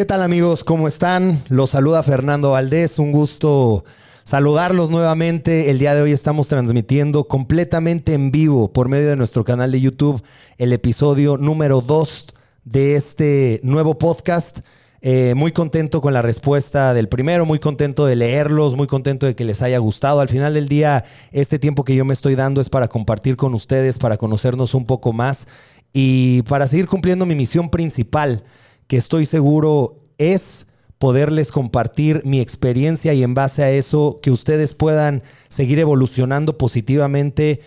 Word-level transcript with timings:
¿Qué 0.00 0.06
tal 0.06 0.22
amigos? 0.22 0.64
¿Cómo 0.64 0.88
están? 0.88 1.42
Los 1.50 1.68
saluda 1.68 2.02
Fernando 2.02 2.52
Valdés. 2.52 2.98
Un 2.98 3.12
gusto 3.12 3.84
saludarlos 4.24 4.88
nuevamente. 4.88 5.70
El 5.70 5.78
día 5.78 5.94
de 5.94 6.00
hoy 6.00 6.12
estamos 6.12 6.48
transmitiendo 6.48 7.24
completamente 7.24 8.14
en 8.14 8.30
vivo 8.30 8.72
por 8.72 8.88
medio 8.88 9.10
de 9.10 9.16
nuestro 9.16 9.44
canal 9.44 9.70
de 9.72 9.82
YouTube 9.82 10.22
el 10.56 10.72
episodio 10.72 11.36
número 11.36 11.82
2 11.82 12.28
de 12.64 12.96
este 12.96 13.60
nuevo 13.62 13.98
podcast. 13.98 14.60
Eh, 15.02 15.34
muy 15.36 15.52
contento 15.52 16.00
con 16.00 16.14
la 16.14 16.22
respuesta 16.22 16.94
del 16.94 17.10
primero, 17.10 17.44
muy 17.44 17.58
contento 17.58 18.06
de 18.06 18.16
leerlos, 18.16 18.76
muy 18.76 18.86
contento 18.86 19.26
de 19.26 19.34
que 19.36 19.44
les 19.44 19.60
haya 19.60 19.76
gustado. 19.76 20.20
Al 20.20 20.30
final 20.30 20.54
del 20.54 20.66
día, 20.66 21.04
este 21.30 21.58
tiempo 21.58 21.84
que 21.84 21.94
yo 21.94 22.06
me 22.06 22.14
estoy 22.14 22.36
dando 22.36 22.62
es 22.62 22.70
para 22.70 22.88
compartir 22.88 23.36
con 23.36 23.52
ustedes, 23.52 23.98
para 23.98 24.16
conocernos 24.16 24.72
un 24.72 24.86
poco 24.86 25.12
más 25.12 25.46
y 25.92 26.40
para 26.44 26.66
seguir 26.66 26.86
cumpliendo 26.86 27.26
mi 27.26 27.34
misión 27.34 27.68
principal, 27.68 28.44
que 28.90 28.96
estoy 28.96 29.24
seguro 29.24 29.99
es 30.20 30.66
poderles 30.98 31.50
compartir 31.50 32.20
mi 32.26 32.40
experiencia 32.40 33.14
y 33.14 33.22
en 33.22 33.32
base 33.32 33.64
a 33.64 33.70
eso 33.70 34.20
que 34.22 34.30
ustedes 34.30 34.74
puedan 34.74 35.22
seguir 35.48 35.78
evolucionando 35.78 36.58
positivamente 36.58 37.60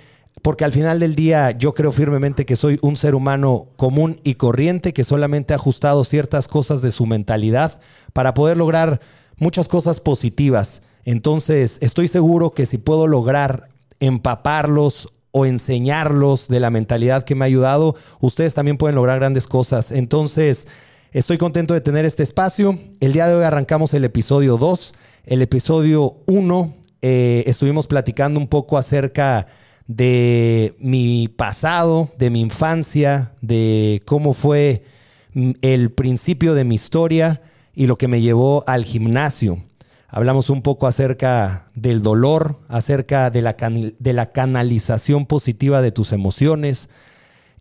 porque 0.43 0.63
al 0.63 0.71
final 0.71 0.99
del 0.99 1.15
día 1.15 1.51
yo 1.51 1.73
creo 1.73 1.91
firmemente 1.91 2.45
que 2.45 2.55
soy 2.55 2.77
un 2.83 2.95
ser 2.95 3.15
humano 3.15 3.69
común 3.75 4.19
y 4.23 4.35
corriente 4.35 4.93
que 4.93 5.03
solamente 5.03 5.53
ha 5.53 5.55
ajustado 5.55 6.03
ciertas 6.03 6.47
cosas 6.47 6.83
de 6.83 6.91
su 6.91 7.07
mentalidad 7.07 7.79
para 8.13 8.35
poder 8.35 8.57
lograr 8.57 9.01
muchas 9.37 9.67
cosas 9.67 9.99
positivas. 9.99 10.83
Entonces 11.03 11.79
estoy 11.81 12.07
seguro 12.07 12.51
que 12.51 12.67
si 12.67 12.77
puedo 12.77 13.07
lograr 13.07 13.69
empaparlos 13.99 15.09
o 15.31 15.47
enseñarlos 15.47 16.49
de 16.49 16.59
la 16.59 16.69
mentalidad 16.69 17.25
que 17.25 17.33
me 17.33 17.45
ha 17.45 17.47
ayudado, 17.47 17.95
ustedes 18.19 18.53
también 18.53 18.77
pueden 18.77 18.95
lograr 18.95 19.17
grandes 19.17 19.47
cosas. 19.47 19.91
Entonces, 19.91 20.67
estoy 21.13 21.37
contento 21.37 21.73
de 21.73 21.81
tener 21.81 22.05
este 22.05 22.23
espacio. 22.23 22.79
El 22.99 23.13
día 23.13 23.27
de 23.27 23.35
hoy 23.35 23.43
arrancamos 23.43 23.93
el 23.93 24.03
episodio 24.03 24.57
2. 24.57 24.93
El 25.25 25.41
episodio 25.43 26.17
1 26.25 26.73
eh, 27.01 27.43
estuvimos 27.45 27.87
platicando 27.87 28.39
un 28.39 28.47
poco 28.47 28.77
acerca 28.77 29.47
de 29.87 30.75
mi 30.79 31.27
pasado, 31.27 32.09
de 32.17 32.29
mi 32.31 32.41
infancia, 32.41 33.33
de 33.41 34.01
cómo 34.05 34.33
fue 34.33 34.83
mm, 35.33 35.51
el 35.61 35.91
principio 35.91 36.55
de 36.55 36.63
mi 36.63 36.75
historia 36.75 37.41
y 37.75 37.85
lo 37.85 37.97
que 37.97 38.07
me 38.07 38.21
llevó 38.21 38.63
al 38.65 38.83
gimnasio. 38.83 39.63
Hablamos 40.07 40.49
un 40.49 40.61
poco 40.61 40.87
acerca 40.87 41.67
del 41.75 42.01
dolor, 42.01 42.59
acerca 42.69 43.29
de 43.29 43.41
la, 43.41 43.55
de 43.99 44.13
la 44.13 44.31
canalización 44.31 45.25
positiva 45.25 45.81
de 45.81 45.91
tus 45.91 46.11
emociones. 46.11 46.89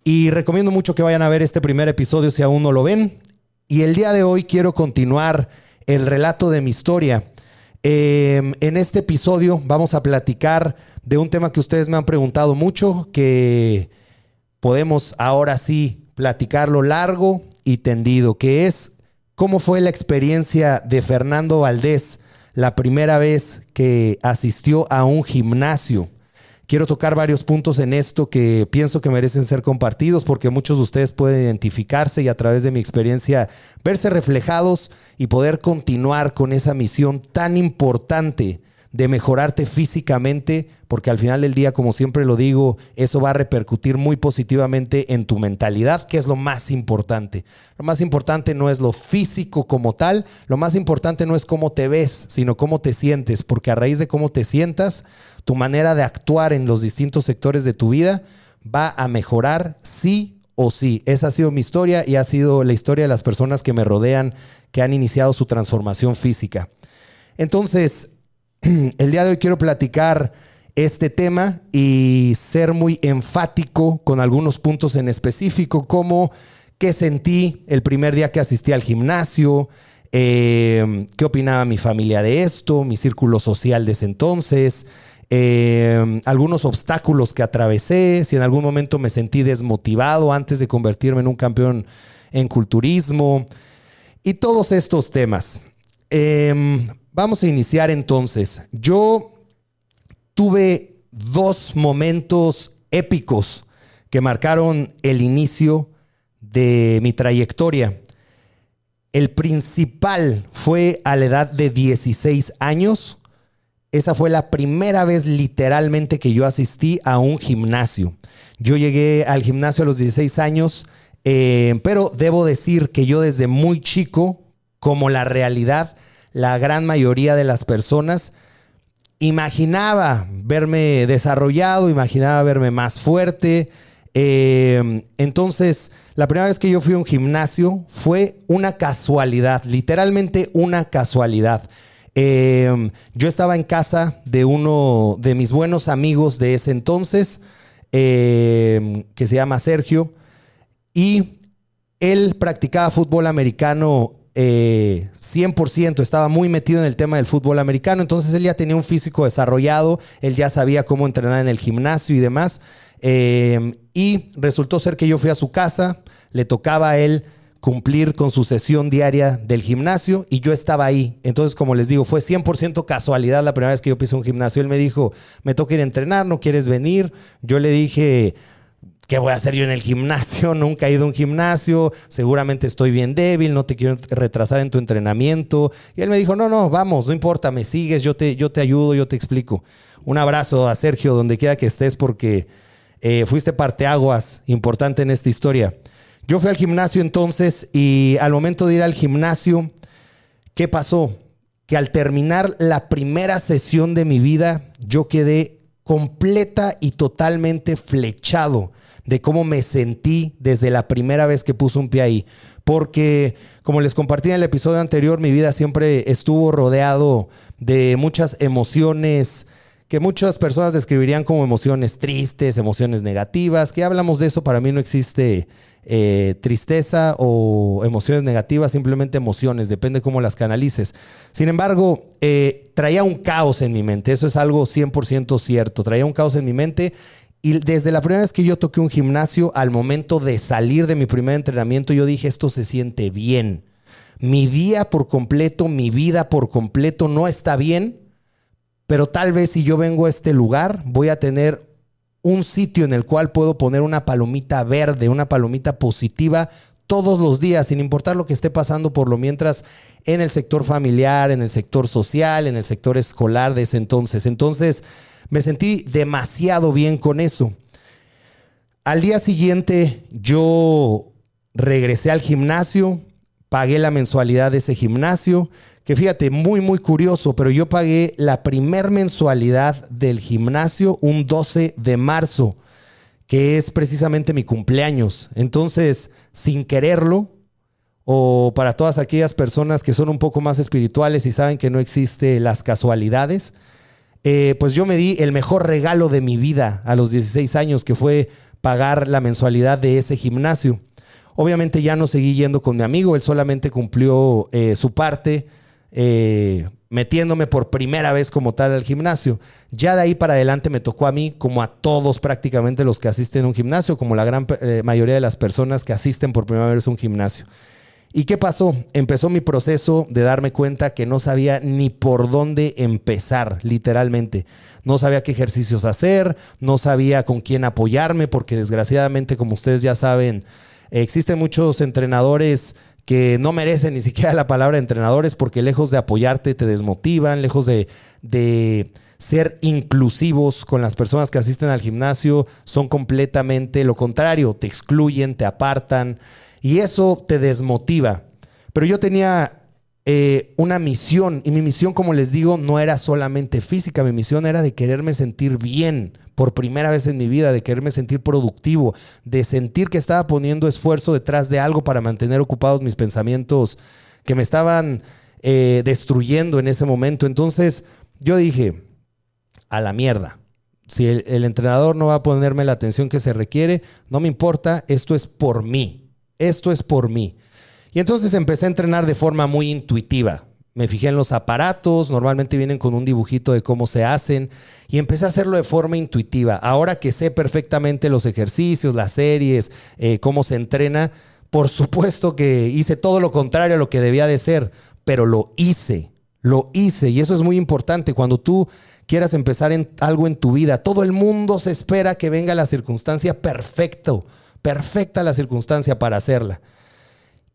Y 0.04 0.30
recomiendo 0.30 0.70
mucho 0.70 0.94
que 0.94 1.02
vayan 1.02 1.22
a 1.22 1.28
ver 1.28 1.42
este 1.42 1.60
primer 1.60 1.88
episodio 1.88 2.30
si 2.30 2.42
aún 2.42 2.62
no 2.62 2.72
lo 2.72 2.82
ven. 2.82 3.20
Y 3.72 3.84
el 3.84 3.94
día 3.94 4.12
de 4.12 4.22
hoy 4.22 4.44
quiero 4.44 4.74
continuar 4.74 5.48
el 5.86 6.04
relato 6.04 6.50
de 6.50 6.60
mi 6.60 6.68
historia. 6.68 7.24
Em, 7.82 8.52
en 8.60 8.76
este 8.76 8.98
episodio 8.98 9.62
vamos 9.64 9.94
a 9.94 10.02
platicar 10.02 10.76
de 11.02 11.16
un 11.16 11.30
tema 11.30 11.52
que 11.52 11.60
ustedes 11.60 11.88
me 11.88 11.96
han 11.96 12.04
preguntado 12.04 12.54
mucho, 12.54 13.08
que 13.14 13.88
podemos 14.60 15.14
ahora 15.16 15.56
sí 15.56 16.04
platicarlo 16.14 16.82
largo 16.82 17.44
y 17.64 17.78
tendido, 17.78 18.34
que 18.34 18.66
es 18.66 18.92
cómo 19.34 19.58
fue 19.58 19.80
la 19.80 19.88
experiencia 19.88 20.80
de 20.80 21.00
Fernando 21.00 21.60
Valdés 21.60 22.18
la 22.52 22.76
primera 22.76 23.16
vez 23.16 23.62
que 23.72 24.18
asistió 24.22 24.86
a 24.92 25.04
un 25.04 25.24
gimnasio. 25.24 26.10
Quiero 26.72 26.86
tocar 26.86 27.14
varios 27.14 27.44
puntos 27.44 27.78
en 27.80 27.92
esto 27.92 28.30
que 28.30 28.66
pienso 28.70 29.02
que 29.02 29.10
merecen 29.10 29.44
ser 29.44 29.60
compartidos 29.60 30.24
porque 30.24 30.48
muchos 30.48 30.78
de 30.78 30.84
ustedes 30.84 31.12
pueden 31.12 31.42
identificarse 31.42 32.22
y 32.22 32.28
a 32.28 32.34
través 32.34 32.62
de 32.62 32.70
mi 32.70 32.80
experiencia 32.80 33.50
verse 33.84 34.08
reflejados 34.08 34.90
y 35.18 35.26
poder 35.26 35.58
continuar 35.58 36.32
con 36.32 36.50
esa 36.50 36.72
misión 36.72 37.20
tan 37.20 37.58
importante 37.58 38.62
de 38.92 39.08
mejorarte 39.08 39.64
físicamente, 39.64 40.68
porque 40.86 41.10
al 41.10 41.18
final 41.18 41.40
del 41.40 41.54
día, 41.54 41.72
como 41.72 41.94
siempre 41.94 42.26
lo 42.26 42.36
digo, 42.36 42.76
eso 42.94 43.20
va 43.20 43.30
a 43.30 43.34
repercutir 43.34 43.96
muy 43.96 44.16
positivamente 44.16 45.14
en 45.14 45.24
tu 45.24 45.38
mentalidad, 45.38 46.06
que 46.06 46.18
es 46.18 46.26
lo 46.26 46.36
más 46.36 46.70
importante. 46.70 47.44
Lo 47.78 47.84
más 47.84 48.02
importante 48.02 48.54
no 48.54 48.68
es 48.68 48.80
lo 48.80 48.92
físico 48.92 49.66
como 49.66 49.94
tal, 49.94 50.26
lo 50.46 50.58
más 50.58 50.74
importante 50.74 51.24
no 51.24 51.34
es 51.34 51.46
cómo 51.46 51.72
te 51.72 51.88
ves, 51.88 52.26
sino 52.28 52.56
cómo 52.58 52.80
te 52.80 52.92
sientes, 52.92 53.42
porque 53.42 53.70
a 53.70 53.74
raíz 53.74 53.98
de 53.98 54.08
cómo 54.08 54.28
te 54.28 54.44
sientas, 54.44 55.04
tu 55.44 55.54
manera 55.54 55.94
de 55.94 56.02
actuar 56.02 56.52
en 56.52 56.66
los 56.66 56.82
distintos 56.82 57.24
sectores 57.24 57.64
de 57.64 57.72
tu 57.72 57.88
vida 57.88 58.22
va 58.62 58.94
a 58.96 59.08
mejorar 59.08 59.78
sí 59.80 60.42
o 60.54 60.70
sí. 60.70 61.02
Esa 61.06 61.28
ha 61.28 61.30
sido 61.30 61.50
mi 61.50 61.60
historia 61.60 62.04
y 62.06 62.16
ha 62.16 62.24
sido 62.24 62.62
la 62.62 62.74
historia 62.74 63.04
de 63.04 63.08
las 63.08 63.22
personas 63.22 63.62
que 63.62 63.72
me 63.72 63.84
rodean, 63.84 64.34
que 64.70 64.82
han 64.82 64.92
iniciado 64.92 65.32
su 65.32 65.46
transformación 65.46 66.14
física. 66.14 66.68
Entonces, 67.38 68.10
el 68.98 69.10
día 69.10 69.24
de 69.24 69.30
hoy 69.30 69.36
quiero 69.38 69.58
platicar 69.58 70.32
este 70.76 71.10
tema 71.10 71.60
y 71.72 72.32
ser 72.36 72.72
muy 72.72 72.98
enfático 73.02 73.98
con 74.04 74.20
algunos 74.20 74.58
puntos 74.58 74.94
en 74.94 75.08
específico, 75.08 75.86
como 75.86 76.30
qué 76.78 76.92
sentí 76.92 77.64
el 77.66 77.82
primer 77.82 78.14
día 78.14 78.30
que 78.30 78.40
asistí 78.40 78.72
al 78.72 78.82
gimnasio, 78.82 79.68
eh, 80.12 81.08
qué 81.16 81.24
opinaba 81.24 81.64
mi 81.64 81.76
familia 81.76 82.22
de 82.22 82.42
esto, 82.42 82.84
mi 82.84 82.96
círculo 82.96 83.40
social 83.40 83.84
de 83.84 83.92
ese 83.92 84.04
entonces, 84.04 84.86
eh, 85.28 86.20
algunos 86.24 86.64
obstáculos 86.64 87.32
que 87.32 87.42
atravesé, 87.42 88.24
si 88.24 88.36
en 88.36 88.42
algún 88.42 88.62
momento 88.62 89.00
me 89.00 89.10
sentí 89.10 89.42
desmotivado 89.42 90.32
antes 90.32 90.60
de 90.60 90.68
convertirme 90.68 91.20
en 91.20 91.26
un 91.26 91.36
campeón 91.36 91.86
en 92.30 92.46
culturismo 92.46 93.44
y 94.22 94.34
todos 94.34 94.70
estos 94.70 95.10
temas. 95.10 95.60
Em, 96.10 96.86
Vamos 97.14 97.42
a 97.42 97.46
iniciar 97.46 97.90
entonces. 97.90 98.62
Yo 98.72 99.34
tuve 100.32 101.02
dos 101.10 101.76
momentos 101.76 102.72
épicos 102.90 103.66
que 104.08 104.22
marcaron 104.22 104.94
el 105.02 105.20
inicio 105.20 105.90
de 106.40 107.00
mi 107.02 107.12
trayectoria. 107.12 108.00
El 109.12 109.30
principal 109.30 110.48
fue 110.52 111.02
a 111.04 111.16
la 111.16 111.26
edad 111.26 111.50
de 111.50 111.68
16 111.68 112.54
años. 112.60 113.18
Esa 113.90 114.14
fue 114.14 114.30
la 114.30 114.48
primera 114.48 115.04
vez 115.04 115.26
literalmente 115.26 116.18
que 116.18 116.32
yo 116.32 116.46
asistí 116.46 116.98
a 117.04 117.18
un 117.18 117.36
gimnasio. 117.36 118.16
Yo 118.58 118.78
llegué 118.78 119.26
al 119.28 119.42
gimnasio 119.42 119.82
a 119.82 119.86
los 119.86 119.98
16 119.98 120.38
años, 120.38 120.86
eh, 121.24 121.78
pero 121.84 122.10
debo 122.16 122.46
decir 122.46 122.90
que 122.90 123.04
yo 123.04 123.20
desde 123.20 123.48
muy 123.48 123.82
chico, 123.82 124.40
como 124.78 125.10
la 125.10 125.24
realidad, 125.24 125.94
la 126.32 126.58
gran 126.58 126.86
mayoría 126.86 127.36
de 127.36 127.44
las 127.44 127.64
personas 127.64 128.32
imaginaba 129.18 130.26
verme 130.30 131.06
desarrollado, 131.06 131.88
imaginaba 131.88 132.42
verme 132.42 132.70
más 132.70 132.98
fuerte. 132.98 133.70
Eh, 134.14 135.04
entonces, 135.16 135.92
la 136.14 136.26
primera 136.26 136.48
vez 136.48 136.58
que 136.58 136.70
yo 136.70 136.80
fui 136.80 136.94
a 136.94 136.98
un 136.98 137.04
gimnasio 137.04 137.84
fue 137.88 138.40
una 138.48 138.72
casualidad, 138.72 139.62
literalmente 139.64 140.50
una 140.54 140.86
casualidad. 140.86 141.68
Eh, 142.14 142.90
yo 143.14 143.28
estaba 143.28 143.54
en 143.54 143.62
casa 143.62 144.20
de 144.24 144.44
uno 144.44 145.16
de 145.18 145.34
mis 145.34 145.52
buenos 145.52 145.88
amigos 145.88 146.38
de 146.38 146.54
ese 146.54 146.72
entonces, 146.72 147.40
eh, 147.92 149.06
que 149.14 149.26
se 149.26 149.36
llama 149.36 149.58
Sergio, 149.60 150.12
y 150.92 151.38
él 152.00 152.36
practicaba 152.38 152.90
fútbol 152.90 153.28
americano 153.28 154.21
100%, 154.34 156.00
eh, 156.00 156.02
estaba 156.02 156.28
muy 156.28 156.48
metido 156.48 156.80
en 156.80 156.86
el 156.86 156.96
tema 156.96 157.16
del 157.16 157.26
fútbol 157.26 157.58
americano, 157.58 158.02
entonces 158.02 158.32
él 158.34 158.44
ya 158.44 158.54
tenía 158.54 158.76
un 158.76 158.84
físico 158.84 159.24
desarrollado, 159.24 160.00
él 160.20 160.36
ya 160.36 160.48
sabía 160.50 160.84
cómo 160.84 161.06
entrenar 161.06 161.40
en 161.40 161.48
el 161.48 161.58
gimnasio 161.58 162.16
y 162.16 162.20
demás. 162.20 162.60
Eh, 163.00 163.74
y 163.94 164.30
resultó 164.36 164.78
ser 164.78 164.96
que 164.96 165.08
yo 165.08 165.18
fui 165.18 165.28
a 165.28 165.34
su 165.34 165.50
casa, 165.50 166.00
le 166.30 166.44
tocaba 166.44 166.90
a 166.90 166.98
él 166.98 167.24
cumplir 167.62 168.14
con 168.14 168.32
su 168.32 168.42
sesión 168.42 168.90
diaria 168.90 169.36
del 169.36 169.62
gimnasio 169.62 170.26
y 170.28 170.40
yo 170.40 170.52
estaba 170.52 170.84
ahí. 170.84 171.20
Entonces, 171.22 171.54
como 171.54 171.76
les 171.76 171.86
digo, 171.86 172.04
fue 172.04 172.20
100% 172.20 172.84
casualidad 172.86 173.44
la 173.44 173.54
primera 173.54 173.70
vez 173.70 173.80
que 173.80 173.90
yo 173.90 173.98
pisé 173.98 174.16
un 174.16 174.24
gimnasio. 174.24 174.62
Él 174.62 174.68
me 174.68 174.78
dijo, 174.78 175.12
me 175.44 175.54
toca 175.54 175.74
ir 175.74 175.80
a 175.80 175.84
entrenar, 175.84 176.26
¿no 176.26 176.40
quieres 176.40 176.66
venir? 176.66 177.12
Yo 177.40 177.60
le 177.60 177.70
dije, 177.70 178.34
¿Qué 179.06 179.18
voy 179.18 179.32
a 179.32 179.34
hacer 179.34 179.54
yo 179.54 179.64
en 179.64 179.70
el 179.70 179.82
gimnasio? 179.82 180.54
Nunca 180.56 180.88
he 180.88 180.92
ido 180.92 181.04
a 181.04 181.06
un 181.06 181.14
gimnasio, 181.14 181.92
seguramente 182.08 182.66
estoy 182.66 182.90
bien 182.90 183.14
débil, 183.14 183.52
no 183.52 183.64
te 183.64 183.76
quiero 183.76 183.98
retrasar 184.10 184.60
en 184.60 184.70
tu 184.70 184.78
entrenamiento. 184.78 185.72
Y 185.96 186.02
él 186.02 186.08
me 186.08 186.16
dijo, 186.16 186.36
no, 186.36 186.48
no, 186.48 186.70
vamos, 186.70 187.06
no 187.06 187.12
importa, 187.12 187.50
me 187.50 187.64
sigues, 187.64 188.02
yo 188.02 188.16
te, 188.16 188.36
yo 188.36 188.50
te 188.50 188.60
ayudo, 188.60 188.94
yo 188.94 189.08
te 189.08 189.16
explico. 189.16 189.64
Un 190.04 190.18
abrazo 190.18 190.68
a 190.68 190.74
Sergio, 190.74 191.14
donde 191.14 191.38
quiera 191.38 191.56
que 191.56 191.66
estés, 191.66 191.96
porque 191.96 192.46
eh, 193.00 193.26
fuiste 193.26 193.52
parteaguas 193.52 194.42
importante 194.46 195.02
en 195.02 195.10
esta 195.10 195.28
historia. 195.28 195.74
Yo 196.26 196.38
fui 196.38 196.48
al 196.48 196.56
gimnasio 196.56 197.02
entonces 197.02 197.68
y 197.72 198.16
al 198.20 198.32
momento 198.32 198.66
de 198.66 198.74
ir 198.74 198.82
al 198.82 198.94
gimnasio, 198.94 199.70
¿qué 200.54 200.68
pasó? 200.68 201.18
Que 201.66 201.76
al 201.76 201.90
terminar 201.90 202.56
la 202.58 202.88
primera 202.88 203.40
sesión 203.40 203.94
de 203.94 204.04
mi 204.04 204.20
vida, 204.20 204.68
yo 204.78 205.08
quedé 205.08 205.58
completa 205.82 206.76
y 206.80 206.92
totalmente 206.92 207.76
flechado 207.76 208.72
de 209.04 209.20
cómo 209.20 209.44
me 209.44 209.62
sentí 209.62 210.36
desde 210.38 210.70
la 210.70 210.88
primera 210.88 211.26
vez 211.26 211.44
que 211.44 211.54
puse 211.54 211.78
un 211.78 211.88
pie 211.88 212.02
ahí. 212.02 212.26
Porque, 212.64 213.34
como 213.62 213.80
les 213.80 213.94
compartí 213.94 214.28
en 214.28 214.36
el 214.36 214.42
episodio 214.42 214.80
anterior, 214.80 215.18
mi 215.18 215.30
vida 215.30 215.52
siempre 215.52 216.10
estuvo 216.10 216.52
rodeado 216.52 217.28
de 217.58 217.96
muchas 217.96 218.36
emociones 218.40 219.46
que 219.92 220.00
muchas 220.00 220.38
personas 220.38 220.72
describirían 220.72 221.22
como 221.22 221.44
emociones 221.44 221.98
tristes, 221.98 222.56
emociones 222.56 223.02
negativas, 223.02 223.72
que 223.72 223.84
hablamos 223.84 224.18
de 224.18 224.28
eso, 224.28 224.42
para 224.42 224.58
mí 224.58 224.72
no 224.72 224.80
existe 224.80 225.48
eh, 225.84 226.36
tristeza 226.40 227.14
o 227.18 227.82
emociones 227.84 228.22
negativas, 228.22 228.72
simplemente 228.72 229.18
emociones, 229.18 229.68
depende 229.68 230.00
cómo 230.00 230.22
las 230.22 230.34
canalices. 230.34 230.94
Sin 231.32 231.48
embargo, 231.48 232.06
eh, 232.22 232.70
traía 232.74 233.02
un 233.02 233.16
caos 233.16 233.60
en 233.60 233.74
mi 233.74 233.82
mente, 233.82 234.12
eso 234.12 234.26
es 234.26 234.36
algo 234.36 234.64
100% 234.64 235.38
cierto, 235.38 235.82
traía 235.82 236.06
un 236.06 236.14
caos 236.14 236.36
en 236.36 236.46
mi 236.46 236.54
mente 236.54 236.94
y 237.42 237.58
desde 237.58 237.90
la 237.90 238.00
primera 238.00 238.20
vez 238.20 238.32
que 238.32 238.44
yo 238.44 238.56
toqué 238.56 238.80
un 238.80 238.88
gimnasio, 238.88 239.50
al 239.56 239.70
momento 239.70 240.20
de 240.20 240.38
salir 240.38 240.86
de 240.86 240.94
mi 240.94 241.06
primer 241.06 241.34
entrenamiento, 241.34 241.92
yo 241.92 242.06
dije, 242.06 242.28
esto 242.28 242.48
se 242.48 242.64
siente 242.64 243.10
bien. 243.10 243.64
Mi 244.20 244.46
día 244.46 244.88
por 244.90 245.08
completo, 245.08 245.66
mi 245.66 245.90
vida 245.90 246.28
por 246.28 246.48
completo 246.48 247.08
no 247.08 247.26
está 247.26 247.56
bien, 247.56 247.98
pero 248.86 249.08
tal 249.08 249.32
vez 249.32 249.50
si 249.50 249.64
yo 249.64 249.76
vengo 249.76 250.06
a 250.06 250.08
este 250.08 250.32
lugar, 250.32 250.84
voy 250.86 251.08
a 251.08 251.18
tener 251.18 251.68
un 252.22 252.44
sitio 252.44 252.84
en 252.84 252.92
el 252.92 253.04
cual 253.04 253.32
puedo 253.32 253.58
poner 253.58 253.80
una 253.80 254.04
palomita 254.04 254.62
verde, 254.62 255.08
una 255.08 255.28
palomita 255.28 255.80
positiva 255.80 256.48
todos 256.86 257.20
los 257.20 257.40
días, 257.40 257.68
sin 257.68 257.80
importar 257.80 258.16
lo 258.16 258.26
que 258.26 258.32
esté 258.32 258.50
pasando 258.50 258.92
por 258.92 259.08
lo 259.08 259.18
mientras 259.18 259.64
en 260.04 260.20
el 260.20 260.30
sector 260.30 260.64
familiar, 260.64 261.30
en 261.30 261.42
el 261.42 261.50
sector 261.50 261.88
social, 261.88 262.46
en 262.46 262.56
el 262.56 262.64
sector 262.64 262.98
escolar 262.98 263.54
de 263.54 263.62
ese 263.62 263.76
entonces. 263.76 264.26
Entonces 264.26 264.84
me 265.30 265.42
sentí 265.42 265.84
demasiado 265.88 266.72
bien 266.72 266.98
con 266.98 267.20
eso. 267.20 267.52
Al 268.84 269.00
día 269.00 269.18
siguiente 269.18 270.04
yo 270.10 271.12
regresé 271.54 272.10
al 272.10 272.20
gimnasio, 272.20 273.00
pagué 273.48 273.78
la 273.78 273.90
mensualidad 273.90 274.52
de 274.52 274.58
ese 274.58 274.74
gimnasio 274.74 275.50
que 275.84 275.96
fíjate, 275.96 276.30
muy, 276.30 276.60
muy 276.60 276.78
curioso, 276.78 277.34
pero 277.34 277.50
yo 277.50 277.68
pagué 277.68 278.14
la 278.16 278.42
primer 278.42 278.90
mensualidad 278.90 279.88
del 279.88 280.20
gimnasio 280.20 280.98
un 281.00 281.26
12 281.26 281.74
de 281.76 281.96
marzo, 281.96 282.56
que 283.32 283.56
es 283.56 283.70
precisamente 283.70 284.34
mi 284.34 284.44
cumpleaños. 284.44 285.30
Entonces, 285.34 286.10
sin 286.32 286.66
quererlo, 286.66 287.30
o 288.04 288.52
para 288.54 288.74
todas 288.74 288.98
aquellas 288.98 289.32
personas 289.32 289.82
que 289.82 289.94
son 289.94 290.10
un 290.10 290.18
poco 290.18 290.42
más 290.42 290.58
espirituales 290.58 291.24
y 291.24 291.32
saben 291.32 291.56
que 291.56 291.70
no 291.70 291.78
existe 291.78 292.40
las 292.40 292.62
casualidades, 292.62 293.54
eh, 294.22 294.54
pues 294.60 294.74
yo 294.74 294.84
me 294.84 294.98
di 294.98 295.16
el 295.18 295.32
mejor 295.32 295.66
regalo 295.66 296.10
de 296.10 296.20
mi 296.20 296.36
vida 296.36 296.82
a 296.84 296.94
los 296.94 297.10
16 297.10 297.56
años, 297.56 297.84
que 297.84 297.94
fue 297.94 298.28
pagar 298.60 299.08
la 299.08 299.22
mensualidad 299.22 299.78
de 299.78 299.96
ese 299.96 300.18
gimnasio. 300.18 300.80
Obviamente 301.34 301.80
ya 301.80 301.96
no 301.96 302.08
seguí 302.08 302.34
yendo 302.34 302.60
con 302.60 302.76
mi 302.76 302.82
amigo, 302.82 303.16
él 303.16 303.22
solamente 303.22 303.70
cumplió 303.70 304.50
eh, 304.52 304.76
su 304.76 304.92
parte 304.92 305.46
eh, 305.90 306.68
metiéndome 306.92 307.46
por 307.46 307.70
primera 307.70 308.12
vez 308.12 308.30
como 308.30 308.52
tal 308.52 308.72
al 308.72 308.84
gimnasio. 308.84 309.40
Ya 309.70 309.96
de 309.96 310.02
ahí 310.02 310.14
para 310.14 310.34
adelante 310.34 310.68
me 310.68 310.78
tocó 310.78 311.06
a 311.06 311.12
mí, 311.12 311.34
como 311.38 311.62
a 311.62 311.68
todos 311.68 312.20
prácticamente 312.20 312.84
los 312.84 312.98
que 312.98 313.08
asisten 313.08 313.46
a 313.46 313.48
un 313.48 313.54
gimnasio, 313.54 313.96
como 313.96 314.14
la 314.14 314.26
gran 314.26 314.46
eh, 314.60 314.82
mayoría 314.84 315.14
de 315.14 315.22
las 315.22 315.36
personas 315.36 315.84
que 315.84 315.94
asisten 315.94 316.34
por 316.34 316.44
primera 316.44 316.72
vez 316.72 316.86
a 316.86 316.90
un 316.90 316.98
gimnasio. 316.98 317.46
¿Y 318.12 318.24
qué 318.24 318.36
pasó? 318.36 318.76
Empezó 318.92 319.30
mi 319.30 319.40
proceso 319.40 320.06
de 320.10 320.20
darme 320.20 320.52
cuenta 320.52 320.90
que 320.90 321.06
no 321.06 321.18
sabía 321.18 321.60
ni 321.60 321.88
por 321.88 322.30
dónde 322.30 322.74
empezar, 322.76 323.58
literalmente. 323.62 324.44
No 324.84 324.98
sabía 324.98 325.22
qué 325.22 325.32
ejercicios 325.32 325.86
hacer, 325.86 326.36
no 326.60 326.76
sabía 326.76 327.24
con 327.24 327.40
quién 327.40 327.64
apoyarme, 327.64 328.28
porque 328.28 328.54
desgraciadamente, 328.54 329.38
como 329.38 329.54
ustedes 329.54 329.80
ya 329.80 329.94
saben, 329.94 330.44
existen 330.90 331.38
muchos 331.38 331.80
entrenadores 331.80 332.76
que 333.04 333.36
no 333.38 333.52
merecen 333.52 333.94
ni 333.94 334.00
siquiera 334.00 334.32
la 334.32 334.46
palabra 334.46 334.78
entrenadores 334.78 335.34
porque 335.34 335.62
lejos 335.62 335.90
de 335.90 335.98
apoyarte 335.98 336.54
te 336.54 336.66
desmotivan, 336.66 337.42
lejos 337.42 337.66
de, 337.66 337.88
de 338.22 338.92
ser 339.18 339.58
inclusivos 339.60 340.64
con 340.64 340.82
las 340.82 340.94
personas 340.94 341.30
que 341.30 341.38
asisten 341.38 341.68
al 341.68 341.80
gimnasio, 341.80 342.46
son 342.64 342.88
completamente 342.88 343.84
lo 343.84 343.94
contrario, 343.94 344.54
te 344.54 344.66
excluyen, 344.66 345.34
te 345.34 345.44
apartan 345.44 346.18
y 346.60 346.78
eso 346.78 347.24
te 347.26 347.38
desmotiva. 347.38 348.24
Pero 348.72 348.86
yo 348.86 348.98
tenía 348.98 349.61
eh, 350.04 350.52
una 350.56 350.80
misión 350.80 351.42
y 351.44 351.52
mi 351.52 351.62
misión, 351.62 351.92
como 351.92 352.12
les 352.12 352.32
digo, 352.32 352.58
no 352.58 352.80
era 352.80 352.98
solamente 352.98 353.60
física, 353.60 354.02
mi 354.02 354.10
misión 354.10 354.46
era 354.46 354.60
de 354.60 354.74
quererme 354.74 355.14
sentir 355.14 355.58
bien 355.58 356.18
por 356.34 356.54
primera 356.54 356.90
vez 356.90 357.06
en 357.06 357.18
mi 357.18 357.28
vida, 357.28 357.52
de 357.52 357.62
quererme 357.62 357.92
sentir 357.92 358.20
productivo, 358.20 358.94
de 359.24 359.44
sentir 359.44 359.90
que 359.90 359.98
estaba 359.98 360.26
poniendo 360.26 360.66
esfuerzo 360.66 361.12
detrás 361.12 361.48
de 361.48 361.60
algo 361.60 361.84
para 361.84 362.00
mantener 362.00 362.40
ocupados 362.40 362.82
mis 362.82 362.96
pensamientos 362.96 363.78
que 364.24 364.34
me 364.34 364.42
estaban 364.42 365.02
eh, 365.40 365.82
destruyendo 365.84 366.58
en 366.58 366.66
ese 366.66 366.84
momento. 366.84 367.26
Entonces 367.26 367.84
yo 368.18 368.36
dije, 368.36 368.82
a 369.68 369.80
la 369.80 369.92
mierda. 369.92 370.38
Si 370.88 371.06
el 371.06 371.44
entrenador 371.44 371.96
no 371.96 372.06
va 372.06 372.16
a 372.16 372.22
ponerme 372.22 372.64
la 372.64 372.72
atención 372.72 373.08
que 373.08 373.20
se 373.20 373.32
requiere, 373.32 373.82
no 374.10 374.20
me 374.20 374.28
importa, 374.28 374.84
esto 374.88 375.14
es 375.14 375.26
por 375.26 375.62
mí. 375.62 376.10
Esto 376.38 376.72
es 376.72 376.82
por 376.82 377.08
mí. 377.08 377.36
Y 377.92 378.00
entonces 378.00 378.32
empecé 378.34 378.64
a 378.64 378.68
entrenar 378.68 379.06
de 379.06 379.14
forma 379.14 379.46
muy 379.46 379.70
intuitiva. 379.70 380.44
Me 380.74 380.88
fijé 380.88 381.08
en 381.08 381.16
los 381.16 381.32
aparatos, 381.32 382.10
normalmente 382.10 382.56
vienen 382.56 382.78
con 382.78 382.94
un 382.94 383.04
dibujito 383.04 383.52
de 383.52 383.60
cómo 383.60 383.86
se 383.86 384.04
hacen 384.04 384.48
y 384.88 384.98
empecé 384.98 385.26
a 385.26 385.28
hacerlo 385.28 385.58
de 385.58 385.64
forma 385.64 385.98
intuitiva. 385.98 386.56
Ahora 386.56 386.96
que 386.96 387.12
sé 387.12 387.30
perfectamente 387.30 388.08
los 388.08 388.24
ejercicios, 388.24 388.94
las 388.94 389.12
series, 389.12 389.70
eh, 389.98 390.18
cómo 390.20 390.42
se 390.42 390.54
entrena, 390.54 391.12
por 391.50 391.68
supuesto 391.68 392.34
que 392.34 392.68
hice 392.68 392.96
todo 392.96 393.20
lo 393.20 393.30
contrario 393.30 393.76
a 393.76 393.78
lo 393.78 393.90
que 393.90 394.00
debía 394.00 394.26
de 394.26 394.38
ser, 394.38 394.72
pero 395.04 395.26
lo 395.26 395.52
hice, 395.58 396.12
lo 396.40 396.70
hice 396.72 397.10
y 397.10 397.20
eso 397.20 397.34
es 397.34 397.42
muy 397.42 397.58
importante. 397.58 398.14
Cuando 398.14 398.40
tú 398.40 398.66
quieras 399.06 399.34
empezar 399.34 399.72
algo 400.00 400.26
en 400.26 400.36
tu 400.36 400.52
vida, 400.52 400.82
todo 400.82 401.02
el 401.02 401.12
mundo 401.12 401.58
se 401.58 401.70
espera 401.70 402.14
que 402.14 402.30
venga 402.30 402.54
la 402.54 402.64
circunstancia 402.64 403.42
perfecto, 403.42 404.24
perfecta 404.62 405.22
la 405.22 405.34
circunstancia 405.34 405.98
para 405.98 406.16
hacerla. 406.16 406.62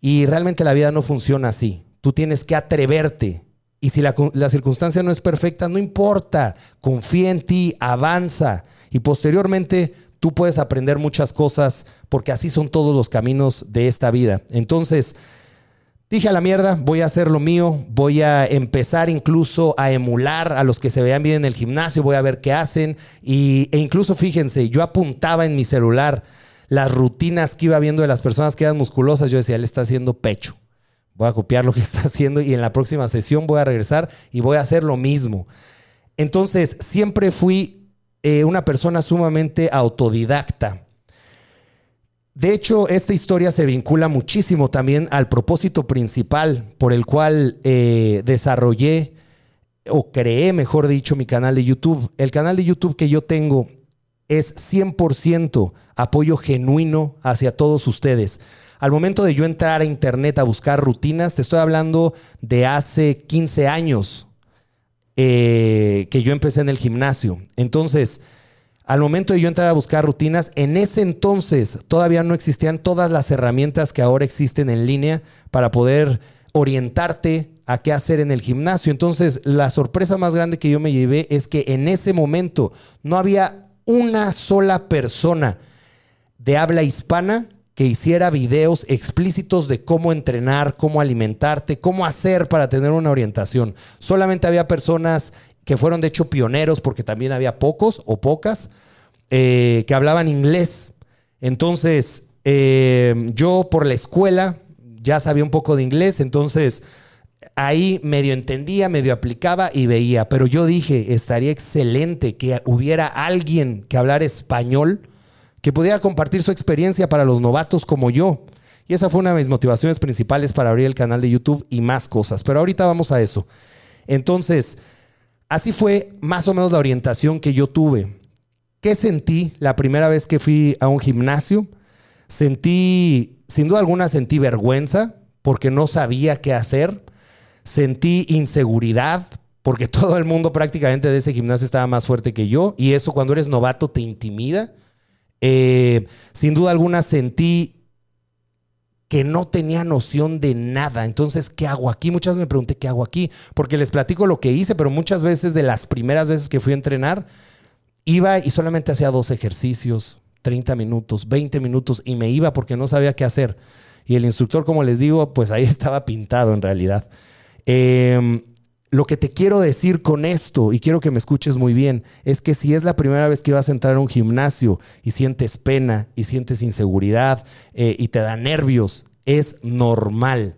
Y 0.02 0.26
realmente 0.26 0.64
la 0.64 0.74
vida 0.74 0.92
no 0.92 1.02
funciona 1.02 1.50
así. 1.50 1.84
Tú 2.02 2.14
tienes 2.14 2.44
que 2.44 2.56
atreverte. 2.56 3.44
Y 3.80 3.90
si 3.90 4.02
la, 4.02 4.16
circunstancia 4.50 5.04
no 5.04 5.12
es 5.12 5.22
perfecta, 5.22 5.70
no 5.70 5.78
importa. 5.78 6.56
Confía 6.82 7.32
en 7.32 7.42
ti, 7.42 7.76
avanza. 7.80 8.66
Y 8.90 9.00
posteriormente 9.00 9.94
tú 10.20 10.34
puedes 10.34 10.58
aprender 10.58 10.98
muchas 10.98 11.32
cosas 11.32 11.86
porque 12.10 12.32
así 12.32 12.50
son 12.50 12.70
todos 12.70 12.96
los 12.96 13.10
caminos 13.10 13.66
de 13.70 13.88
esta 13.88 14.10
vida. 14.10 14.42
Entonces, 14.50 15.16
dije 16.10 16.30
a 16.30 16.32
la 16.32 16.42
mierda, 16.42 16.76
voy 16.82 17.02
a 17.02 17.06
hacer 17.06 17.30
lo 17.30 17.40
mío, 17.40 17.86
voy 17.90 18.24
a 18.24 18.48
empezar 18.48 19.10
incluso 19.10 19.76
a 19.78 19.92
emular 19.92 20.54
a 20.54 20.64
los 20.64 20.80
que 20.80 20.90
se 20.90 21.04
vean 21.04 21.22
bien 21.22 21.36
en 21.38 21.46
el 21.46 21.54
gimnasio, 21.54 22.02
voy 22.02 22.16
a 22.16 22.22
ver 22.22 22.42
qué 22.42 22.54
hacen. 22.54 22.98
Y, 23.22 23.70
e 23.72 23.78
incluso 23.78 24.16
fíjense, 24.16 24.70
yo 24.70 24.82
apuntaba 24.82 25.46
en 25.46 25.56
mi 25.56 25.66
celular 25.66 26.24
las 26.68 26.92
rutinas 26.92 27.56
que 27.56 27.66
iba 27.66 27.80
viendo 27.80 28.02
de 28.02 28.08
las 28.08 28.22
personas 28.22 28.56
que 28.56 28.64
eran 28.64 28.78
musculosas. 28.78 29.32
Yo 29.32 29.38
decía, 29.38 29.56
él 29.56 29.64
está 29.64 29.82
haciendo 29.82 30.14
pecho 30.16 30.58
voy 31.18 31.28
a 31.28 31.34
copiar 31.34 31.66
lo 31.66 31.74
que 31.74 31.80
está 31.82 32.02
haciendo 32.02 32.42
y 32.42 32.54
en 32.54 32.62
la 32.62 32.72
próxima 32.72 33.08
sesión 33.10 33.48
voy 33.48 33.60
a 33.60 33.66
regresar 33.66 34.10
y 34.32 34.40
voy 34.40 34.58
a 34.58 34.62
hacer 34.62 34.84
lo 34.84 34.96
mismo. 34.96 35.48
Entonces, 36.16 36.78
siempre 36.80 37.32
fui 37.32 37.90
eh, 38.24 38.44
una 38.44 38.64
persona 38.66 39.02
sumamente 39.02 39.70
autodidacta. 39.72 40.84
De 42.34 42.54
hecho, 42.54 42.88
esta 42.88 43.14
historia 43.14 43.52
se 43.52 43.66
vincula 43.66 44.08
muchísimo 44.08 44.70
también 44.70 45.08
al 45.12 45.28
propósito 45.28 45.88
principal 45.88 46.70
por 46.78 46.94
el 46.94 47.06
cual 47.06 47.58
eh, 47.64 48.22
desarrollé 48.26 49.14
o 49.90 50.12
creé, 50.12 50.54
mejor 50.54 50.88
dicho, 50.88 51.16
mi 51.16 51.26
canal 51.26 51.56
de 51.56 51.64
YouTube. 51.64 52.12
El 52.18 52.30
canal 52.30 52.56
de 52.56 52.64
YouTube 52.64 52.96
que 52.96 53.10
yo 53.10 53.22
tengo 53.22 53.68
es 54.28 54.56
100% 54.56 55.74
apoyo 55.96 56.38
genuino 56.38 57.16
hacia 57.22 57.56
todos 57.56 57.88
ustedes. 57.88 58.40
Al 58.80 58.92
momento 58.92 59.24
de 59.24 59.34
yo 59.34 59.46
entrar 59.46 59.82
a 59.82 59.86
internet 59.86 60.38
a 60.38 60.44
buscar 60.44 60.80
rutinas, 60.80 61.36
te 61.36 61.42
estoy 61.42 61.60
hablando 61.60 62.14
de 62.42 62.66
hace 62.66 63.24
15 63.24 63.68
años 63.68 64.28
eh, 65.16 66.08
que 66.12 66.22
yo 66.22 66.32
empecé 66.32 66.62
en 66.62 66.70
el 66.70 66.78
gimnasio. 66.78 67.42
Entonces, 67.56 68.22
al 68.84 69.00
momento 69.00 69.34
de 69.34 69.42
yo 69.42 69.48
entrar 69.48 69.68
a 69.68 69.74
buscar 69.74 70.06
rutinas, 70.06 70.52
en 70.56 70.78
ese 70.78 71.02
entonces 71.02 71.80
todavía 71.88 72.24
no 72.24 72.36
existían 72.36 72.78
todas 72.78 73.12
las 73.12 73.32
herramientas 73.32 73.94
que 73.94 74.04
ahora 74.04 74.26
existen 74.26 74.70
en 74.70 74.86
línea 74.86 75.24
para 75.50 75.72
poder 75.72 76.20
orientarte 76.54 77.52
a 77.66 77.80
qué 77.80 77.92
hacer 77.92 78.20
en 78.20 78.32
el 78.32 78.42
gimnasio. 78.42 78.92
Entonces, 78.92 79.42
la 79.44 79.72
sorpresa 79.72 80.18
más 80.18 80.36
grande 80.36 80.60
que 80.60 80.70
yo 80.70 80.80
me 80.80 80.94
llevé 80.94 81.28
es 81.30 81.48
que 81.48 81.66
en 81.68 81.88
ese 81.88 82.14
momento 82.14 82.72
no 83.04 83.18
había 83.18 83.67
una 83.88 84.34
sola 84.34 84.88
persona 84.90 85.58
de 86.38 86.58
habla 86.58 86.84
hispana 86.84 87.48
que 87.74 87.86
hiciera 87.86 88.30
videos 88.30 88.86
explícitos 88.90 89.68
de 89.68 89.84
cómo 89.84 90.12
entrenar, 90.12 90.76
cómo 90.78 91.00
alimentarte, 91.00 91.80
cómo 91.80 92.06
hacer 92.06 92.48
para 92.50 92.70
tener 92.70 92.92
una 92.92 93.12
orientación. 93.12 93.76
Solamente 93.98 94.46
había 94.46 94.68
personas 94.68 95.34
que 95.64 95.78
fueron 95.78 96.02
de 96.02 96.10
hecho 96.10 96.30
pioneros, 96.30 96.82
porque 96.82 97.04
también 97.04 97.32
había 97.32 97.60
pocos 97.60 98.02
o 98.06 98.20
pocas, 98.20 98.70
eh, 99.30 99.84
que 99.88 99.94
hablaban 99.94 100.28
inglés. 100.28 100.94
Entonces, 101.40 102.24
eh, 102.44 103.32
yo 103.34 103.68
por 103.70 103.86
la 103.86 103.94
escuela 103.94 104.58
ya 105.02 105.20
sabía 105.20 105.44
un 105.44 105.50
poco 105.50 105.76
de 105.76 105.84
inglés, 105.84 106.20
entonces 106.20 106.84
ahí 107.56 108.00
medio 108.04 108.34
entendía, 108.34 108.90
medio 108.90 109.14
aplicaba 109.14 109.70
y 109.74 109.88
veía, 109.88 110.30
pero 110.30 110.48
yo 110.48 110.66
dije, 110.66 111.14
estaría 111.14 111.52
excelente 111.52 112.36
que 112.36 112.62
hubiera 112.66 113.08
alguien 113.08 113.86
que 113.88 113.98
hablara 113.98 114.26
español, 114.26 115.02
que 115.62 115.74
pudiera 115.74 116.00
compartir 116.00 116.44
su 116.44 116.52
experiencia 116.52 117.10
para 117.10 117.26
los 117.26 117.42
novatos 117.42 117.86
como 117.86 118.10
yo. 118.10 118.46
Y 118.88 118.94
esa 118.94 119.10
fue 119.10 119.20
una 119.20 119.32
de 119.32 119.40
mis 119.40 119.48
motivaciones 119.48 120.00
principales 120.00 120.54
para 120.54 120.70
abrir 120.70 120.86
el 120.86 120.96
canal 120.96 121.20
de 121.20 121.30
YouTube 121.30 121.66
y 121.70 121.82
más 121.82 122.08
cosas. 122.08 122.44
Pero 122.44 122.60
ahorita 122.60 122.86
vamos 122.86 123.12
a 123.12 123.22
eso. 123.22 123.46
Entonces, 124.08 124.78
así 125.50 125.74
fue 125.74 126.14
más 126.22 126.48
o 126.48 126.54
menos 126.54 126.72
la 126.72 126.78
orientación 126.78 127.40
que 127.40 127.54
yo 127.54 127.68
tuve. 127.68 128.16
¿Qué 128.80 128.96
sentí 128.96 129.54
la 129.60 129.76
primera 129.76 130.08
vez 130.08 130.26
que 130.26 130.40
fui 130.40 130.78
a 130.80 130.88
un 130.88 131.00
gimnasio? 131.00 131.68
Sentí, 132.30 133.42
sin 133.50 133.68
duda 133.68 133.80
alguna, 133.80 134.08
sentí 134.08 134.40
vergüenza 134.40 135.16
porque 135.42 135.70
no 135.70 135.88
sabía 135.88 136.38
qué 136.38 136.54
hacer. 136.54 137.04
Sentí 137.68 138.26
inseguridad 138.30 139.28
porque 139.62 139.88
todo 139.90 140.16
el 140.16 140.24
mundo 140.24 140.54
prácticamente 140.54 141.10
de 141.10 141.18
ese 141.18 141.34
gimnasio 141.34 141.66
estaba 141.66 141.86
más 141.86 142.06
fuerte 142.06 142.34
que 142.34 142.48
yo 142.48 142.76
y 142.78 142.94
eso 142.94 143.12
cuando 143.12 143.34
eres 143.34 143.50
novato 143.50 143.90
te 143.90 144.00
intimida. 144.00 144.74
Eh, 145.42 146.08
sin 146.32 146.54
duda 146.54 146.72
alguna 146.72 147.04
sentí 147.04 147.76
que 149.10 149.26
no 149.26 149.50
tenía 149.50 149.84
noción 149.84 150.40
de 150.40 150.56
nada. 150.56 151.04
Entonces, 151.04 151.50
¿qué 151.50 151.68
hago 151.68 151.90
aquí? 151.90 152.10
Muchas 152.10 152.36
veces 152.36 152.40
me 152.40 152.48
pregunté, 152.48 152.78
¿qué 152.78 152.88
hago 152.88 153.04
aquí? 153.04 153.32
Porque 153.54 153.78
les 153.78 153.92
platico 153.92 154.28
lo 154.28 154.40
que 154.40 154.54
hice, 154.54 154.74
pero 154.74 154.90
muchas 154.90 155.22
veces 155.22 155.54
de 155.54 155.64
las 155.64 155.86
primeras 155.88 156.30
veces 156.30 156.48
que 156.48 156.62
fui 156.62 156.72
a 156.72 156.76
entrenar, 156.76 157.28
iba 158.06 158.40
y 158.40 158.50
solamente 158.50 158.94
hacía 158.94 159.12
dos 159.12 159.30
ejercicios, 159.30 160.20
30 160.42 160.78
minutos, 160.78 161.28
20 161.28 161.60
minutos, 161.60 162.02
y 162.06 162.16
me 162.16 162.30
iba 162.30 162.54
porque 162.54 162.78
no 162.78 162.88
sabía 162.88 163.14
qué 163.14 163.26
hacer. 163.26 163.58
Y 164.06 164.16
el 164.16 164.24
instructor, 164.24 164.64
como 164.64 164.84
les 164.84 165.00
digo, 165.00 165.34
pues 165.34 165.52
ahí 165.52 165.64
estaba 165.66 166.06
pintado 166.06 166.54
en 166.54 166.62
realidad. 166.62 167.10
Em, 167.70 168.44
lo 168.92 169.04
que 169.06 169.18
te 169.18 169.32
quiero 169.32 169.60
decir 169.60 170.02
con 170.02 170.24
esto, 170.24 170.72
y 170.72 170.80
quiero 170.80 171.02
que 171.02 171.12
me 171.12 171.18
escuches 171.18 171.58
muy 171.58 171.74
bien, 171.74 172.06
es 172.24 172.42
que 172.42 172.56
si 172.56 172.74
es 172.74 172.86
la 172.86 172.96
primera 172.96 173.28
vez 173.28 173.42
que 173.42 173.52
vas 173.52 173.68
a 173.68 173.74
entrar 173.74 173.96
a 173.96 174.00
un 174.00 174.08
gimnasio 174.08 174.80
y 175.04 175.12
sientes 175.12 175.58
pena 175.58 176.08
y 176.16 176.24
sientes 176.24 176.62
inseguridad 176.62 177.44
eh, 177.74 177.94
y 178.00 178.08
te 178.08 178.20
da 178.20 178.38
nervios, 178.38 179.06
es 179.26 179.58
normal. 179.64 180.56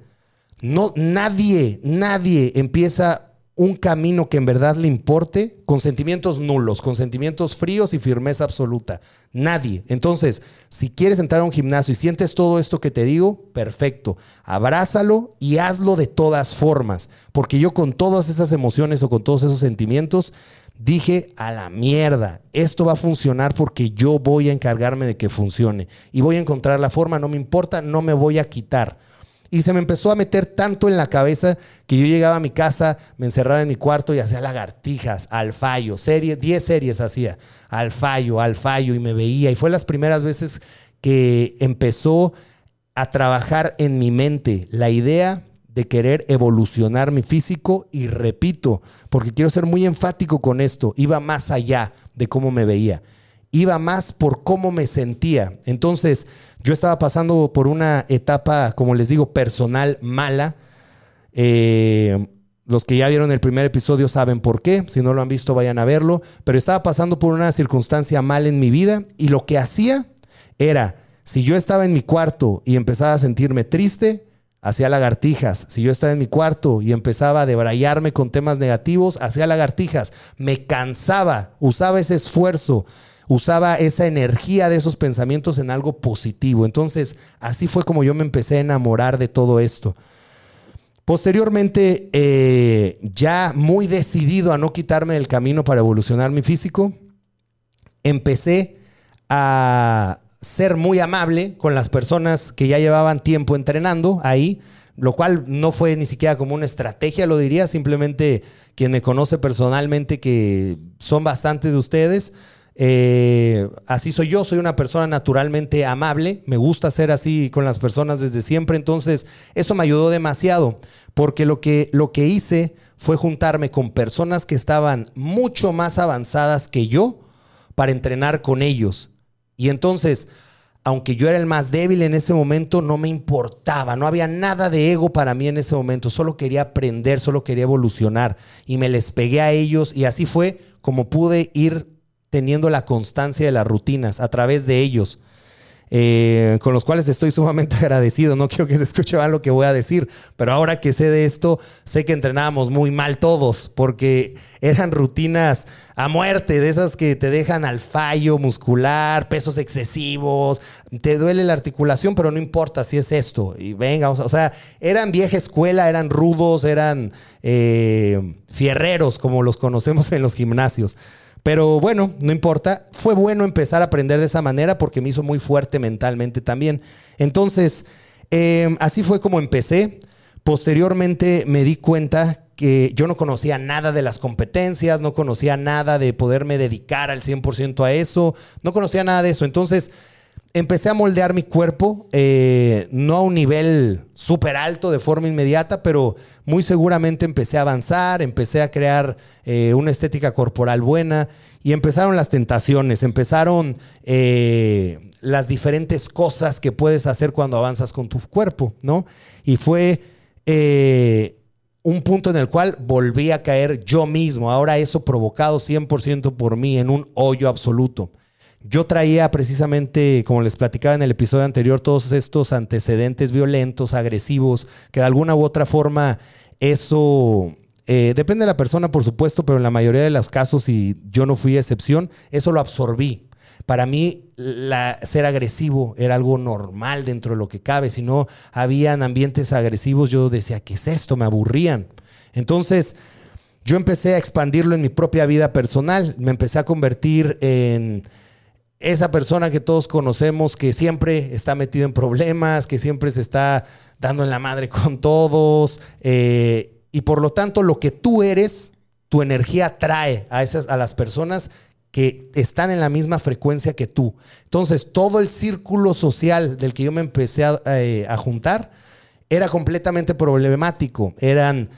No, 0.62 0.94
nadie, 0.96 1.80
nadie 1.84 2.52
empieza 2.56 3.29
un 3.60 3.76
camino 3.76 4.30
que 4.30 4.38
en 4.38 4.46
verdad 4.46 4.78
le 4.78 4.88
importe 4.88 5.58
con 5.66 5.82
sentimientos 5.82 6.40
nulos, 6.40 6.82
con 6.82 6.96
sentimientos 6.96 7.58
fríos 7.58 7.94
y 7.94 8.00
firmeza 8.00 8.46
absoluta. 8.46 9.02
Nadie. 9.34 9.84
Entonces, 9.90 10.42
si 10.70 10.90
quieres 10.90 11.20
entrar 11.20 11.42
a 11.42 11.44
un 11.44 11.52
gimnasio 11.52 11.92
y 11.92 11.96
sientes 11.96 12.36
todo 12.36 12.58
esto 12.58 12.80
que 12.80 12.90
te 12.90 13.04
digo, 13.04 13.52
perfecto. 13.52 14.16
Abrázalo 14.46 15.36
y 15.40 15.58
hazlo 15.58 15.98
de 15.98 16.08
todas 16.08 16.56
formas. 16.56 17.10
Porque 17.34 17.60
yo 17.60 17.74
con 17.74 17.92
todas 17.92 18.30
esas 18.30 18.54
emociones 18.54 19.04
o 19.04 19.10
con 19.10 19.26
todos 19.26 19.44
esos 19.44 19.60
sentimientos 19.60 20.34
dije 20.78 21.34
a 21.36 21.52
la 21.52 21.70
mierda, 21.70 22.40
esto 22.54 22.86
va 22.86 22.94
a 22.94 22.96
funcionar 22.96 23.54
porque 23.56 23.92
yo 23.92 24.20
voy 24.20 24.48
a 24.48 24.54
encargarme 24.54 25.06
de 25.06 25.18
que 25.18 25.28
funcione. 25.28 25.90
Y 26.14 26.22
voy 26.22 26.38
a 26.38 26.40
encontrar 26.40 26.80
la 26.80 26.90
forma, 26.90 27.20
no 27.20 27.28
me 27.28 27.36
importa, 27.36 27.82
no 27.82 28.02
me 28.02 28.14
voy 28.14 28.40
a 28.40 28.48
quitar. 28.48 29.09
Y 29.52 29.64
se 29.64 29.74
me 29.74 29.80
empezó 29.80 30.12
a 30.12 30.16
meter 30.16 30.46
tanto 30.46 30.88
en 30.88 30.98
la 30.98 31.08
cabeza 31.08 31.58
que 31.88 31.98
yo 31.98 32.06
llegaba 32.06 32.36
a 32.36 32.40
mi 32.40 32.52
casa, 32.52 32.98
me 33.18 33.26
encerraba 33.26 33.62
en 33.62 33.68
mi 33.68 33.76
cuarto 33.76 34.14
y 34.14 34.20
hacía 34.20 34.42
lagartijas, 34.42 35.28
al 35.32 35.54
fallo, 35.54 35.98
series, 35.98 36.40
10 36.40 36.64
series 36.64 37.02
hacía, 37.02 37.38
al 37.68 37.92
fallo, 37.92 38.42
al 38.42 38.56
fallo, 38.56 38.94
y 38.94 39.00
me 39.00 39.14
veía. 39.14 39.50
Y 39.50 39.56
fue 39.56 39.70
las 39.70 39.86
primeras 39.86 40.22
veces 40.22 40.62
que 41.02 41.56
empezó 41.60 42.34
a 42.96 43.10
trabajar 43.12 43.76
en 43.80 43.98
mi 43.98 44.12
mente 44.12 44.68
la 44.72 44.90
idea 44.90 45.44
de 45.74 45.88
querer 45.88 46.26
evolucionar 46.28 47.12
mi 47.12 47.22
físico 47.22 47.88
y 47.92 48.08
repito, 48.08 48.82
porque 49.10 49.34
quiero 49.34 49.50
ser 49.50 49.66
muy 49.66 49.86
enfático 49.86 50.42
con 50.42 50.62
esto, 50.62 50.94
iba 50.98 51.20
más 51.20 51.52
allá 51.52 51.94
de 52.16 52.28
cómo 52.28 52.52
me 52.52 52.66
veía, 52.66 53.02
iba 53.52 53.80
más 53.80 54.12
por 54.12 54.44
cómo 54.44 54.72
me 54.72 54.88
sentía. 54.88 55.60
Entonces, 55.66 56.28
yo 56.64 56.74
estaba 56.74 57.00
pasando 57.00 57.52
por 57.54 57.68
una 57.68 58.06
etapa, 58.10 58.74
como 58.74 58.96
les 58.96 59.08
digo, 59.08 59.34
personal 59.34 59.98
mala. 60.02 60.56
Eh, 61.32 62.28
los 62.66 62.86
que 62.86 62.98
ya 62.98 63.08
vieron 63.08 63.32
el 63.32 63.40
primer 63.40 63.66
episodio 63.66 64.08
saben 64.08 64.42
por 64.42 64.62
qué. 64.62 64.84
Si 64.88 65.02
no 65.02 65.14
lo 65.14 65.22
han 65.22 65.30
visto, 65.30 65.54
vayan 65.56 65.80
a 65.80 65.86
verlo. 65.86 66.22
Pero 66.44 66.58
estaba 66.58 66.84
pasando 66.84 67.18
por 67.18 67.34
una 67.34 67.52
circunstancia 67.52 68.22
mal 68.22 68.46
en 68.46 68.60
mi 68.60 68.70
vida 68.70 69.04
y 69.18 69.30
lo 69.30 69.46
que 69.46 69.58
hacía 69.58 70.06
era, 70.58 70.98
si 71.24 71.44
yo 71.44 71.56
estaba 71.56 71.86
en 71.86 71.94
mi 71.94 72.04
cuarto 72.04 72.62
y 72.66 72.76
empezaba 72.76 73.14
a 73.14 73.20
sentirme 73.20 73.64
triste, 73.64 74.28
hacía 74.62 74.90
lagartijas. 74.90 75.66
Si 75.70 75.82
yo 75.82 75.92
estaba 75.92 76.12
en 76.12 76.20
mi 76.20 76.28
cuarto 76.28 76.82
y 76.82 76.92
empezaba 76.92 77.42
a 77.42 77.46
debrayarme 77.46 78.12
con 78.12 78.32
temas 78.32 78.60
negativos, 78.60 79.18
hacía 79.22 79.48
lagartijas. 79.48 80.12
Me 80.36 80.66
cansaba, 80.66 81.56
usaba 81.60 82.02
ese 82.02 82.16
esfuerzo 82.16 82.86
usaba 83.30 83.76
esa 83.76 84.08
energía 84.08 84.70
de 84.70 84.76
esos 84.76 84.98
pensamientos 84.98 85.60
en 85.60 85.70
algo 85.70 86.00
positivo. 86.02 86.66
Entonces, 86.66 87.16
así 87.40 87.68
fue 87.68 87.84
como 87.84 88.04
yo 88.04 88.16
me 88.16 88.24
empecé 88.24 88.58
a 88.58 88.62
enamorar 88.62 89.20
de 89.20 89.28
todo 89.28 89.60
esto. 89.60 89.96
Posteriormente, 91.06 92.10
eh, 92.12 93.00
ya 93.04 93.54
muy 93.56 93.86
decidido 93.86 94.52
a 94.52 94.58
no 94.58 94.74
quitarme 94.74 95.14
del 95.14 95.28
camino 95.28 95.64
para 95.64 95.80
evolucionar 95.80 96.32
mi 96.32 96.42
físico, 96.42 96.92
empecé 98.04 98.78
a 99.30 100.22
ser 100.42 100.76
muy 100.76 101.00
amable 101.00 101.56
con 101.58 101.76
las 101.76 101.88
personas 101.88 102.52
que 102.52 102.68
ya 102.68 102.80
llevaban 102.80 103.20
tiempo 103.20 103.56
entrenando 103.56 104.22
ahí, 104.24 104.60
lo 104.98 105.14
cual 105.14 105.44
no 105.46 105.72
fue 105.72 105.96
ni 105.96 106.08
siquiera 106.08 106.36
como 106.36 106.56
una 106.56 106.66
estrategia, 106.66 107.28
lo 107.28 107.38
diría, 107.38 107.68
simplemente 107.68 108.42
quien 108.74 108.92
me 108.92 109.02
conoce 109.02 109.38
personalmente, 109.38 110.20
que 110.20 110.80
son 110.98 111.24
bastantes 111.24 111.72
de 111.72 111.78
ustedes, 111.78 112.34
eh, 112.82 113.68
así 113.88 114.14
soy 114.14 114.30
yo, 114.30 114.46
soy 114.46 114.58
una 114.58 114.78
persona 114.78 115.06
naturalmente 115.06 115.86
amable, 115.86 116.44
me 116.46 116.56
gusta 116.56 116.90
ser 116.92 117.12
así 117.12 117.50
con 117.50 117.66
las 117.66 117.78
personas 117.78 118.22
desde 118.22 118.42
siempre, 118.42 118.78
entonces 118.78 119.28
eso 119.54 119.76
me 119.76 119.84
ayudó 119.84 120.10
demasiado, 120.10 120.80
porque 121.14 121.46
lo 121.46 121.60
que, 121.60 121.90
lo 121.92 122.14
que 122.14 122.28
hice 122.28 122.76
fue 122.96 123.18
juntarme 123.18 123.70
con 123.70 123.90
personas 123.92 124.46
que 124.46 124.56
estaban 124.56 125.12
mucho 125.14 125.74
más 125.74 125.98
avanzadas 125.98 126.70
que 126.70 126.88
yo 126.88 127.20
para 127.76 127.92
entrenar 127.92 128.42
con 128.42 128.62
ellos. 128.62 129.10
Y 129.58 129.68
entonces, 129.68 130.30
aunque 130.86 131.18
yo 131.18 131.28
era 131.28 131.38
el 131.38 131.46
más 131.46 131.72
débil 131.72 132.02
en 132.02 132.14
ese 132.14 132.34
momento, 132.34 132.82
no 132.82 132.98
me 132.98 133.10
importaba, 133.10 133.98
no 133.98 134.08
había 134.08 134.30
nada 134.30 134.70
de 134.70 134.94
ego 134.94 135.12
para 135.12 135.34
mí 135.34 135.50
en 135.50 135.58
ese 135.58 135.76
momento, 135.76 136.10
solo 136.10 136.38
quería 136.38 136.62
aprender, 136.62 137.20
solo 137.20 137.44
quería 137.44 137.64
evolucionar 137.64 138.38
y 138.66 138.78
me 138.78 138.88
les 138.88 139.12
pegué 139.12 139.42
a 139.42 139.52
ellos 139.52 139.94
y 139.94 140.06
así 140.06 140.26
fue 140.26 140.60
como 140.80 141.10
pude 141.10 141.52
ir 141.54 141.99
teniendo 142.30 142.70
la 142.70 142.86
constancia 142.86 143.46
de 143.46 143.52
las 143.52 143.66
rutinas 143.66 144.20
a 144.20 144.30
través 144.30 144.66
de 144.66 144.80
ellos, 144.80 145.20
eh, 145.92 146.60
con 146.62 146.72
los 146.74 146.86
cuales 146.86 147.08
estoy 147.08 147.32
sumamente 147.32 147.76
agradecido. 147.82 148.36
No 148.36 148.48
quiero 148.48 148.68
que 148.68 148.78
se 148.78 148.84
escuche 148.84 149.18
mal 149.18 149.32
lo 149.32 149.42
que 149.42 149.50
voy 149.50 149.66
a 149.66 149.74
decir, 149.74 150.08
pero 150.36 150.52
ahora 150.52 150.80
que 150.80 150.94
sé 150.94 151.10
de 151.10 151.26
esto, 151.26 151.60
sé 151.84 152.06
que 152.06 152.14
entrenábamos 152.14 152.70
muy 152.70 152.92
mal 152.92 153.18
todos, 153.18 153.72
porque 153.74 154.36
eran 154.62 154.92
rutinas 154.92 155.68
a 155.96 156.08
muerte, 156.08 156.60
de 156.60 156.70
esas 156.70 156.96
que 156.96 157.16
te 157.16 157.32
dejan 157.32 157.66
al 157.66 157.80
fallo 157.80 158.38
muscular, 158.38 159.30
pesos 159.30 159.58
excesivos, 159.58 160.62
te 161.02 161.18
duele 161.18 161.44
la 161.44 161.54
articulación, 161.54 162.14
pero 162.14 162.30
no 162.30 162.38
importa 162.38 162.84
si 162.84 162.98
es 162.98 163.12
esto. 163.12 163.56
Y 163.58 163.74
venga, 163.74 164.12
o 164.12 164.30
sea, 164.30 164.54
eran 164.80 165.12
vieja 165.12 165.38
escuela, 165.38 165.90
eran 165.90 166.12
rudos, 166.12 166.66
eran 166.66 167.12
eh, 167.42 168.36
fierreros, 168.52 169.18
como 169.18 169.42
los 169.42 169.58
conocemos 169.58 170.12
en 170.12 170.22
los 170.22 170.36
gimnasios. 170.36 170.96
Pero 171.50 171.80
bueno, 171.80 172.14
no 172.22 172.32
importa. 172.32 172.86
Fue 172.92 173.16
bueno 173.16 173.44
empezar 173.44 173.82
a 173.82 173.86
aprender 173.86 174.20
de 174.20 174.28
esa 174.28 174.44
manera 174.44 174.78
porque 174.78 175.02
me 175.02 175.10
hizo 175.10 175.24
muy 175.24 175.40
fuerte 175.40 175.80
mentalmente 175.80 176.42
también. 176.42 176.80
Entonces, 177.18 177.88
em, 178.30 178.78
así 178.80 179.02
fue 179.02 179.20
como 179.20 179.40
empecé. 179.40 180.00
Posteriormente 180.44 181.46
me 181.48 181.64
di 181.64 181.76
cuenta 181.76 182.46
que 182.56 182.92
yo 182.94 183.08
no 183.08 183.18
conocía 183.18 183.58
nada 183.58 183.92
de 183.92 184.04
las 184.04 184.20
competencias, 184.20 185.02
no 185.02 185.16
conocía 185.16 185.58
nada 185.58 185.98
de 185.98 186.14
poderme 186.14 186.60
dedicar 186.60 187.10
al 187.10 187.24
100% 187.24 187.84
a 187.84 187.94
eso, 187.94 188.36
no 188.62 188.72
conocía 188.72 189.04
nada 189.04 189.24
de 189.24 189.32
eso. 189.32 189.44
Entonces, 189.44 189.90
empecé 190.54 190.90
a 190.90 190.94
moldear 190.94 191.34
mi 191.34 191.44
cuerpo, 191.44 192.08
eh, 192.12 192.88
no 192.92 193.18
a 193.18 193.22
un 193.22 193.34
nivel 193.34 194.06
súper 194.14 194.56
alto 194.56 194.92
de 194.92 195.00
forma 195.00 195.28
inmediata, 195.28 195.84
pero 195.84 196.16
muy 196.46 196.64
seguramente 196.64 197.26
empecé 197.26 197.58
a 197.58 197.62
avanzar, 197.62 198.22
empecé 198.22 198.62
a 198.62 198.72
crear 198.72 199.18
eh, 199.46 199.74
una 199.76 199.92
estética 199.92 200.34
corporal 200.34 200.82
buena 200.82 201.28
y 201.62 201.74
empezaron 201.74 202.16
las 202.16 202.30
tentaciones, 202.30 203.04
empezaron 203.04 203.78
eh, 204.04 205.12
las 205.22 205.48
diferentes 205.48 206.10
cosas 206.10 206.60
que 206.60 206.72
puedes 206.72 207.06
hacer 207.06 207.32
cuando 207.32 207.58
avanzas 207.58 207.94
con 207.94 208.10
tu 208.10 208.20
cuerpo, 208.30 208.74
¿no? 208.82 209.06
Y 209.44 209.58
fue 209.58 210.02
un 211.84 212.02
punto 212.02 212.32
en 212.32 212.38
el 212.38 212.50
cual 212.50 212.76
volví 212.80 213.30
a 213.30 213.44
caer 213.44 213.86
yo 213.86 214.08
mismo, 214.08 214.52
ahora 214.52 214.80
eso 214.80 215.06
provocado 215.06 215.60
100% 215.60 216.36
por 216.36 216.58
mí 216.58 216.80
en 216.80 216.90
un 216.90 217.08
hoyo 217.14 217.48
absoluto. 217.50 218.12
Yo 218.62 218.86
traía 218.86 219.32
precisamente, 219.32 220.24
como 220.26 220.42
les 220.42 220.56
platicaba 220.56 220.96
en 220.96 221.02
el 221.02 221.12
episodio 221.12 221.46
anterior, 221.46 221.80
todos 221.80 222.12
estos 222.12 222.52
antecedentes 222.54 223.32
violentos, 223.32 223.94
agresivos, 223.94 224.68
que 224.92 225.00
de 225.00 225.06
alguna 225.06 225.36
u 225.36 225.44
otra 225.44 225.66
forma 225.66 226.20
eso 226.60 227.56
eh, 227.88 228.14
depende 228.16 228.44
de 228.44 228.48
la 228.48 228.58
persona, 228.58 228.92
por 228.92 229.04
supuesto, 229.04 229.46
pero 229.46 229.58
en 229.58 229.64
la 229.64 229.72
mayoría 229.72 230.02
de 230.02 230.10
los 230.10 230.30
casos, 230.30 230.68
y 230.70 230.98
yo 231.10 231.26
no 231.26 231.36
fui 231.36 231.58
excepción, 231.58 232.12
eso 232.32 232.52
lo 232.52 232.60
absorbí. 232.60 233.30
Para 233.66 233.86
mí, 233.86 234.32
ser 235.04 235.26
agresivo 235.26 235.94
era 235.98 236.16
algo 236.16 236.38
normal 236.38 237.06
dentro 237.06 237.32
de 237.32 237.38
lo 237.38 237.48
que 237.48 237.62
cabe. 237.62 237.90
Si 237.90 238.02
no 238.02 238.28
habían 238.52 239.04
ambientes 239.04 239.54
agresivos, 239.54 240.10
yo 240.10 240.30
decía, 240.30 240.60
¿qué 240.60 240.74
es 240.74 240.88
esto? 240.88 241.18
Me 241.18 241.26
aburrían. 241.26 241.88
Entonces, 242.34 242.96
yo 243.66 243.76
empecé 243.76 244.16
a 244.16 244.18
expandirlo 244.18 244.76
en 244.76 244.82
mi 244.82 244.90
propia 244.90 245.26
vida 245.26 245.54
personal. 245.54 246.16
Me 246.18 246.32
empecé 246.32 246.58
a 246.58 246.66
convertir 246.66 247.38
en 247.42 248.04
esa 248.80 249.12
persona 249.12 249.52
que 249.52 249.60
todos 249.60 249.88
conocemos 249.88 250.56
que 250.56 250.72
siempre 250.72 251.36
está 251.36 251.54
metido 251.54 251.86
en 251.86 251.94
problemas, 251.94 252.66
que 252.66 252.80
siempre 252.80 253.12
se 253.12 253.22
está 253.22 253.66
dando 254.00 254.24
en 254.24 254.30
la 254.30 254.40
madre 254.40 254.70
con 254.70 255.00
todos. 255.00 255.82
Eh, 256.02 256.82
y 256.92 257.02
por 257.02 257.22
lo 257.22 257.32
tanto, 257.32 257.62
lo 257.62 257.80
que 257.80 257.92
tú 257.92 258.24
eres, 258.24 258.72
tu 259.10 259.22
energía 259.22 259.68
atrae 259.68 260.26
a, 260.30 260.44
esas, 260.44 260.68
a 260.70 260.78
las 260.78 260.94
personas 260.94 261.52
que 261.92 262.32
están 262.36 262.72
en 262.72 262.80
la 262.80 262.90
misma 262.90 263.20
frecuencia 263.20 263.74
que 263.74 263.88
tú. 263.88 264.16
Entonces, 264.44 264.94
todo 264.94 265.20
el 265.20 265.28
círculo 265.28 265.94
social 265.94 266.56
del 266.58 266.74
que 266.74 266.84
yo 266.84 266.92
me 266.92 267.02
empecé 267.02 267.44
a, 267.44 267.60
eh, 267.66 268.08
juntar 268.18 268.72
era 269.30 269.50
completamente 269.50 270.14
problemático. 270.14 271.16
Eran 271.20 271.70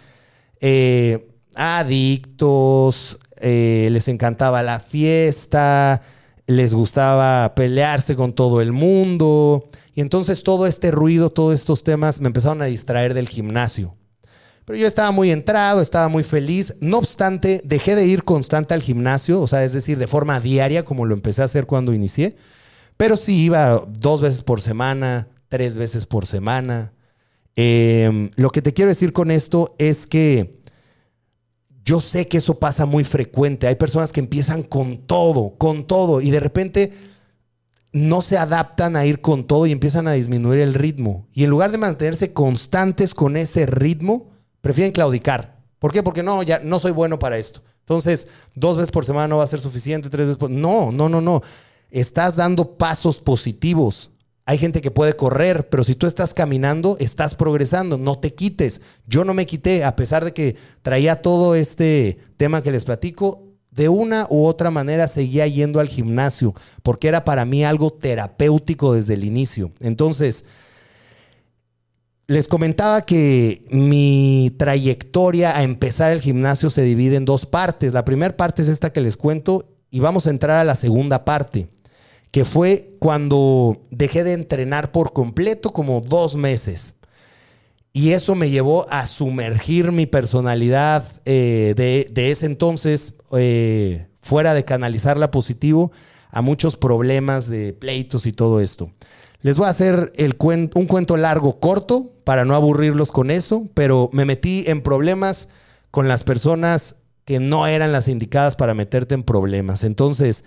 eh, 0.59 1.29
adictos, 1.55 3.17
les 3.41 4.07
encantaba 4.07 4.61
la 4.63 4.79
fiesta, 4.79 6.01
les 6.47 6.73
gustaba 6.73 7.53
pelearse 7.55 8.15
con 8.15 8.33
todo 8.33 8.61
el 8.61 8.71
mundo. 8.71 9.69
Y 9.93 10.01
entonces 10.01 10.43
todo 10.43 10.65
este 10.67 10.91
ruido, 10.91 11.29
todos 11.29 11.53
estos 11.53 11.83
temas 11.83 12.21
me 12.21 12.27
empezaron 12.27 12.61
a 12.61 12.65
distraer 12.65 13.13
del 13.13 13.29
gimnasio. 13.29 13.95
Pero 14.65 14.77
yo 14.77 14.87
estaba 14.87 15.11
muy 15.11 15.31
entrado, 15.31 15.81
estaba 15.81 16.07
muy 16.07 16.23
feliz. 16.23 16.75
No 16.79 16.97
obstante, 16.97 17.61
dejé 17.65 17.95
de 17.95 18.05
ir 18.05 18.23
constante 18.23 18.73
al 18.73 18.81
gimnasio, 18.81 19.41
o 19.41 19.47
sea, 19.47 19.63
es 19.63 19.73
decir, 19.73 19.97
de 19.97 20.07
forma 20.07 20.39
diaria, 20.39 20.85
como 20.85 21.05
lo 21.05 21.13
empecé 21.13 21.41
a 21.41 21.45
hacer 21.45 21.65
cuando 21.65 21.93
inicié. 21.93 22.35
Pero 22.97 23.17
sí 23.17 23.43
iba 23.43 23.83
dos 23.87 24.21
veces 24.21 24.43
por 24.43 24.61
semana, 24.61 25.27
tres 25.49 25.77
veces 25.77 26.05
por 26.05 26.25
semana. 26.25 26.93
Em, 27.55 28.31
lo 28.35 28.49
que 28.51 28.61
te 28.61 28.73
quiero 28.73 28.89
decir 28.89 29.11
con 29.11 29.31
esto 29.31 29.75
es 29.77 30.07
que 30.07 30.60
yo 31.83 31.99
sé 31.99 32.27
que 32.27 32.37
eso 32.37 32.59
pasa 32.59 32.85
muy 32.85 33.03
frecuente. 33.03 33.67
Hay 33.67 33.75
personas 33.75 34.11
que 34.11 34.19
empiezan 34.19 34.63
con 34.63 34.97
todo, 35.07 35.55
con 35.57 35.85
todo, 35.85 36.21
y 36.21 36.31
de 36.31 36.39
repente 36.39 36.91
no 37.91 38.21
se 38.21 38.37
adaptan 38.37 38.95
a 38.95 39.05
ir 39.05 39.21
con 39.21 39.45
todo 39.45 39.65
y 39.65 39.71
empiezan 39.71 40.07
a 40.07 40.13
disminuir 40.13 40.59
el 40.59 40.73
ritmo. 40.73 41.27
Y 41.33 41.43
en 41.43 41.49
lugar 41.49 41.71
de 41.71 41.77
mantenerse 41.77 42.33
constantes 42.33 43.13
con 43.13 43.35
ese 43.35 43.65
ritmo, 43.65 44.29
prefieren 44.61 44.93
claudicar. 44.93 45.59
¿Por 45.79 45.91
qué? 45.91 46.03
Porque 46.03 46.23
no, 46.23 46.43
ya 46.43 46.59
no 46.59 46.79
soy 46.79 46.91
bueno 46.91 47.19
para 47.19 47.37
esto. 47.37 47.61
Entonces, 47.79 48.27
dos 48.55 48.77
veces 48.77 48.91
por 48.91 49.05
semana 49.05 49.27
no 49.27 49.37
va 49.37 49.43
a 49.43 49.47
ser 49.47 49.59
suficiente, 49.59 50.09
tres 50.09 50.27
veces 50.27 50.37
por... 50.37 50.49
No, 50.49 50.91
no, 50.91 51.09
no, 51.09 51.19
no. 51.19 51.41
Estás 51.89 52.35
dando 52.35 52.77
pasos 52.77 53.19
positivos. 53.19 54.10
Hay 54.45 54.57
gente 54.57 54.81
que 54.81 54.91
puede 54.91 55.15
correr, 55.15 55.69
pero 55.69 55.83
si 55.83 55.95
tú 55.95 56.07
estás 56.07 56.33
caminando, 56.33 56.97
estás 56.99 57.35
progresando, 57.35 57.97
no 57.97 58.19
te 58.19 58.33
quites. 58.33 58.81
Yo 59.05 59.23
no 59.23 59.33
me 59.33 59.45
quité, 59.45 59.83
a 59.83 59.95
pesar 59.95 60.25
de 60.25 60.33
que 60.33 60.55
traía 60.81 61.21
todo 61.21 61.55
este 61.55 62.17
tema 62.37 62.63
que 62.63 62.71
les 62.71 62.85
platico, 62.85 63.51
de 63.71 63.87
una 63.87 64.27
u 64.29 64.45
otra 64.45 64.69
manera 64.69 65.07
seguía 65.07 65.47
yendo 65.47 65.79
al 65.79 65.87
gimnasio, 65.87 66.53
porque 66.83 67.07
era 67.07 67.23
para 67.23 67.45
mí 67.45 67.63
algo 67.63 67.91
terapéutico 67.91 68.93
desde 68.93 69.13
el 69.13 69.23
inicio. 69.23 69.71
Entonces, 69.79 70.45
les 72.27 72.47
comentaba 72.47 73.01
que 73.01 73.65
mi 73.71 74.55
trayectoria 74.57 75.57
a 75.57 75.63
empezar 75.63 76.11
el 76.11 76.21
gimnasio 76.21 76.69
se 76.69 76.81
divide 76.81 77.15
en 77.15 77.25
dos 77.25 77.45
partes. 77.45 77.93
La 77.93 78.05
primera 78.05 78.35
parte 78.35 78.61
es 78.61 78.69
esta 78.69 78.91
que 78.91 79.01
les 79.01 79.17
cuento 79.17 79.69
y 79.89 79.99
vamos 79.99 80.27
a 80.27 80.29
entrar 80.29 80.57
a 80.57 80.63
la 80.63 80.75
segunda 80.75 81.25
parte, 81.25 81.69
que 82.31 82.45
fue 82.45 82.95
cuando 82.99 83.81
dejé 83.91 84.23
de 84.23 84.33
entrenar 84.33 84.91
por 84.91 85.13
completo 85.13 85.71
como 85.71 86.01
dos 86.01 86.35
meses. 86.35 86.95
Y 87.93 88.11
eso 88.11 88.35
me 88.35 88.49
llevó 88.49 88.87
a 88.89 89.05
sumergir 89.05 89.91
mi 89.91 90.05
personalidad 90.05 91.05
eh, 91.25 91.73
de, 91.75 92.31
ese 92.31 92.45
entonces, 92.45 93.17
eh, 93.33 94.07
fuera 94.21 94.53
de 94.53 94.63
canalizarla 94.63 95.29
positivo, 95.29 95.91
a 96.29 96.41
muchos 96.41 96.77
problemas 96.77 97.49
de 97.49 97.73
pleitos 97.73 98.25
y 98.25 98.31
todo 98.31 98.61
esto. 98.61 98.91
Les 99.41 99.57
voy 99.57 99.65
a 99.65 99.71
hacer 99.71 100.13
el 100.15 100.37
un 100.39 100.85
cuento 100.85 101.17
largo, 101.17 101.59
corto, 101.59 102.09
para 102.23 102.45
no 102.45 102.55
aburrirlos 102.55 103.11
con 103.11 103.29
eso, 103.29 103.65
pero 103.73 104.09
me 104.13 104.23
metí 104.23 104.63
en 104.67 104.81
problemas 104.81 105.49
con 105.89 106.07
las 106.07 106.23
personas 106.23 106.95
que 107.25 107.39
no 107.39 107.67
eran 107.67 107.91
las 107.91 108.07
indicadas 108.07 108.55
para 108.55 108.73
meterte 108.73 109.15
en 109.15 109.23
problemas. 109.23 109.83
Entonces, 109.83 110.45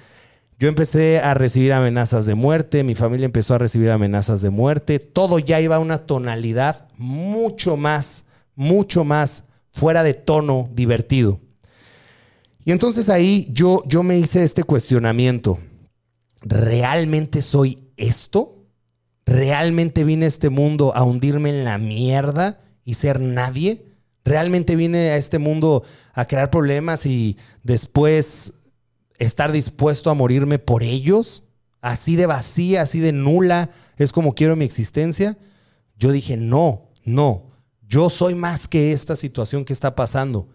yo 0.58 0.68
empecé 0.68 1.18
a 1.18 1.34
recibir 1.34 1.72
amenazas 1.72 2.26
de 2.26 2.34
muerte, 2.34 2.84
mi 2.84 2.94
familia 2.94 3.24
empezó 3.24 3.54
a 3.54 3.58
recibir 3.58 3.90
amenazas 3.90 4.40
de 4.40 4.50
muerte, 4.50 4.98
todo 4.98 5.38
ya 5.38 5.60
iba 5.60 5.76
a 5.76 5.80
una 5.80 6.06
tonalidad 6.06 6.88
mucho 6.96 7.76
más, 7.76 8.24
mucho 8.54 9.04
más 9.04 9.44
fuera 9.72 10.02
de 10.02 10.14
tono 10.14 10.70
divertido. 10.72 11.40
Y 12.64 12.72
entonces 12.72 13.08
ahí 13.08 13.48
yo, 13.52 13.82
yo 13.86 14.02
me 14.02 14.18
hice 14.18 14.44
este 14.44 14.62
cuestionamiento. 14.62 15.58
¿Realmente 16.40 17.42
soy 17.42 17.90
esto? 17.96 18.64
¿Realmente 19.26 20.04
vine 20.04 20.26
a 20.26 20.28
este 20.28 20.50
mundo 20.50 20.94
a 20.94 21.02
hundirme 21.02 21.50
en 21.50 21.64
la 21.64 21.78
mierda 21.78 22.60
y 22.84 22.94
ser 22.94 23.20
nadie? 23.20 23.84
¿Realmente 24.24 24.76
vine 24.76 25.10
a 25.10 25.16
este 25.16 25.38
mundo 25.38 25.82
a 26.14 26.24
crear 26.26 26.50
problemas 26.50 27.04
y 27.04 27.36
después 27.62 28.63
estar 29.18 29.52
dispuesto 29.52 30.10
a 30.10 30.14
morirme 30.14 30.58
por 30.58 30.82
ellos? 30.82 31.44
Así 31.80 32.16
de 32.16 32.26
vacía, 32.26 32.82
así 32.82 33.00
de 33.00 33.12
nula 33.12 33.70
es 33.96 34.12
como 34.12 34.34
quiero 34.34 34.56
mi 34.56 34.64
existencia. 34.64 35.36
Yo 35.96 36.12
dije, 36.12 36.36
no, 36.36 36.90
no, 37.04 37.46
yo 37.86 38.10
soy 38.10 38.34
más 38.34 38.66
que 38.68 38.92
esta 38.92 39.16
situación 39.16 39.64
que 39.64 39.72
está 39.72 39.94
pasando. 39.94 40.48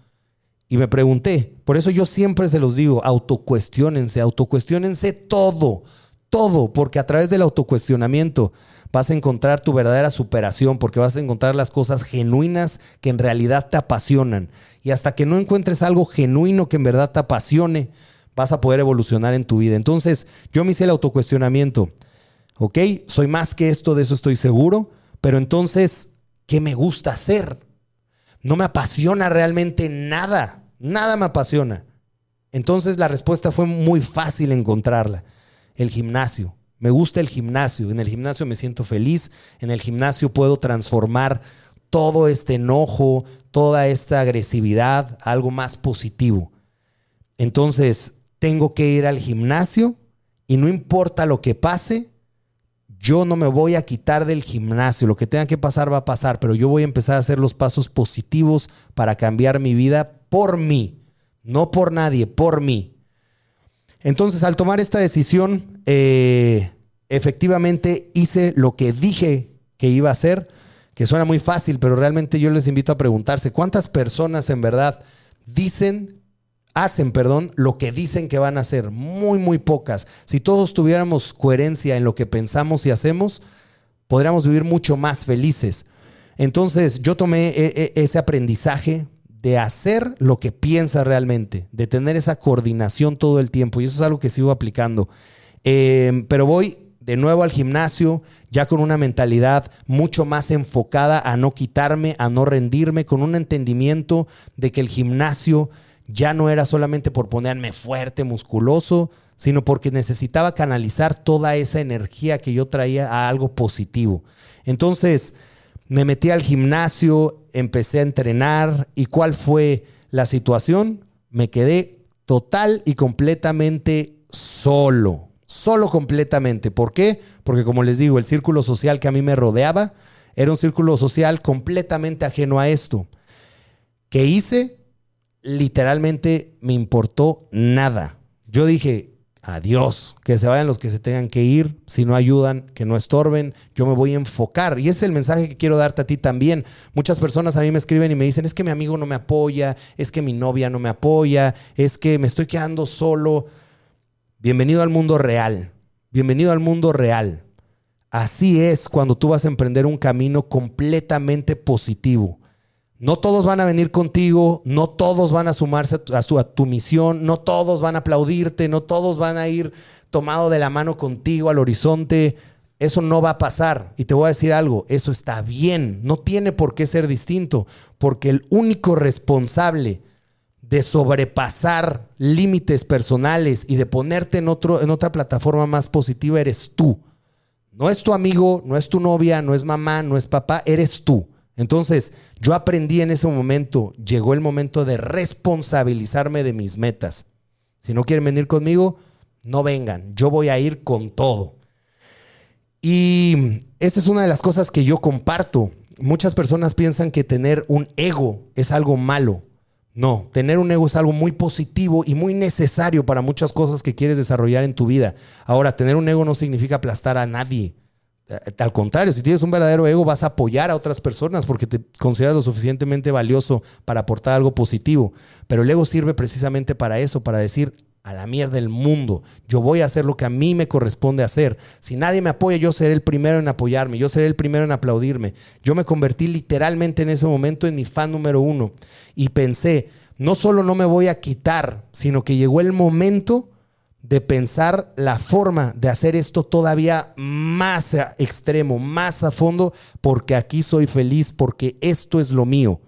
Y 0.67 0.77
me 0.77 0.87
pregunté, 0.87 1.55
por 1.65 1.77
eso 1.77 1.89
yo 1.89 2.05
siempre 2.05 2.49
se 2.49 2.59
los 2.59 2.75
digo, 2.75 3.03
autocuestionense, 3.03 4.21
autocuestionense 4.21 5.13
todo, 5.13 5.83
todo, 6.29 6.73
porque 6.73 6.99
a 6.99 7.07
través 7.07 7.29
del 7.29 7.41
autocuestionamiento 7.41 8.53
vas 8.91 9.09
a 9.09 9.13
encontrar 9.13 9.61
tu 9.61 9.73
verdadera 9.73 10.11
superación, 10.11 10.77
porque 10.77 10.99
vas 10.99 11.15
a 11.15 11.19
encontrar 11.19 11.55
las 11.55 11.71
cosas 11.71 12.03
genuinas 12.03 12.79
que 13.01 13.09
en 13.09 13.17
realidad 13.17 13.67
te 13.69 13.77
apasionan. 13.77 14.49
Y 14.83 14.91
hasta 14.91 15.13
que 15.13 15.25
no 15.25 15.39
encuentres 15.39 15.81
algo 15.81 16.05
genuino 16.05 16.69
que 16.69 16.75
en 16.75 16.83
verdad 16.83 17.11
te 17.11 17.19
apasione, 17.19 17.89
vas 18.39 18.53
a 18.53 18.61
poder 18.61 18.79
evolucionar 18.79 19.33
en 19.33 19.43
tu 19.43 19.57
vida. 19.57 19.75
Entonces, 19.75 20.25
yo 20.53 20.63
me 20.63 20.71
hice 20.71 20.85
el 20.85 20.91
autocuestionamiento. 20.91 21.91
Ok, 22.57 22.77
soy 23.05 23.27
más 23.27 23.53
que 23.53 23.69
esto, 23.69 23.95
de 23.95 24.03
eso 24.03 24.13
estoy 24.13 24.37
seguro, 24.37 24.91
pero 25.19 25.37
entonces, 25.37 26.13
¿qué 26.45 26.61
me 26.61 26.73
gusta 26.73 27.11
hacer? 27.11 27.59
No 28.41 28.55
me 28.55 28.63
apasiona 28.63 29.27
realmente 29.27 29.89
nada, 29.89 30.63
nada 30.79 31.17
me 31.17 31.25
apasiona. 31.25 31.83
Entonces 32.53 32.97
la 32.97 33.09
respuesta 33.09 33.51
fue 33.51 33.65
muy 33.65 33.99
fácil 33.99 34.53
encontrarla 34.53 35.25
el 35.75 35.89
gimnasio. 35.89 36.55
Me 36.77 36.91
gusta 36.91 37.19
el 37.19 37.27
gimnasio. 37.27 37.91
En 37.91 37.99
el 37.99 38.07
gimnasio 38.07 38.45
me 38.45 38.55
siento 38.55 38.85
feliz. 38.85 39.31
En 39.59 39.69
el 39.69 39.81
gimnasio 39.81 40.33
puedo 40.33 40.55
transformar 40.55 41.41
todo 41.89 42.29
este 42.29 42.53
enojo, 42.53 43.25
toda 43.51 43.87
esta 43.87 44.21
agresividad 44.21 45.17
a 45.21 45.31
algo 45.31 45.51
más 45.51 45.75
positivo. 45.75 46.53
Entonces, 47.39 48.13
tengo 48.39 48.73
que 48.73 48.87
ir 48.87 49.05
al 49.05 49.19
gimnasio 49.19 49.95
y 50.47 50.57
no 50.57 50.67
importa 50.67 51.25
lo 51.25 51.41
que 51.41 51.55
pase, 51.55 52.09
yo 52.99 53.23
no 53.23 53.35
me 53.35 53.47
voy 53.47 53.75
a 53.75 53.83
quitar 53.83 54.25
del 54.25 54.43
gimnasio. 54.43 55.07
Lo 55.07 55.15
que 55.15 55.27
tenga 55.27 55.45
que 55.45 55.57
pasar 55.57 55.91
va 55.91 55.97
a 55.97 56.05
pasar, 56.05 56.39
pero 56.39 56.55
yo 56.55 56.67
voy 56.67 56.81
a 56.81 56.85
empezar 56.85 57.15
a 57.15 57.19
hacer 57.19 57.39
los 57.39 57.53
pasos 57.53 57.87
positivos 57.89 58.69
para 58.93 59.15
cambiar 59.15 59.59
mi 59.59 59.73
vida 59.73 60.19
por 60.29 60.57
mí, 60.57 61.01
no 61.43 61.71
por 61.71 61.91
nadie, 61.91 62.27
por 62.27 62.61
mí. 62.61 62.95
Entonces, 64.01 64.43
al 64.43 64.55
tomar 64.55 64.79
esta 64.79 64.99
decisión, 64.99 65.81
eh, 65.85 66.71
efectivamente 67.09 68.11
hice 68.13 68.53
lo 68.55 68.75
que 68.75 68.93
dije 68.93 69.51
que 69.77 69.89
iba 69.89 70.09
a 70.09 70.13
hacer, 70.13 70.47
que 70.93 71.05
suena 71.05 71.25
muy 71.25 71.39
fácil, 71.39 71.79
pero 71.79 71.95
realmente 71.95 72.39
yo 72.39 72.49
les 72.49 72.67
invito 72.67 72.91
a 72.91 72.97
preguntarse, 72.97 73.51
¿cuántas 73.51 73.87
personas 73.87 74.49
en 74.49 74.61
verdad 74.61 75.01
dicen, 75.45 76.18
hacen, 76.83 77.11
perdón, 77.11 77.51
lo 77.55 77.77
que 77.77 77.91
dicen 77.91 78.27
que 78.27 78.39
van 78.39 78.57
a 78.57 78.61
hacer? 78.61 78.91
Muy, 78.91 79.39
muy 79.39 79.57
pocas. 79.57 80.07
Si 80.25 80.39
todos 80.39 80.73
tuviéramos 80.73 81.33
coherencia 81.33 81.97
en 81.97 82.03
lo 82.03 82.15
que 82.15 82.25
pensamos 82.25 82.85
y 82.85 82.91
hacemos, 82.91 83.41
podríamos 84.07 84.45
vivir 84.45 84.63
mucho 84.63 84.97
más 84.97 85.25
felices. 85.25 85.85
Entonces, 86.37 87.01
yo 87.01 87.15
tomé 87.15 87.49
e, 87.49 87.93
e, 87.95 88.01
ese 88.01 88.17
aprendizaje, 88.17 89.07
de 89.41 89.57
hacer 89.57 90.15
lo 90.19 90.39
que 90.39 90.51
piensa 90.51 91.03
realmente, 91.03 91.67
de 91.71 91.87
tener 91.87 92.15
esa 92.15 92.37
coordinación 92.37 93.17
todo 93.17 93.39
el 93.39 93.51
tiempo. 93.51 93.79
Y 93.79 93.85
eso 93.85 93.95
es 93.95 94.01
algo 94.01 94.19
que 94.19 94.29
sigo 94.29 94.51
aplicando. 94.51 95.07
Eh, 95.63 96.25
pero 96.27 96.45
voy 96.45 96.77
de 96.99 97.17
nuevo 97.17 97.43
al 97.43 97.51
gimnasio, 97.51 98.21
ya 98.51 98.67
con 98.67 98.81
una 98.81 98.97
mentalidad 98.97 99.71
mucho 99.87 100.25
más 100.25 100.51
enfocada 100.51 101.19
a 101.19 101.37
no 101.37 101.51
quitarme, 101.51 102.15
a 102.19 102.29
no 102.29 102.45
rendirme, 102.45 103.05
con 103.05 103.21
un 103.21 103.35
entendimiento 103.35 104.27
de 104.57 104.71
que 104.71 104.81
el 104.81 104.89
gimnasio 104.89 105.69
ya 106.11 106.33
no 106.33 106.49
era 106.49 106.65
solamente 106.65 107.11
por 107.11 107.29
ponerme 107.29 107.71
fuerte, 107.71 108.23
musculoso, 108.23 109.11
sino 109.35 109.63
porque 109.63 109.91
necesitaba 109.91 110.55
canalizar 110.55 111.13
toda 111.13 111.55
esa 111.55 111.79
energía 111.79 112.39
que 112.39 112.51
yo 112.51 112.67
traía 112.67 113.09
a 113.09 113.29
algo 113.29 113.53
positivo. 113.53 114.23
Entonces, 114.65 115.35
me 115.87 116.05
metí 116.05 116.31
al 116.31 116.41
gimnasio, 116.41 117.45
empecé 117.53 117.99
a 117.99 118.03
entrenar 118.03 118.87
y 118.95 119.05
¿cuál 119.05 119.33
fue 119.33 119.85
la 120.09 120.25
situación? 120.25 121.05
Me 121.29 121.49
quedé 121.49 121.99
total 122.25 122.81
y 122.85 122.95
completamente 122.95 124.17
solo, 124.31 125.29
solo 125.45 125.89
completamente. 125.89 126.71
¿Por 126.71 126.91
qué? 126.91 127.21
Porque 127.43 127.63
como 127.63 127.83
les 127.83 127.97
digo, 127.97 128.19
el 128.19 128.25
círculo 128.25 128.63
social 128.63 128.99
que 128.99 129.07
a 129.07 129.11
mí 129.11 129.21
me 129.21 129.35
rodeaba 129.35 129.93
era 130.35 130.51
un 130.51 130.57
círculo 130.57 130.97
social 130.97 131.41
completamente 131.41 132.25
ajeno 132.25 132.59
a 132.59 132.67
esto. 132.67 133.07
¿Qué 134.09 134.25
hice? 134.25 134.78
Literalmente 135.41 136.57
me 136.61 136.73
importó 136.73 137.47
nada. 137.51 138.17
Yo 138.45 138.65
dije, 138.65 139.13
adiós, 139.41 140.17
que 140.23 140.37
se 140.37 140.47
vayan 140.47 140.67
los 140.67 140.79
que 140.79 140.89
se 140.89 140.99
tengan 140.99 141.27
que 141.27 141.43
ir, 141.43 141.79
si 141.87 142.03
no 142.03 142.15
ayudan, 142.15 142.65
que 142.73 142.85
no 142.85 142.97
estorben, 142.97 143.53
yo 143.73 143.85
me 143.85 143.93
voy 143.93 144.13
a 144.13 144.17
enfocar. 144.17 144.79
Y 144.79 144.89
ese 144.89 144.97
es 144.99 145.03
el 145.03 145.11
mensaje 145.11 145.47
que 145.47 145.57
quiero 145.57 145.77
darte 145.77 146.01
a 146.01 146.07
ti 146.07 146.17
también. 146.17 146.65
Muchas 146.93 147.19
personas 147.19 147.55
a 147.55 147.61
mí 147.61 147.71
me 147.71 147.77
escriben 147.77 148.11
y 148.11 148.15
me 148.15 148.25
dicen, 148.25 148.45
es 148.45 148.53
que 148.53 148.63
mi 148.63 148.71
amigo 148.71 148.97
no 148.97 149.05
me 149.05 149.15
apoya, 149.15 149.77
es 149.97 150.11
que 150.11 150.21
mi 150.21 150.33
novia 150.33 150.69
no 150.69 150.79
me 150.79 150.89
apoya, 150.89 151.55
es 151.75 151.97
que 151.97 152.19
me 152.19 152.27
estoy 152.27 152.45
quedando 152.45 152.85
solo. 152.85 153.45
Bienvenido 154.39 154.81
al 154.81 154.89
mundo 154.89 155.17
real. 155.17 155.71
Bienvenido 156.11 156.51
al 156.51 156.59
mundo 156.59 156.91
real. 156.91 157.43
Así 158.11 158.59
es 158.59 158.89
cuando 158.89 159.15
tú 159.15 159.29
vas 159.29 159.45
a 159.45 159.49
emprender 159.49 159.85
un 159.85 159.97
camino 159.97 160.49
completamente 160.49 161.55
positivo. 161.55 162.38
No 162.99 163.17
todos 163.17 163.45
van 163.45 163.61
a 163.61 163.65
venir 163.65 163.91
contigo, 163.91 164.61
no 164.65 164.89
todos 164.89 165.31
van 165.31 165.47
a 165.47 165.53
sumarse 165.53 165.95
a 165.95 166.21
tu, 166.21 166.37
a 166.37 166.43
tu, 166.43 166.65
misión, 166.65 167.23
no 167.23 167.39
todos 167.39 167.79
van 167.79 167.95
a 167.95 167.99
aplaudirte, 167.99 168.67
no 168.67 168.83
todos 168.83 169.17
van 169.17 169.37
a 169.37 169.47
ir 169.47 169.71
tomado 170.09 170.49
de 170.49 170.59
la 170.59 170.69
mano 170.69 170.97
contigo 170.97 171.49
al 171.49 171.59
horizonte. 171.59 172.35
Eso 172.77 173.01
no 173.01 173.21
va 173.21 173.31
a 173.31 173.37
pasar. 173.37 173.93
Y 173.95 174.03
te 174.03 174.13
voy 174.13 174.25
a 174.25 174.29
decir 174.29 174.51
algo, 174.51 174.85
eso 174.89 175.11
está 175.11 175.41
bien, 175.41 176.01
no 176.03 176.17
tiene 176.17 176.51
por 176.51 176.75
qué 176.75 176.85
ser 176.85 177.07
distinto, 177.07 177.67
porque 177.97 178.29
el 178.29 178.45
único 178.49 178.95
responsable 178.95 180.01
de 180.61 180.83
sobrepasar 180.83 182.09
límites 182.17 182.83
personales 182.83 183.65
y 183.69 183.77
de 183.77 183.85
ponerte 183.85 184.39
en, 184.39 184.49
otro, 184.49 184.81
en 184.81 184.89
otra 184.89 185.13
plataforma 185.13 185.65
más 185.67 185.87
positiva 185.87 186.41
eres 186.41 186.73
tú. 186.75 186.99
No 187.71 187.89
es 187.89 188.03
tu 188.03 188.11
amigo, 188.11 188.61
no 188.65 188.75
es 188.75 188.89
tu 188.89 188.99
novia, 188.99 189.41
no 189.41 189.55
es 189.55 189.63
mamá, 189.63 190.03
no 190.03 190.17
es 190.17 190.27
papá, 190.27 190.61
eres 190.65 191.01
tú. 191.05 191.25
Entonces, 191.59 192.13
yo 192.39 192.53
aprendí 192.53 193.01
en 193.01 193.11
ese 193.11 193.27
momento, 193.27 193.91
llegó 193.95 194.33
el 194.33 194.39
momento 194.39 194.85
de 194.85 194.95
responsabilizarme 194.95 196.41
de 196.41 196.53
mis 196.53 196.77
metas. 196.77 197.25
Si 197.81 197.93
no 197.93 198.05
quieren 198.05 198.23
venir 198.23 198.47
conmigo, 198.47 198.95
no 199.43 199.61
vengan, 199.61 200.15
yo 200.15 200.29
voy 200.29 200.47
a 200.47 200.57
ir 200.57 200.85
con 200.85 201.09
todo. 201.09 201.57
Y 202.81 203.65
esa 203.79 203.99
es 203.99 204.07
una 204.07 204.21
de 204.21 204.29
las 204.29 204.41
cosas 204.41 204.71
que 204.71 204.85
yo 204.85 204.99
comparto. 204.99 205.71
Muchas 205.99 206.33
personas 206.33 206.75
piensan 206.75 207.11
que 207.11 207.25
tener 207.25 207.65
un 207.67 207.89
ego 207.97 208.39
es 208.55 208.71
algo 208.71 208.95
malo. 208.95 209.43
No, 209.93 210.29
tener 210.31 210.59
un 210.59 210.71
ego 210.71 210.87
es 210.87 210.95
algo 210.95 211.11
muy 211.11 211.33
positivo 211.33 212.05
y 212.07 212.15
muy 212.15 212.35
necesario 212.35 213.05
para 213.05 213.21
muchas 213.21 213.51
cosas 213.51 213.83
que 213.83 213.95
quieres 213.95 214.15
desarrollar 214.15 214.63
en 214.63 214.75
tu 214.75 214.85
vida. 214.85 215.13
Ahora, 215.43 215.75
tener 215.75 215.97
un 215.97 216.07
ego 216.07 216.23
no 216.23 216.35
significa 216.35 216.75
aplastar 216.75 217.17
a 217.17 217.25
nadie. 217.25 217.75
Eh, 218.29 218.37
al 218.59 218.71
contrario, 218.71 219.11
si 219.11 219.21
tienes 219.21 219.41
un 219.41 219.51
verdadero 219.51 219.87
ego, 219.87 220.05
vas 220.05 220.23
a 220.23 220.27
apoyar 220.27 220.69
a 220.69 220.75
otras 220.75 221.01
personas 221.01 221.45
porque 221.45 221.67
te 221.67 221.81
consideras 221.99 222.35
lo 222.35 222.41
suficientemente 222.41 223.11
valioso 223.11 223.63
para 223.85 224.01
aportar 224.01 224.35
algo 224.35 224.53
positivo. 224.53 225.13
Pero 225.47 225.63
el 225.63 225.69
ego 225.69 225.85
sirve 225.85 226.13
precisamente 226.13 226.75
para 226.75 226.99
eso, 226.99 227.23
para 227.23 227.39
decir, 227.39 227.75
a 228.03 228.13
la 228.13 228.27
mierda 228.27 228.55
del 228.55 228.69
mundo. 228.69 229.23
Yo 229.47 229.61
voy 229.61 229.81
a 229.81 229.85
hacer 229.85 230.05
lo 230.05 230.15
que 230.15 230.25
a 230.25 230.29
mí 230.29 230.55
me 230.55 230.67
corresponde 230.67 231.23
hacer. 231.23 231.57
Si 231.79 231.95
nadie 231.95 232.21
me 232.21 232.29
apoya, 232.29 232.57
yo 232.57 232.71
seré 232.71 232.93
el 232.93 233.01
primero 233.01 233.39
en 233.39 233.47
apoyarme, 233.47 233.97
yo 233.97 234.09
seré 234.09 234.25
el 234.25 234.35
primero 234.35 234.63
en 234.63 234.71
aplaudirme. 234.71 235.33
Yo 235.63 235.75
me 235.75 235.83
convertí 235.83 236.27
literalmente 236.27 237.01
en 237.01 237.09
ese 237.09 237.25
momento 237.25 237.67
en 237.67 237.75
mi 237.75 237.85
fan 237.85 238.11
número 238.11 238.41
uno 238.41 238.71
y 239.15 239.29
pensé, 239.29 239.89
no 240.17 240.35
solo 240.35 240.63
no 240.63 240.75
me 240.75 240.85
voy 240.85 241.07
a 241.07 241.19
quitar, 241.19 241.85
sino 241.91 242.23
que 242.23 242.35
llegó 242.35 242.61
el 242.61 242.73
momento 242.73 243.49
de 244.01 244.21
pensar 244.21 244.93
la 244.95 245.19
forma 245.19 245.73
de 245.75 245.89
hacer 245.89 246.15
esto 246.15 246.43
todavía 246.43 247.13
más 247.17 247.93
extremo, 248.17 248.79
más 248.79 249.23
a 249.23 249.31
fondo, 249.31 249.73
porque 250.01 250.35
aquí 250.35 250.63
soy 250.63 250.87
feliz, 250.87 251.31
porque 251.31 251.77
esto 251.81 252.19
es 252.19 252.31
lo 252.31 252.45
mío. 252.45 252.79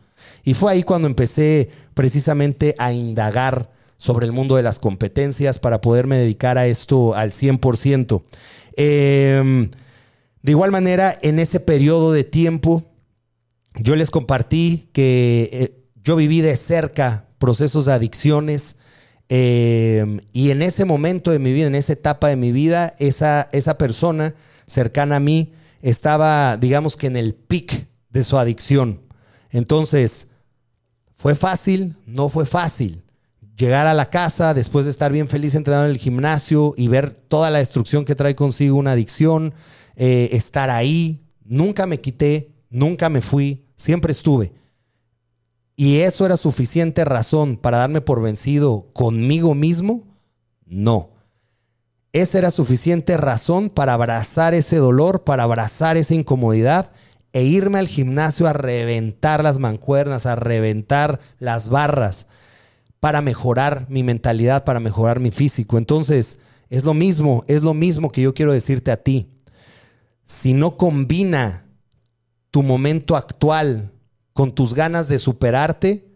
Y 0.43 0.53
fue 0.53 0.71
ahí 0.71 0.83
cuando 0.83 1.07
empecé 1.07 1.69
precisamente 1.93 2.75
a 2.79 2.93
indagar 2.93 3.69
sobre 3.97 4.25
el 4.25 4.31
mundo 4.31 4.55
de 4.55 4.63
las 4.63 4.79
competencias 4.79 5.59
para 5.59 5.81
poderme 5.81 6.17
dedicar 6.17 6.57
a 6.57 6.65
esto 6.65 7.13
al 7.13 7.33
100%. 7.33 8.23
Em, 8.75 9.69
de 10.41 10.51
igual 10.51 10.71
manera, 10.71 11.15
en 11.21 11.37
ese 11.37 11.59
periodo 11.59 12.11
de 12.11 12.23
tiempo, 12.23 12.83
yo 13.75 13.95
les 13.95 14.09
compartí 14.09 14.89
que 14.91 15.49
eh, 15.51 15.83
yo 16.03 16.15
viví 16.15 16.41
de 16.41 16.55
cerca 16.55 17.27
procesos 17.37 17.85
de 17.85 17.93
adicciones 17.93 18.77
em, 19.33 20.19
y 20.33 20.51
en 20.51 20.61
ese 20.61 20.83
momento 20.83 21.31
de 21.31 21.39
mi 21.39 21.53
vida, 21.53 21.67
en 21.67 21.75
esa 21.75 21.93
etapa 21.93 22.27
de 22.27 22.35
mi 22.35 22.51
vida, 22.51 22.95
esa, 22.99 23.49
esa 23.51 23.77
persona 23.77 24.35
cercana 24.65 25.15
a 25.15 25.19
mí 25.19 25.53
estaba, 25.81 26.57
digamos 26.57 26.97
que 26.97 27.07
en 27.07 27.15
el 27.15 27.33
pic 27.33 27.87
de 28.09 28.23
su 28.23 28.37
adicción. 28.37 29.01
Entonces, 29.49 30.27
¿fue 31.15 31.35
fácil? 31.35 31.95
No 32.05 32.29
fue 32.29 32.45
fácil 32.45 33.03
llegar 33.61 33.85
a 33.85 33.93
la 33.93 34.09
casa 34.09 34.55
después 34.55 34.85
de 34.85 34.91
estar 34.91 35.11
bien 35.11 35.27
feliz 35.27 35.53
entrenando 35.53 35.85
en 35.85 35.91
el 35.91 35.97
gimnasio 35.97 36.73
y 36.77 36.87
ver 36.87 37.11
toda 37.11 37.51
la 37.51 37.59
destrucción 37.59 38.05
que 38.05 38.15
trae 38.15 38.35
consigo 38.35 38.75
una 38.75 38.93
adicción, 38.93 39.53
eh, 39.95 40.29
estar 40.31 40.71
ahí. 40.71 41.21
Nunca 41.45 41.85
me 41.85 42.01
quité, 42.01 42.51
nunca 42.71 43.07
me 43.09 43.21
fui, 43.21 43.65
siempre 43.75 44.11
estuve. 44.13 44.51
¿Y 45.75 45.99
eso 45.99 46.25
era 46.25 46.37
suficiente 46.37 47.05
razón 47.05 47.57
para 47.57 47.79
darme 47.79 48.01
por 48.01 48.21
vencido 48.21 48.87
conmigo 48.93 49.55
mismo? 49.55 50.03
No. 50.65 51.09
Esa 52.13 52.39
era 52.39 52.51
suficiente 52.51 53.15
razón 53.17 53.69
para 53.69 53.93
abrazar 53.93 54.53
ese 54.53 54.77
dolor, 54.77 55.23
para 55.23 55.43
abrazar 55.43 55.97
esa 55.97 56.13
incomodidad 56.13 56.91
e 57.33 57.43
irme 57.43 57.79
al 57.79 57.87
gimnasio 57.87 58.47
a 58.47 58.53
reventar 58.53 59.43
las 59.43 59.59
mancuernas, 59.59 60.25
a 60.25 60.35
reventar 60.35 61.19
las 61.39 61.69
barras 61.69 62.27
para 62.99 63.21
mejorar 63.21 63.87
mi 63.89 64.03
mentalidad, 64.03 64.63
para 64.63 64.79
mejorar 64.79 65.19
mi 65.19 65.31
físico. 65.31 65.77
Entonces, 65.77 66.37
es 66.69 66.83
lo 66.83 66.93
mismo, 66.93 67.43
es 67.47 67.63
lo 67.63 67.73
mismo 67.73 68.11
que 68.11 68.21
yo 68.21 68.33
quiero 68.33 68.53
decirte 68.53 68.91
a 68.91 69.01
ti. 69.01 69.29
Si 70.25 70.53
no 70.53 70.77
combina 70.77 71.65
tu 72.51 72.61
momento 72.61 73.15
actual 73.15 73.91
con 74.33 74.53
tus 74.53 74.73
ganas 74.73 75.07
de 75.07 75.19
superarte, 75.19 76.09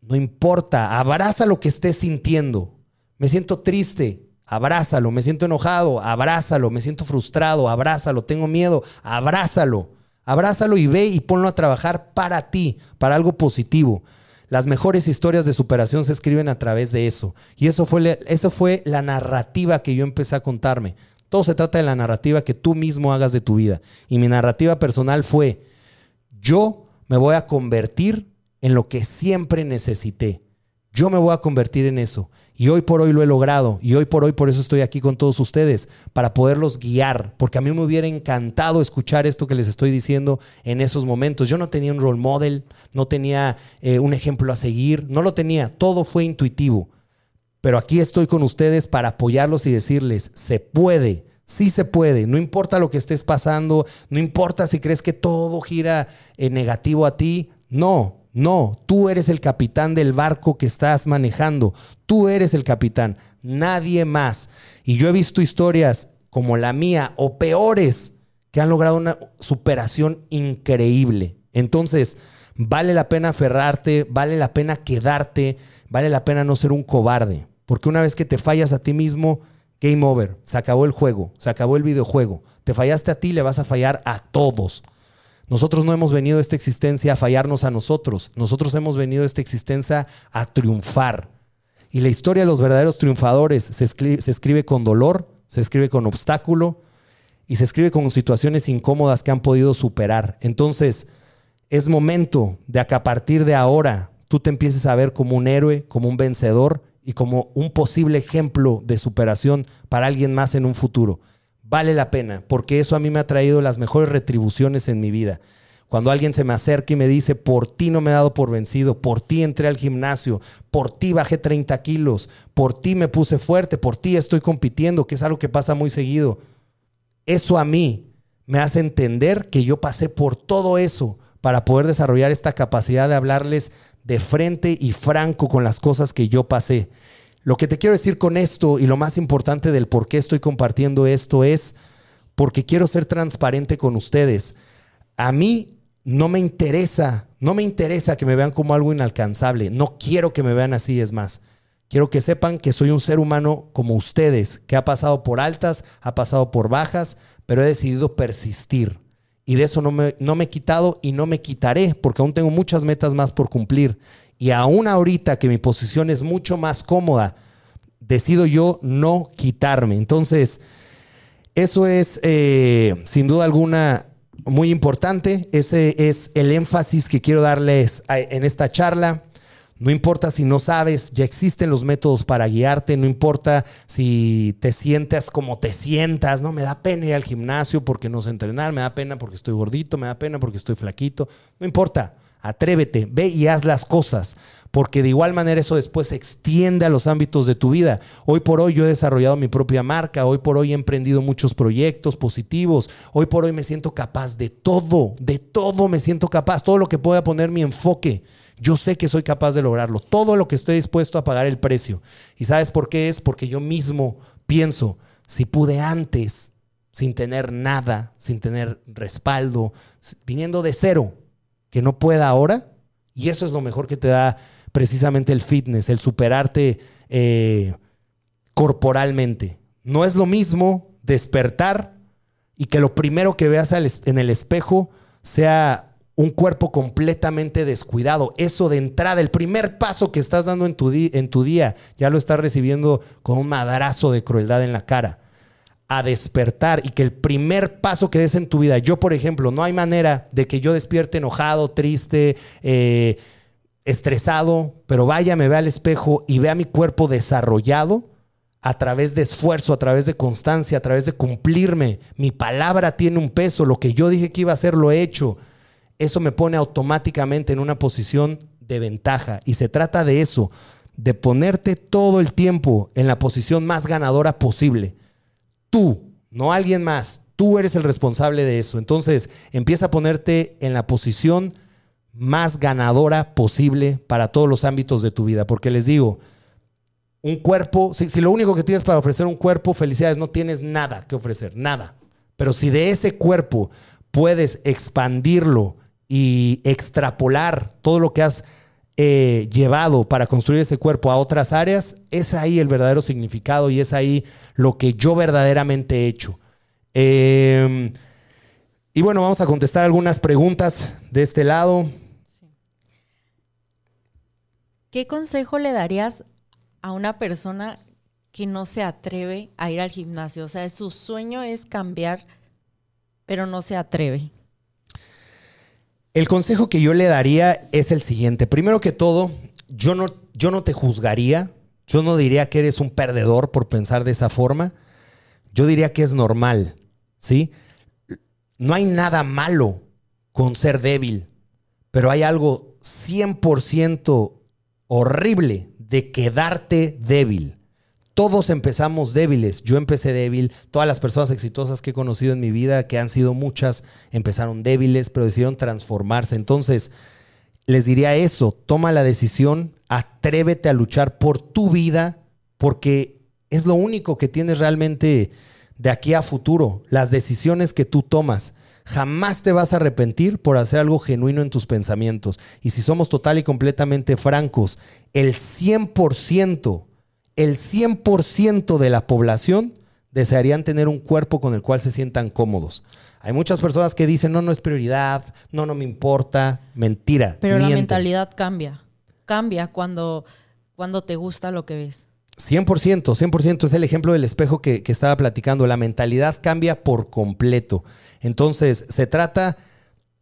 no 0.00 0.16
importa, 0.16 0.98
abraza 0.98 1.44
lo 1.46 1.60
que 1.60 1.68
estés 1.68 1.98
sintiendo. 1.98 2.78
Me 3.18 3.28
siento 3.28 3.60
triste, 3.60 4.28
abrázalo, 4.46 5.10
me 5.10 5.22
siento 5.22 5.44
enojado, 5.44 6.00
abrázalo, 6.00 6.70
me 6.70 6.80
siento 6.80 7.04
frustrado, 7.04 7.68
abrázalo, 7.68 8.24
tengo 8.24 8.46
miedo, 8.46 8.82
abrázalo. 9.02 9.90
Abrázalo 10.24 10.76
y 10.76 10.86
ve 10.86 11.06
y 11.06 11.20
ponlo 11.20 11.48
a 11.48 11.54
trabajar 11.54 12.12
para 12.12 12.50
ti, 12.50 12.76
para 12.98 13.14
algo 13.14 13.38
positivo. 13.38 14.02
Las 14.48 14.66
mejores 14.66 15.08
historias 15.08 15.46
de 15.46 15.54
superación 15.54 16.04
se 16.04 16.12
escriben 16.12 16.50
a 16.50 16.58
través 16.58 16.90
de 16.92 17.06
eso. 17.06 17.34
Y 17.56 17.66
eso 17.66 17.86
fue, 17.86 18.18
eso 18.26 18.50
fue 18.50 18.82
la 18.84 19.00
narrativa 19.00 19.78
que 19.78 19.94
yo 19.94 20.04
empecé 20.04 20.36
a 20.36 20.40
contarme. 20.40 20.96
Todo 21.30 21.44
se 21.44 21.54
trata 21.54 21.78
de 21.78 21.84
la 21.84 21.96
narrativa 21.96 22.42
que 22.42 22.52
tú 22.52 22.74
mismo 22.74 23.14
hagas 23.14 23.32
de 23.32 23.40
tu 23.40 23.54
vida. 23.54 23.80
Y 24.06 24.18
mi 24.18 24.28
narrativa 24.28 24.78
personal 24.78 25.24
fue, 25.24 25.66
yo 26.40 26.84
me 27.08 27.16
voy 27.16 27.34
a 27.34 27.46
convertir 27.46 28.30
en 28.60 28.74
lo 28.74 28.88
que 28.88 29.04
siempre 29.04 29.64
necesité. 29.64 30.42
Yo 30.92 31.10
me 31.10 31.18
voy 31.18 31.32
a 31.32 31.38
convertir 31.38 31.86
en 31.86 31.98
eso. 31.98 32.30
Y 32.56 32.70
hoy 32.70 32.82
por 32.82 33.00
hoy 33.00 33.12
lo 33.12 33.22
he 33.22 33.26
logrado. 33.26 33.78
Y 33.80 33.94
hoy 33.94 34.04
por 34.04 34.24
hoy 34.24 34.32
por 34.32 34.48
eso 34.48 34.60
estoy 34.60 34.80
aquí 34.80 35.00
con 35.00 35.16
todos 35.16 35.38
ustedes, 35.38 35.88
para 36.12 36.34
poderlos 36.34 36.78
guiar. 36.78 37.34
Porque 37.36 37.58
a 37.58 37.60
mí 37.60 37.70
me 37.70 37.82
hubiera 37.82 38.08
encantado 38.08 38.82
escuchar 38.82 39.26
esto 39.26 39.46
que 39.46 39.54
les 39.54 39.68
estoy 39.68 39.92
diciendo 39.92 40.40
en 40.64 40.80
esos 40.80 41.04
momentos. 41.04 41.48
Yo 41.48 41.56
no 41.56 41.68
tenía 41.68 41.92
un 41.92 42.00
role 42.00 42.18
model, 42.18 42.64
no 42.94 43.06
tenía 43.06 43.56
eh, 43.80 44.00
un 44.00 44.12
ejemplo 44.12 44.52
a 44.52 44.56
seguir, 44.56 45.06
no 45.08 45.22
lo 45.22 45.34
tenía. 45.34 45.68
Todo 45.68 46.02
fue 46.02 46.24
intuitivo. 46.24 46.88
Pero 47.60 47.78
aquí 47.78 48.00
estoy 48.00 48.26
con 48.26 48.42
ustedes 48.42 48.88
para 48.88 49.10
apoyarlos 49.10 49.66
y 49.66 49.72
decirles, 49.72 50.32
se 50.34 50.58
puede. 50.58 51.27
Sí 51.48 51.70
se 51.70 51.86
puede, 51.86 52.26
no 52.26 52.36
importa 52.36 52.78
lo 52.78 52.90
que 52.90 52.98
estés 52.98 53.22
pasando, 53.22 53.86
no 54.10 54.18
importa 54.18 54.66
si 54.66 54.80
crees 54.80 55.00
que 55.00 55.14
todo 55.14 55.62
gira 55.62 56.06
en 56.36 56.52
negativo 56.52 57.06
a 57.06 57.16
ti, 57.16 57.48
no, 57.70 58.16
No, 58.34 58.82
tú 58.84 59.08
eres 59.08 59.30
el 59.30 59.40
capitán 59.40 59.94
del 59.94 60.12
barco 60.12 60.58
que 60.58 60.66
estás 60.66 61.06
manejando. 61.06 61.72
Tú 62.04 62.28
eres 62.28 62.52
el 62.52 62.64
capitán, 62.64 63.16
nadie 63.42 64.04
más. 64.04 64.50
Y 64.84 64.98
yo 64.98 65.08
he 65.08 65.12
visto 65.12 65.40
historias 65.40 66.10
como 66.28 66.58
la 66.58 66.74
mía 66.74 67.14
o 67.16 67.38
peores 67.38 68.12
que 68.50 68.60
han 68.60 68.68
logrado 68.68 68.98
una 68.98 69.18
superación 69.40 70.26
increíble. 70.28 71.38
Entonces, 71.54 72.18
vale 72.54 72.92
la 72.92 73.08
pena 73.08 73.30
aferrarte, 73.30 74.06
vale 74.08 74.36
la 74.36 74.52
pena 74.52 74.76
quedarte, 74.76 75.56
vale 75.88 76.10
la 76.10 76.26
pena 76.26 76.44
no 76.44 76.54
ser 76.56 76.72
un 76.72 76.82
cobarde. 76.82 77.46
Porque 77.64 77.88
una 77.88 78.02
vez 78.02 78.14
que 78.14 78.26
te 78.26 78.38
fallas 78.38 78.72
a 78.72 78.78
ti 78.78 78.92
mismo, 78.92 79.40
game 79.80 80.04
over, 80.04 80.36
se 80.44 80.58
acabó 80.58 80.84
el 80.84 80.90
juego, 80.90 81.32
se 81.38 81.50
acabó 81.50 81.76
el 81.76 81.82
videojuego. 81.82 82.42
Te 82.64 82.74
fallaste 82.74 83.10
a 83.10 83.20
ti, 83.20 83.32
le 83.32 83.42
vas 83.42 83.58
a 83.58 83.64
fallar 83.64 84.02
a 84.04 84.18
todos. 84.18 84.82
Nosotros 85.48 85.84
no 85.84 85.92
hemos 85.92 86.12
venido 86.12 86.38
a 86.38 86.40
esta 86.40 86.56
existencia 86.56 87.14
a 87.14 87.16
fallarnos 87.16 87.64
a 87.64 87.70
nosotros. 87.70 88.30
Nosotros 88.34 88.74
hemos 88.74 88.96
venido 88.96 89.22
a 89.22 89.26
esta 89.26 89.40
existencia 89.40 90.06
a 90.30 90.46
triunfar. 90.46 91.30
Y 91.90 92.00
la 92.00 92.08
historia 92.08 92.42
de 92.42 92.46
los 92.46 92.60
verdaderos 92.60 92.98
triunfadores 92.98 93.64
se 93.64 93.84
escribe, 93.84 94.20
se 94.20 94.30
escribe 94.30 94.64
con 94.64 94.84
dolor, 94.84 95.28
se 95.46 95.62
escribe 95.62 95.88
con 95.88 96.06
obstáculo 96.06 96.82
y 97.46 97.56
se 97.56 97.64
escribe 97.64 97.90
con 97.90 98.10
situaciones 98.10 98.68
incómodas 98.68 99.22
que 99.22 99.30
han 99.30 99.40
podido 99.40 99.72
superar. 99.72 100.36
Entonces, 100.42 101.06
es 101.70 101.88
momento 101.88 102.58
de 102.66 102.86
que 102.86 102.94
a 102.94 103.02
partir 103.02 103.46
de 103.46 103.54
ahora 103.54 104.10
tú 104.28 104.40
te 104.40 104.50
empieces 104.50 104.84
a 104.84 104.94
ver 104.94 105.14
como 105.14 105.36
un 105.36 105.46
héroe, 105.46 105.84
como 105.88 106.10
un 106.10 106.18
vencedor 106.18 106.82
y 107.08 107.14
como 107.14 107.50
un 107.54 107.70
posible 107.70 108.18
ejemplo 108.18 108.82
de 108.84 108.98
superación 108.98 109.66
para 109.88 110.04
alguien 110.04 110.34
más 110.34 110.54
en 110.54 110.66
un 110.66 110.74
futuro 110.74 111.20
vale 111.62 111.94
la 111.94 112.10
pena, 112.10 112.44
porque 112.46 112.80
eso 112.80 112.96
a 112.96 112.98
mí 112.98 113.08
me 113.08 113.18
ha 113.18 113.26
traído 113.26 113.62
las 113.62 113.78
mejores 113.78 114.10
retribuciones 114.10 114.88
en 114.88 115.00
mi 115.00 115.10
vida. 115.10 115.40
Cuando 115.88 116.10
alguien 116.10 116.34
se 116.34 116.44
me 116.44 116.52
acerca 116.52 116.92
y 116.92 116.96
me 116.96 117.08
dice, 117.08 117.34
por 117.34 117.66
ti 117.66 117.88
no 117.88 118.02
me 118.02 118.10
he 118.10 118.12
dado 118.12 118.34
por 118.34 118.50
vencido, 118.50 119.00
por 119.00 119.22
ti 119.22 119.42
entré 119.42 119.68
al 119.68 119.78
gimnasio, 119.78 120.42
por 120.70 120.90
ti 120.90 121.14
bajé 121.14 121.38
30 121.38 121.80
kilos, 121.80 122.28
por 122.52 122.78
ti 122.78 122.94
me 122.94 123.08
puse 123.08 123.38
fuerte, 123.38 123.78
por 123.78 123.96
ti 123.96 124.18
estoy 124.18 124.40
compitiendo, 124.42 125.06
que 125.06 125.14
es 125.14 125.22
algo 125.22 125.38
que 125.38 125.48
pasa 125.48 125.74
muy 125.74 125.88
seguido. 125.88 126.40
Eso 127.24 127.56
a 127.56 127.64
mí 127.64 128.12
me 128.44 128.58
hace 128.58 128.80
entender 128.80 129.48
que 129.48 129.64
yo 129.64 129.80
pasé 129.80 130.10
por 130.10 130.36
todo 130.36 130.76
eso 130.76 131.18
para 131.40 131.64
poder 131.64 131.86
desarrollar 131.86 132.32
esta 132.32 132.52
capacidad 132.52 133.08
de 133.08 133.14
hablarles 133.14 133.72
de 134.08 134.18
frente 134.18 134.76
y 134.80 134.92
franco 134.92 135.48
con 135.48 135.62
las 135.62 135.80
cosas 135.80 136.14
que 136.14 136.28
yo 136.28 136.48
pasé. 136.48 136.88
Lo 137.42 137.58
que 137.58 137.68
te 137.68 137.76
quiero 137.76 137.92
decir 137.92 138.16
con 138.16 138.38
esto 138.38 138.78
y 138.78 138.86
lo 138.86 138.96
más 138.96 139.18
importante 139.18 139.70
del 139.70 139.86
por 139.86 140.08
qué 140.08 140.16
estoy 140.16 140.40
compartiendo 140.40 141.06
esto 141.06 141.44
es 141.44 141.74
porque 142.34 142.64
quiero 142.64 142.86
ser 142.86 143.04
transparente 143.04 143.76
con 143.76 143.96
ustedes. 143.96 144.54
A 145.18 145.30
mí 145.30 145.78
no 146.04 146.28
me 146.28 146.38
interesa, 146.38 147.28
no 147.38 147.52
me 147.52 147.62
interesa 147.62 148.16
que 148.16 148.24
me 148.24 148.34
vean 148.34 148.50
como 148.50 148.72
algo 148.72 148.94
inalcanzable. 148.94 149.68
No 149.68 149.98
quiero 149.98 150.32
que 150.32 150.42
me 150.42 150.54
vean 150.54 150.72
así, 150.72 151.02
es 151.02 151.12
más. 151.12 151.42
Quiero 151.90 152.08
que 152.08 152.22
sepan 152.22 152.56
que 152.56 152.72
soy 152.72 152.88
un 152.88 153.00
ser 153.00 153.18
humano 153.18 153.68
como 153.74 153.94
ustedes, 153.94 154.62
que 154.66 154.76
ha 154.76 154.86
pasado 154.86 155.22
por 155.22 155.38
altas, 155.38 155.84
ha 156.00 156.14
pasado 156.14 156.50
por 156.50 156.70
bajas, 156.70 157.18
pero 157.44 157.62
he 157.62 157.66
decidido 157.66 158.16
persistir. 158.16 159.00
Y 159.48 159.54
de 159.54 159.62
eso 159.62 159.80
no 159.80 159.90
me, 159.90 160.14
no 160.18 160.34
me 160.34 160.44
he 160.44 160.50
quitado 160.50 160.98
y 161.00 161.12
no 161.12 161.24
me 161.24 161.40
quitaré, 161.40 161.94
porque 161.94 162.20
aún 162.20 162.34
tengo 162.34 162.50
muchas 162.50 162.84
metas 162.84 163.14
más 163.14 163.32
por 163.32 163.48
cumplir. 163.48 163.98
Y 164.38 164.50
aún 164.50 164.86
ahorita 164.86 165.38
que 165.38 165.48
mi 165.48 165.56
posición 165.56 166.10
es 166.10 166.22
mucho 166.22 166.58
más 166.58 166.82
cómoda, 166.82 167.34
decido 167.98 168.44
yo 168.44 168.78
no 168.82 169.30
quitarme. 169.36 169.96
Entonces, 169.96 170.60
eso 171.54 171.86
es 171.86 172.20
eh, 172.22 172.94
sin 173.04 173.26
duda 173.26 173.46
alguna 173.46 174.08
muy 174.44 174.68
importante. 174.68 175.48
Ese 175.50 175.96
es 175.96 176.30
el 176.34 176.52
énfasis 176.52 177.08
que 177.08 177.22
quiero 177.22 177.40
darles 177.40 178.02
en 178.06 178.44
esta 178.44 178.70
charla. 178.70 179.22
No 179.78 179.92
importa 179.92 180.32
si 180.32 180.42
no 180.42 180.58
sabes, 180.58 181.12
ya 181.12 181.24
existen 181.24 181.70
los 181.70 181.84
métodos 181.84 182.24
para 182.24 182.48
guiarte, 182.48 182.96
no 182.96 183.06
importa 183.06 183.64
si 183.86 184.56
te 184.58 184.72
sientas 184.72 185.30
como 185.30 185.60
te 185.60 185.72
sientas, 185.72 186.40
no 186.40 186.52
me 186.52 186.62
da 186.62 186.82
pena 186.82 187.06
ir 187.06 187.14
al 187.14 187.22
gimnasio 187.22 187.84
porque 187.84 188.08
no 188.08 188.20
sé 188.20 188.30
entrenar, 188.30 188.72
me 188.72 188.80
da 188.80 188.96
pena 188.96 189.18
porque 189.18 189.36
estoy 189.36 189.54
gordito, 189.54 189.96
me 189.96 190.08
da 190.08 190.18
pena 190.18 190.40
porque 190.40 190.56
estoy 190.56 190.74
flaquito, 190.74 191.28
no 191.60 191.66
importa. 191.66 192.16
Atrévete, 192.40 193.08
ve 193.10 193.26
y 193.26 193.48
haz 193.48 193.64
las 193.64 193.84
cosas, 193.84 194.36
porque 194.70 195.02
de 195.02 195.08
igual 195.08 195.32
manera 195.32 195.60
eso 195.60 195.74
después 195.74 196.08
se 196.08 196.14
extiende 196.14 196.86
a 196.86 196.88
los 196.88 197.08
ámbitos 197.08 197.46
de 197.46 197.56
tu 197.56 197.70
vida. 197.70 197.98
Hoy 198.26 198.38
por 198.38 198.60
hoy 198.60 198.74
yo 198.74 198.84
he 198.84 198.88
desarrollado 198.88 199.34
mi 199.34 199.48
propia 199.48 199.82
marca, 199.82 200.24
hoy 200.24 200.38
por 200.38 200.56
hoy 200.56 200.70
he 200.70 200.74
emprendido 200.74 201.20
muchos 201.20 201.54
proyectos 201.54 202.16
positivos, 202.16 202.90
hoy 203.12 203.26
por 203.26 203.44
hoy 203.44 203.50
me 203.50 203.64
siento 203.64 203.92
capaz 203.92 204.36
de 204.36 204.50
todo, 204.50 205.14
de 205.20 205.40
todo 205.40 205.88
me 205.88 205.98
siento 205.98 206.28
capaz, 206.28 206.62
todo 206.62 206.78
lo 206.78 206.88
que 206.88 206.98
pueda 206.98 207.24
poner 207.24 207.50
mi 207.50 207.62
enfoque. 207.62 208.22
Yo 208.60 208.76
sé 208.76 208.96
que 208.96 209.08
soy 209.08 209.22
capaz 209.22 209.52
de 209.52 209.62
lograrlo, 209.62 210.00
todo 210.00 210.36
lo 210.36 210.48
que 210.48 210.56
estoy 210.56 210.76
dispuesto 210.76 211.18
a 211.18 211.24
pagar 211.24 211.46
el 211.46 211.58
precio. 211.58 212.02
¿Y 212.36 212.44
sabes 212.44 212.70
por 212.70 212.88
qué 212.88 213.08
es? 213.08 213.20
Porque 213.20 213.48
yo 213.48 213.60
mismo 213.60 214.18
pienso, 214.46 214.98
si 215.26 215.44
pude 215.44 215.80
antes, 215.80 216.52
sin 216.92 217.14
tener 217.14 217.52
nada, 217.52 218.14
sin 218.18 218.40
tener 218.40 218.80
respaldo, 218.86 219.72
viniendo 220.26 220.62
de 220.62 220.72
cero, 220.72 221.14
que 221.70 221.82
no 221.82 221.98
pueda 221.98 222.28
ahora. 222.28 222.72
Y 223.14 223.28
eso 223.28 223.46
es 223.46 223.52
lo 223.52 223.60
mejor 223.60 223.86
que 223.86 223.96
te 223.96 224.08
da 224.08 224.36
precisamente 224.72 225.32
el 225.32 225.40
fitness, 225.40 225.88
el 225.88 225.98
superarte 225.98 226.80
eh, 227.08 227.74
corporalmente. 228.54 229.58
No 229.84 230.04
es 230.04 230.14
lo 230.14 230.26
mismo 230.26 230.96
despertar 231.02 231.96
y 232.56 232.66
que 232.66 232.80
lo 232.80 232.94
primero 232.94 233.36
que 233.36 233.48
veas 233.48 233.72
en 233.72 234.18
el 234.18 234.30
espejo 234.30 234.90
sea 235.22 235.87
un 236.18 236.30
cuerpo 236.30 236.72
completamente 236.72 237.64
descuidado. 237.64 238.34
Eso 238.38 238.68
de 238.68 238.76
entrada, 238.76 239.20
el 239.20 239.30
primer 239.30 239.78
paso 239.78 240.10
que 240.10 240.18
estás 240.18 240.46
dando 240.46 240.66
en 240.66 240.74
tu, 240.74 240.90
día, 240.90 241.76
ya 241.96 242.10
lo 242.10 242.18
estás 242.18 242.40
recibiendo 242.40 243.00
con 243.22 243.38
un 243.38 243.48
madrazo 243.48 244.10
de 244.10 244.24
crueldad 244.24 244.64
en 244.64 244.72
la 244.72 244.84
cara 244.84 245.20
a 245.86 246.02
despertar 246.02 246.82
y 246.84 246.88
que 246.88 247.04
el 247.04 247.12
primer 247.12 247.80
paso 247.80 248.10
que 248.10 248.18
des 248.18 248.34
en 248.34 248.48
tu 248.48 248.58
vida, 248.58 248.78
yo 248.78 248.98
por 248.98 249.12
ejemplo, 249.12 249.52
no 249.52 249.62
hay 249.62 249.72
manera 249.72 250.28
de 250.32 250.48
que 250.48 250.58
yo 250.58 250.72
despierte 250.72 251.18
enojado, 251.18 251.70
triste, 251.70 252.36
eh, 252.62 253.16
estresado, 253.84 254.74
pero 254.88 255.06
vaya, 255.06 255.36
me 255.36 255.46
vea 255.46 255.58
al 255.58 255.68
espejo 255.68 256.24
y 256.26 256.40
vea 256.40 256.56
mi 256.56 256.64
cuerpo 256.64 257.06
desarrollado 257.06 258.10
a 258.60 258.76
través 258.76 259.14
de 259.14 259.22
esfuerzo, 259.22 259.72
a 259.72 259.78
través 259.78 260.04
de 260.04 260.14
constancia, 260.14 260.78
a 260.78 260.82
través 260.82 261.04
de 261.04 261.12
cumplirme. 261.12 262.00
Mi 262.16 262.32
palabra 262.32 262.96
tiene 262.96 263.18
un 263.18 263.30
peso, 263.30 263.64
lo 263.64 263.78
que 263.78 263.94
yo 263.94 264.08
dije 264.08 264.32
que 264.32 264.40
iba 264.40 264.50
a 264.50 264.54
hacer 264.54 264.74
lo 264.74 264.90
he 264.90 265.00
hecho. 265.00 265.38
Eso 265.98 266.20
me 266.20 266.32
pone 266.32 266.56
automáticamente 266.56 267.52
en 267.52 267.58
una 267.58 267.78
posición 267.78 268.38
de 268.60 268.78
ventaja 268.78 269.40
y 269.44 269.54
se 269.54 269.68
trata 269.68 270.04
de 270.04 270.20
eso, 270.20 270.50
de 270.96 271.14
ponerte 271.14 271.76
todo 271.76 272.20
el 272.20 272.32
tiempo 272.32 272.90
en 272.94 273.06
la 273.06 273.18
posición 273.18 273.66
más 273.66 273.86
ganadora 273.86 274.38
posible 274.38 274.96
tú, 275.70 276.12
no 276.30 276.52
alguien 276.52 276.84
más. 276.84 277.22
Tú 277.36 277.58
eres 277.58 277.74
el 277.76 277.82
responsable 277.84 278.44
de 278.44 278.58
eso. 278.58 278.78
Entonces, 278.78 279.30
empieza 279.52 279.86
a 279.86 279.90
ponerte 279.90 280.56
en 280.60 280.72
la 280.72 280.86
posición 280.86 281.54
más 282.12 282.58
ganadora 282.58 283.34
posible 283.34 283.98
para 284.06 284.28
todos 284.28 284.48
los 284.48 284.64
ámbitos 284.64 285.02
de 285.02 285.12
tu 285.12 285.24
vida. 285.24 285.46
Porque 285.46 285.70
les 285.70 285.84
digo, 285.86 286.18
un 287.22 287.36
cuerpo, 287.36 287.94
si, 287.94 288.20
lo 288.20 288.30
único 288.30 288.54
que 288.54 288.64
tienes 288.64 288.82
para 288.82 288.98
ofrecer 288.98 289.26
un 289.26 289.36
cuerpo, 289.36 289.72
felicidades, 289.72 290.18
no 290.18 290.30
tienes 290.30 290.60
nada 290.60 291.02
que 291.02 291.14
ofrecer, 291.14 291.56
nada. 291.56 291.94
Pero 292.36 292.52
si 292.52 292.70
de 292.70 292.90
ese 292.90 293.16
cuerpo 293.16 293.70
puedes 294.10 294.60
expandirlo 294.64 295.76
y 296.08 296.62
extrapolar 296.64 297.74
todo 297.82 298.00
lo 298.00 298.14
que 298.14 298.22
has 298.22 298.42
eh, 298.96 299.48
llevado 299.52 300.08
para 300.08 300.26
construir 300.26 300.62
ese 300.62 300.78
cuerpo 300.78 301.12
a 301.12 301.16
otras 301.16 301.52
áreas, 301.52 301.94
es 302.10 302.34
ahí 302.34 302.58
el 302.58 302.66
verdadero 302.66 303.02
significado 303.02 303.70
y 303.70 303.78
es 303.78 303.92
ahí 303.92 304.24
lo 304.54 304.76
que 304.76 304.94
yo 304.94 305.14
verdaderamente 305.14 305.96
he 305.96 306.08
hecho. 306.08 306.40
Em, 306.94 307.92
y 308.92 309.02
bueno, 309.02 309.22
vamos 309.22 309.40
a 309.40 309.46
contestar 309.46 309.84
algunas 309.84 310.18
preguntas 310.18 310.92
de 311.12 311.22
este 311.22 311.44
lado. 311.44 311.88
¿Qué 314.90 315.06
consejo 315.06 315.60
le 315.60 315.70
darías 315.70 316.24
a 316.82 316.90
una 316.90 317.20
persona 317.20 317.78
que 318.32 318.46
no 318.46 318.66
se 318.66 318.82
atreve 318.82 319.50
a 319.58 319.70
ir 319.70 319.80
al 319.80 319.90
gimnasio? 319.90 320.44
O 320.44 320.48
sea, 320.48 320.68
su 320.70 320.90
sueño 320.90 321.44
es 321.44 321.66
cambiar, 321.66 322.26
pero 323.26 323.46
no 323.46 323.62
se 323.62 323.76
atreve. 323.76 324.32
El 326.14 326.28
consejo 326.28 326.68
que 326.68 326.80
yo 326.80 326.94
le 326.94 327.04
daría 327.04 327.68
es 327.72 327.92
el 327.92 328.02
siguiente. 328.02 328.46
Primero 328.46 328.80
que 328.80 328.92
todo, 328.92 329.30
yo 329.68 329.94
no, 329.94 330.06
yo 330.34 330.50
no 330.50 330.62
te 330.62 330.72
juzgaría, 330.72 331.52
yo 331.86 332.02
no 332.02 332.16
diría 332.16 332.48
que 332.48 332.60
eres 332.60 332.80
un 332.80 332.90
perdedor 332.90 333.50
por 333.50 333.68
pensar 333.68 334.04
de 334.04 334.10
esa 334.10 334.28
forma. 334.28 334.74
Yo 335.52 335.66
diría 335.66 335.92
que 335.92 336.02
es 336.02 336.14
normal, 336.14 336.76
¿sí? 337.18 337.52
No 338.58 338.74
hay 338.74 338.84
nada 338.84 339.22
malo 339.22 339.82
con 340.32 340.54
ser 340.54 340.80
débil, 340.80 341.28
pero 341.90 342.10
hay 342.10 342.22
algo 342.22 342.76
100% 342.82 344.40
horrible 344.86 345.70
de 345.78 346.10
quedarte 346.10 346.98
débil. 347.00 347.57
Todos 348.18 348.50
empezamos 348.50 349.14
débiles. 349.14 349.62
Yo 349.62 349.76
empecé 349.76 350.12
débil. 350.12 350.50
Todas 350.72 350.88
las 350.88 350.98
personas 350.98 351.30
exitosas 351.30 351.80
que 351.80 351.90
he 351.90 351.92
conocido 351.92 352.32
en 352.32 352.40
mi 352.40 352.50
vida, 352.50 352.88
que 352.88 352.98
han 352.98 353.08
sido 353.08 353.32
muchas, 353.32 353.84
empezaron 354.10 354.64
débiles, 354.64 355.08
pero 355.08 355.24
decidieron 355.24 355.56
transformarse. 355.56 356.34
Entonces, 356.34 356.90
les 357.66 357.84
diría 357.84 358.16
eso, 358.16 358.50
toma 358.50 358.90
la 358.90 359.04
decisión, 359.04 359.72
atrévete 359.88 360.68
a 360.68 360.72
luchar 360.72 361.18
por 361.18 361.38
tu 361.38 361.70
vida, 361.70 362.18
porque 362.56 363.20
es 363.50 363.66
lo 363.66 363.74
único 363.74 364.18
que 364.18 364.26
tienes 364.26 364.58
realmente 364.58 365.30
de 365.76 365.90
aquí 365.90 366.14
a 366.14 366.22
futuro, 366.22 366.82
las 366.88 367.12
decisiones 367.12 367.72
que 367.72 367.84
tú 367.84 368.02
tomas. 368.02 368.54
Jamás 368.84 369.42
te 369.42 369.52
vas 369.52 369.72
a 369.72 369.76
arrepentir 369.76 370.42
por 370.42 370.56
hacer 370.56 370.80
algo 370.80 370.98
genuino 370.98 371.40
en 371.40 371.50
tus 371.50 371.66
pensamientos. 371.66 372.40
Y 372.62 372.70
si 372.70 372.82
somos 372.82 373.10
total 373.10 373.38
y 373.38 373.44
completamente 373.44 374.16
francos, 374.16 374.76
el 375.12 375.34
100%, 375.34 376.87
el 377.38 377.54
100% 377.56 378.78
de 378.78 378.90
la 378.90 379.06
población 379.06 379.72
desearían 380.10 380.64
tener 380.64 380.88
un 380.88 380.98
cuerpo 380.98 381.40
con 381.40 381.54
el 381.54 381.62
cual 381.62 381.80
se 381.80 381.92
sientan 381.92 382.30
cómodos. 382.30 382.82
Hay 383.20 383.32
muchas 383.32 383.60
personas 383.60 383.94
que 383.94 384.08
dicen, 384.08 384.32
no, 384.32 384.42
no 384.42 384.50
es 384.50 384.60
prioridad, 384.60 385.24
no, 385.52 385.64
no 385.64 385.76
me 385.76 385.84
importa, 385.84 386.60
mentira. 386.74 387.36
Pero 387.40 387.60
la 387.60 387.68
mentalidad 387.68 388.30
cambia, 388.34 388.82
cambia 389.24 389.68
cuando, 389.68 390.24
cuando 390.74 391.02
te 391.02 391.14
gusta 391.14 391.52
lo 391.52 391.64
que 391.64 391.76
ves. 391.76 392.08
100%, 392.38 393.02
100% 393.04 393.64
es 393.64 393.72
el 393.72 393.84
ejemplo 393.84 394.12
del 394.12 394.24
espejo 394.24 394.60
que, 394.60 394.82
que, 394.82 394.90
estaba 394.90 395.16
platicando. 395.16 395.68
La 395.68 395.76
mentalidad 395.76 396.38
cambia 396.40 396.82
por 396.82 397.08
completo. 397.08 397.84
Entonces, 398.20 398.84
se 398.88 399.06
trata 399.06 399.56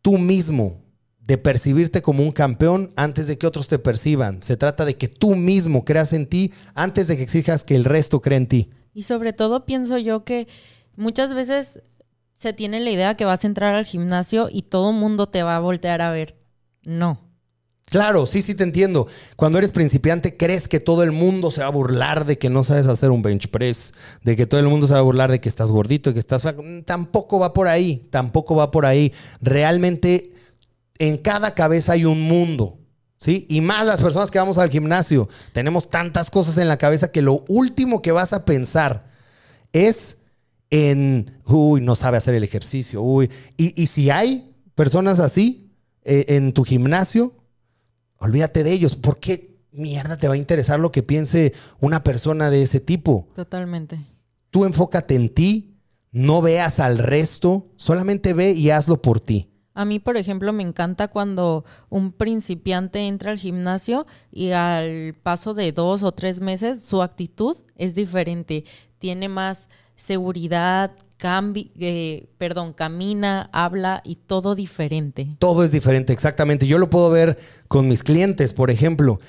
tú 0.03 0.19
mismo 0.19 0.83
de 1.27 1.39
percibirte 1.39 2.03
como 2.03 2.23
un 2.23 2.33
campeón 2.33 2.93
antes 2.97 3.27
de 3.27 3.37
que 3.37 3.47
otros 3.47 3.69
te 3.69 3.79
perciban. 3.79 4.43
Se 4.43 4.57
trata 4.57 4.85
de 4.85 4.97
que 4.97 5.09
tú 5.09 5.35
mismo 5.35 5.85
creas 5.85 6.13
en 6.13 6.27
ti 6.27 6.53
antes 6.75 7.09
de 7.09 7.17
que 7.17 7.25
exijas 7.25 7.65
que 7.65 7.75
el 7.75 7.85
resto 7.85 8.21
crea 8.21 8.39
en 8.39 8.47
ti. 8.47 8.71
Y 8.95 9.03
sobre 9.03 9.33
todo 9.33 9.67
pienso 9.67 9.99
yo 9.99 10.25
que 10.25 10.47
muchas 10.95 11.35
veces 11.35 11.83
se 12.37 12.53
tiene 12.53 12.81
la 12.81 12.91
idea 12.91 13.17
que 13.17 13.25
vas 13.25 13.43
a 13.43 13.47
entrar 13.47 13.75
al 13.75 13.87
gimnasio 13.87 14.49
y 14.51 14.63
todo 14.63 14.91
el 14.91 14.97
mundo 14.97 15.29
te 15.29 15.43
va 15.43 15.57
a 15.57 15.61
voltear 15.61 16.01
a 16.01 16.11
ver. 16.11 16.37
No. 16.85 17.21
Claro, 17.87 18.27
sí, 18.27 18.43
sí 18.43 18.55
te 18.55 18.65
entiendo. 18.65 19.07
Cuando 19.37 19.59
eres 19.59 19.71
principiante, 19.71 20.37
crees 20.37 20.69
que 20.69 20.81
todo 20.81 21.03
el 21.03 21.13
mundo 21.13 21.51
se 21.51 21.61
va 21.61 21.69
a 21.69 21.71
burlar 21.71 22.25
de 22.27 22.37
que 22.37 22.51
no 22.51 22.65
sabes 22.65 22.89
hacer 22.89 23.11
un 23.11 23.23
bench 23.23 23.49
press, 23.49 23.95
de 24.23 24.37
que 24.37 24.47
todo 24.47 24.61
el 24.61 24.67
mundo 24.67 24.87
se 24.87 24.93
va 24.93 24.99
a 25.01 25.03
burlar 25.03 25.31
de 25.31 25.41
que 25.41 25.49
estás 25.49 25.71
gordito, 25.71 26.13
que 26.13 26.19
estás 26.19 26.43
flaco. 26.43 26.63
Mm, 26.65 26.83
tampoco 26.83 27.39
va 27.39 27.53
por 27.53 27.69
ahí, 27.69 28.09
tampoco 28.11 28.57
va 28.57 28.71
por 28.71 28.87
ahí. 28.87 29.13
Realmente 29.41 30.36
en 30.99 31.17
cada 31.19 31.55
cabeza 31.55 31.93
hay 31.93 32.05
un 32.05 32.21
mundo, 32.21 32.79
¿sí? 33.19 33.47
Y 33.49 33.61
más 33.61 33.87
las 33.87 34.01
personas 34.01 34.31
que 34.31 34.39
vamos 34.39 34.59
al 34.59 34.71
gimnasio, 34.71 35.29
tenemos 35.53 35.91
tantas 35.91 36.31
cosas 36.31 36.59
en 36.59 36.69
la 36.69 36.77
cabeza 36.77 37.13
que 37.13 37.23
lo 37.23 37.45
último 37.49 38.03
que 38.03 38.13
vas 38.13 38.33
a 38.33 38.45
pensar 38.45 39.11
es 39.73 40.19
en, 40.71 41.39
uy, 41.47 41.81
no 41.81 41.95
sabe 41.95 42.17
hacer 42.17 42.35
el 42.35 42.45
ejercicio, 42.45 43.03
uy. 43.03 43.31
Y, 43.57 43.87
si 43.87 44.11
hay 44.11 44.55
personas 44.75 45.21
así 45.21 45.73
eh, 46.05 46.27
en 46.29 46.53
tu 46.53 46.65
gimnasio, 46.65 47.35
olvídate 48.19 48.65
de 48.65 48.73
ellos. 48.73 48.97
¿Por 48.97 49.19
qué 49.19 49.57
mierda 49.73 50.17
te 50.17 50.29
va 50.29 50.35
a 50.35 50.39
interesar 50.39 50.81
lo 50.81 50.93
que 50.93 51.03
piense 51.03 51.53
una 51.81 52.03
persona 52.03 52.51
de 52.51 52.63
ese 52.63 52.81
tipo? 52.81 53.29
Totalmente. 53.35 53.99
Tú 54.51 54.65
enfócate 54.65 55.15
en 55.15 55.29
ti, 55.29 55.77
no 56.13 56.43
veas 56.43 56.81
al 56.81 56.99
resto, 56.99 57.67
solamente 57.77 58.33
ve 58.33 58.53
y 58.53 58.71
hazlo 58.71 59.03
por 59.03 59.21
ti. 59.21 59.51
A 59.77 59.85
mí, 59.85 59.99
por 59.99 60.17
ejemplo, 60.17 60.55
me 60.55 60.63
encanta 60.63 61.07
cuando 61.07 61.67
un 61.91 62.11
principiante 62.11 63.01
entra 63.01 63.31
al 63.31 63.39
gimnasio 63.39 64.07
y 64.33 64.53
al 64.53 65.15
paso 65.23 65.53
de 65.53 65.71
dos 65.71 66.03
o 66.03 66.13
tres 66.13 66.41
meses 66.41 66.83
su 66.83 67.03
actitud 67.03 67.59
es 67.77 67.95
diferente. 67.95 68.65
Tiene 68.99 69.29
más 69.29 69.69
seguridad, 69.95 70.93
cambi 71.19 71.73
eh, 71.79 72.31
perdón, 72.39 72.73
camina, 72.73 73.51
habla 73.53 74.01
y 74.03 74.15
todo 74.17 74.55
diferente. 74.55 75.37
Todo 75.39 75.63
es 75.63 75.73
diferente, 75.73 76.15
exactamente. 76.15 76.67
Yo 76.67 76.79
lo 76.79 76.89
puedo 76.89 77.11
ver 77.11 77.39
con 77.69 77.87
mis 77.87 78.03
clientes, 78.03 78.55
por 78.55 78.71
ejemplo. 78.71 79.21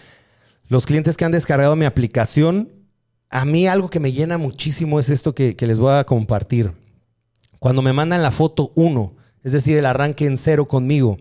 Los 0.69 0.85
clientes 0.85 1.17
que 1.17 1.25
han 1.25 1.33
descargado 1.33 1.75
mi 1.75 1.83
aplicación, 1.83 2.71
a 3.29 3.43
mí 3.43 3.67
algo 3.67 3.89
que 3.89 3.99
me 3.99 4.13
llena 4.13 4.37
muchísimo 4.37 4.97
es 4.97 5.09
esto 5.09 5.35
que, 5.35 5.57
que 5.57 5.67
les 5.67 5.77
voy 5.77 5.93
a 5.93 6.05
compartir. 6.05 6.71
Cuando 7.59 7.81
me 7.81 7.91
mandan 7.91 8.21
la 8.21 8.31
foto 8.31 8.71
uno, 8.75 9.17
es 9.47 9.53
decir, 9.53 9.77
el 9.77 9.85
arranque 9.85 10.25
en 10.25 10.35
cero 10.35 10.67
conmigo, 10.67 11.17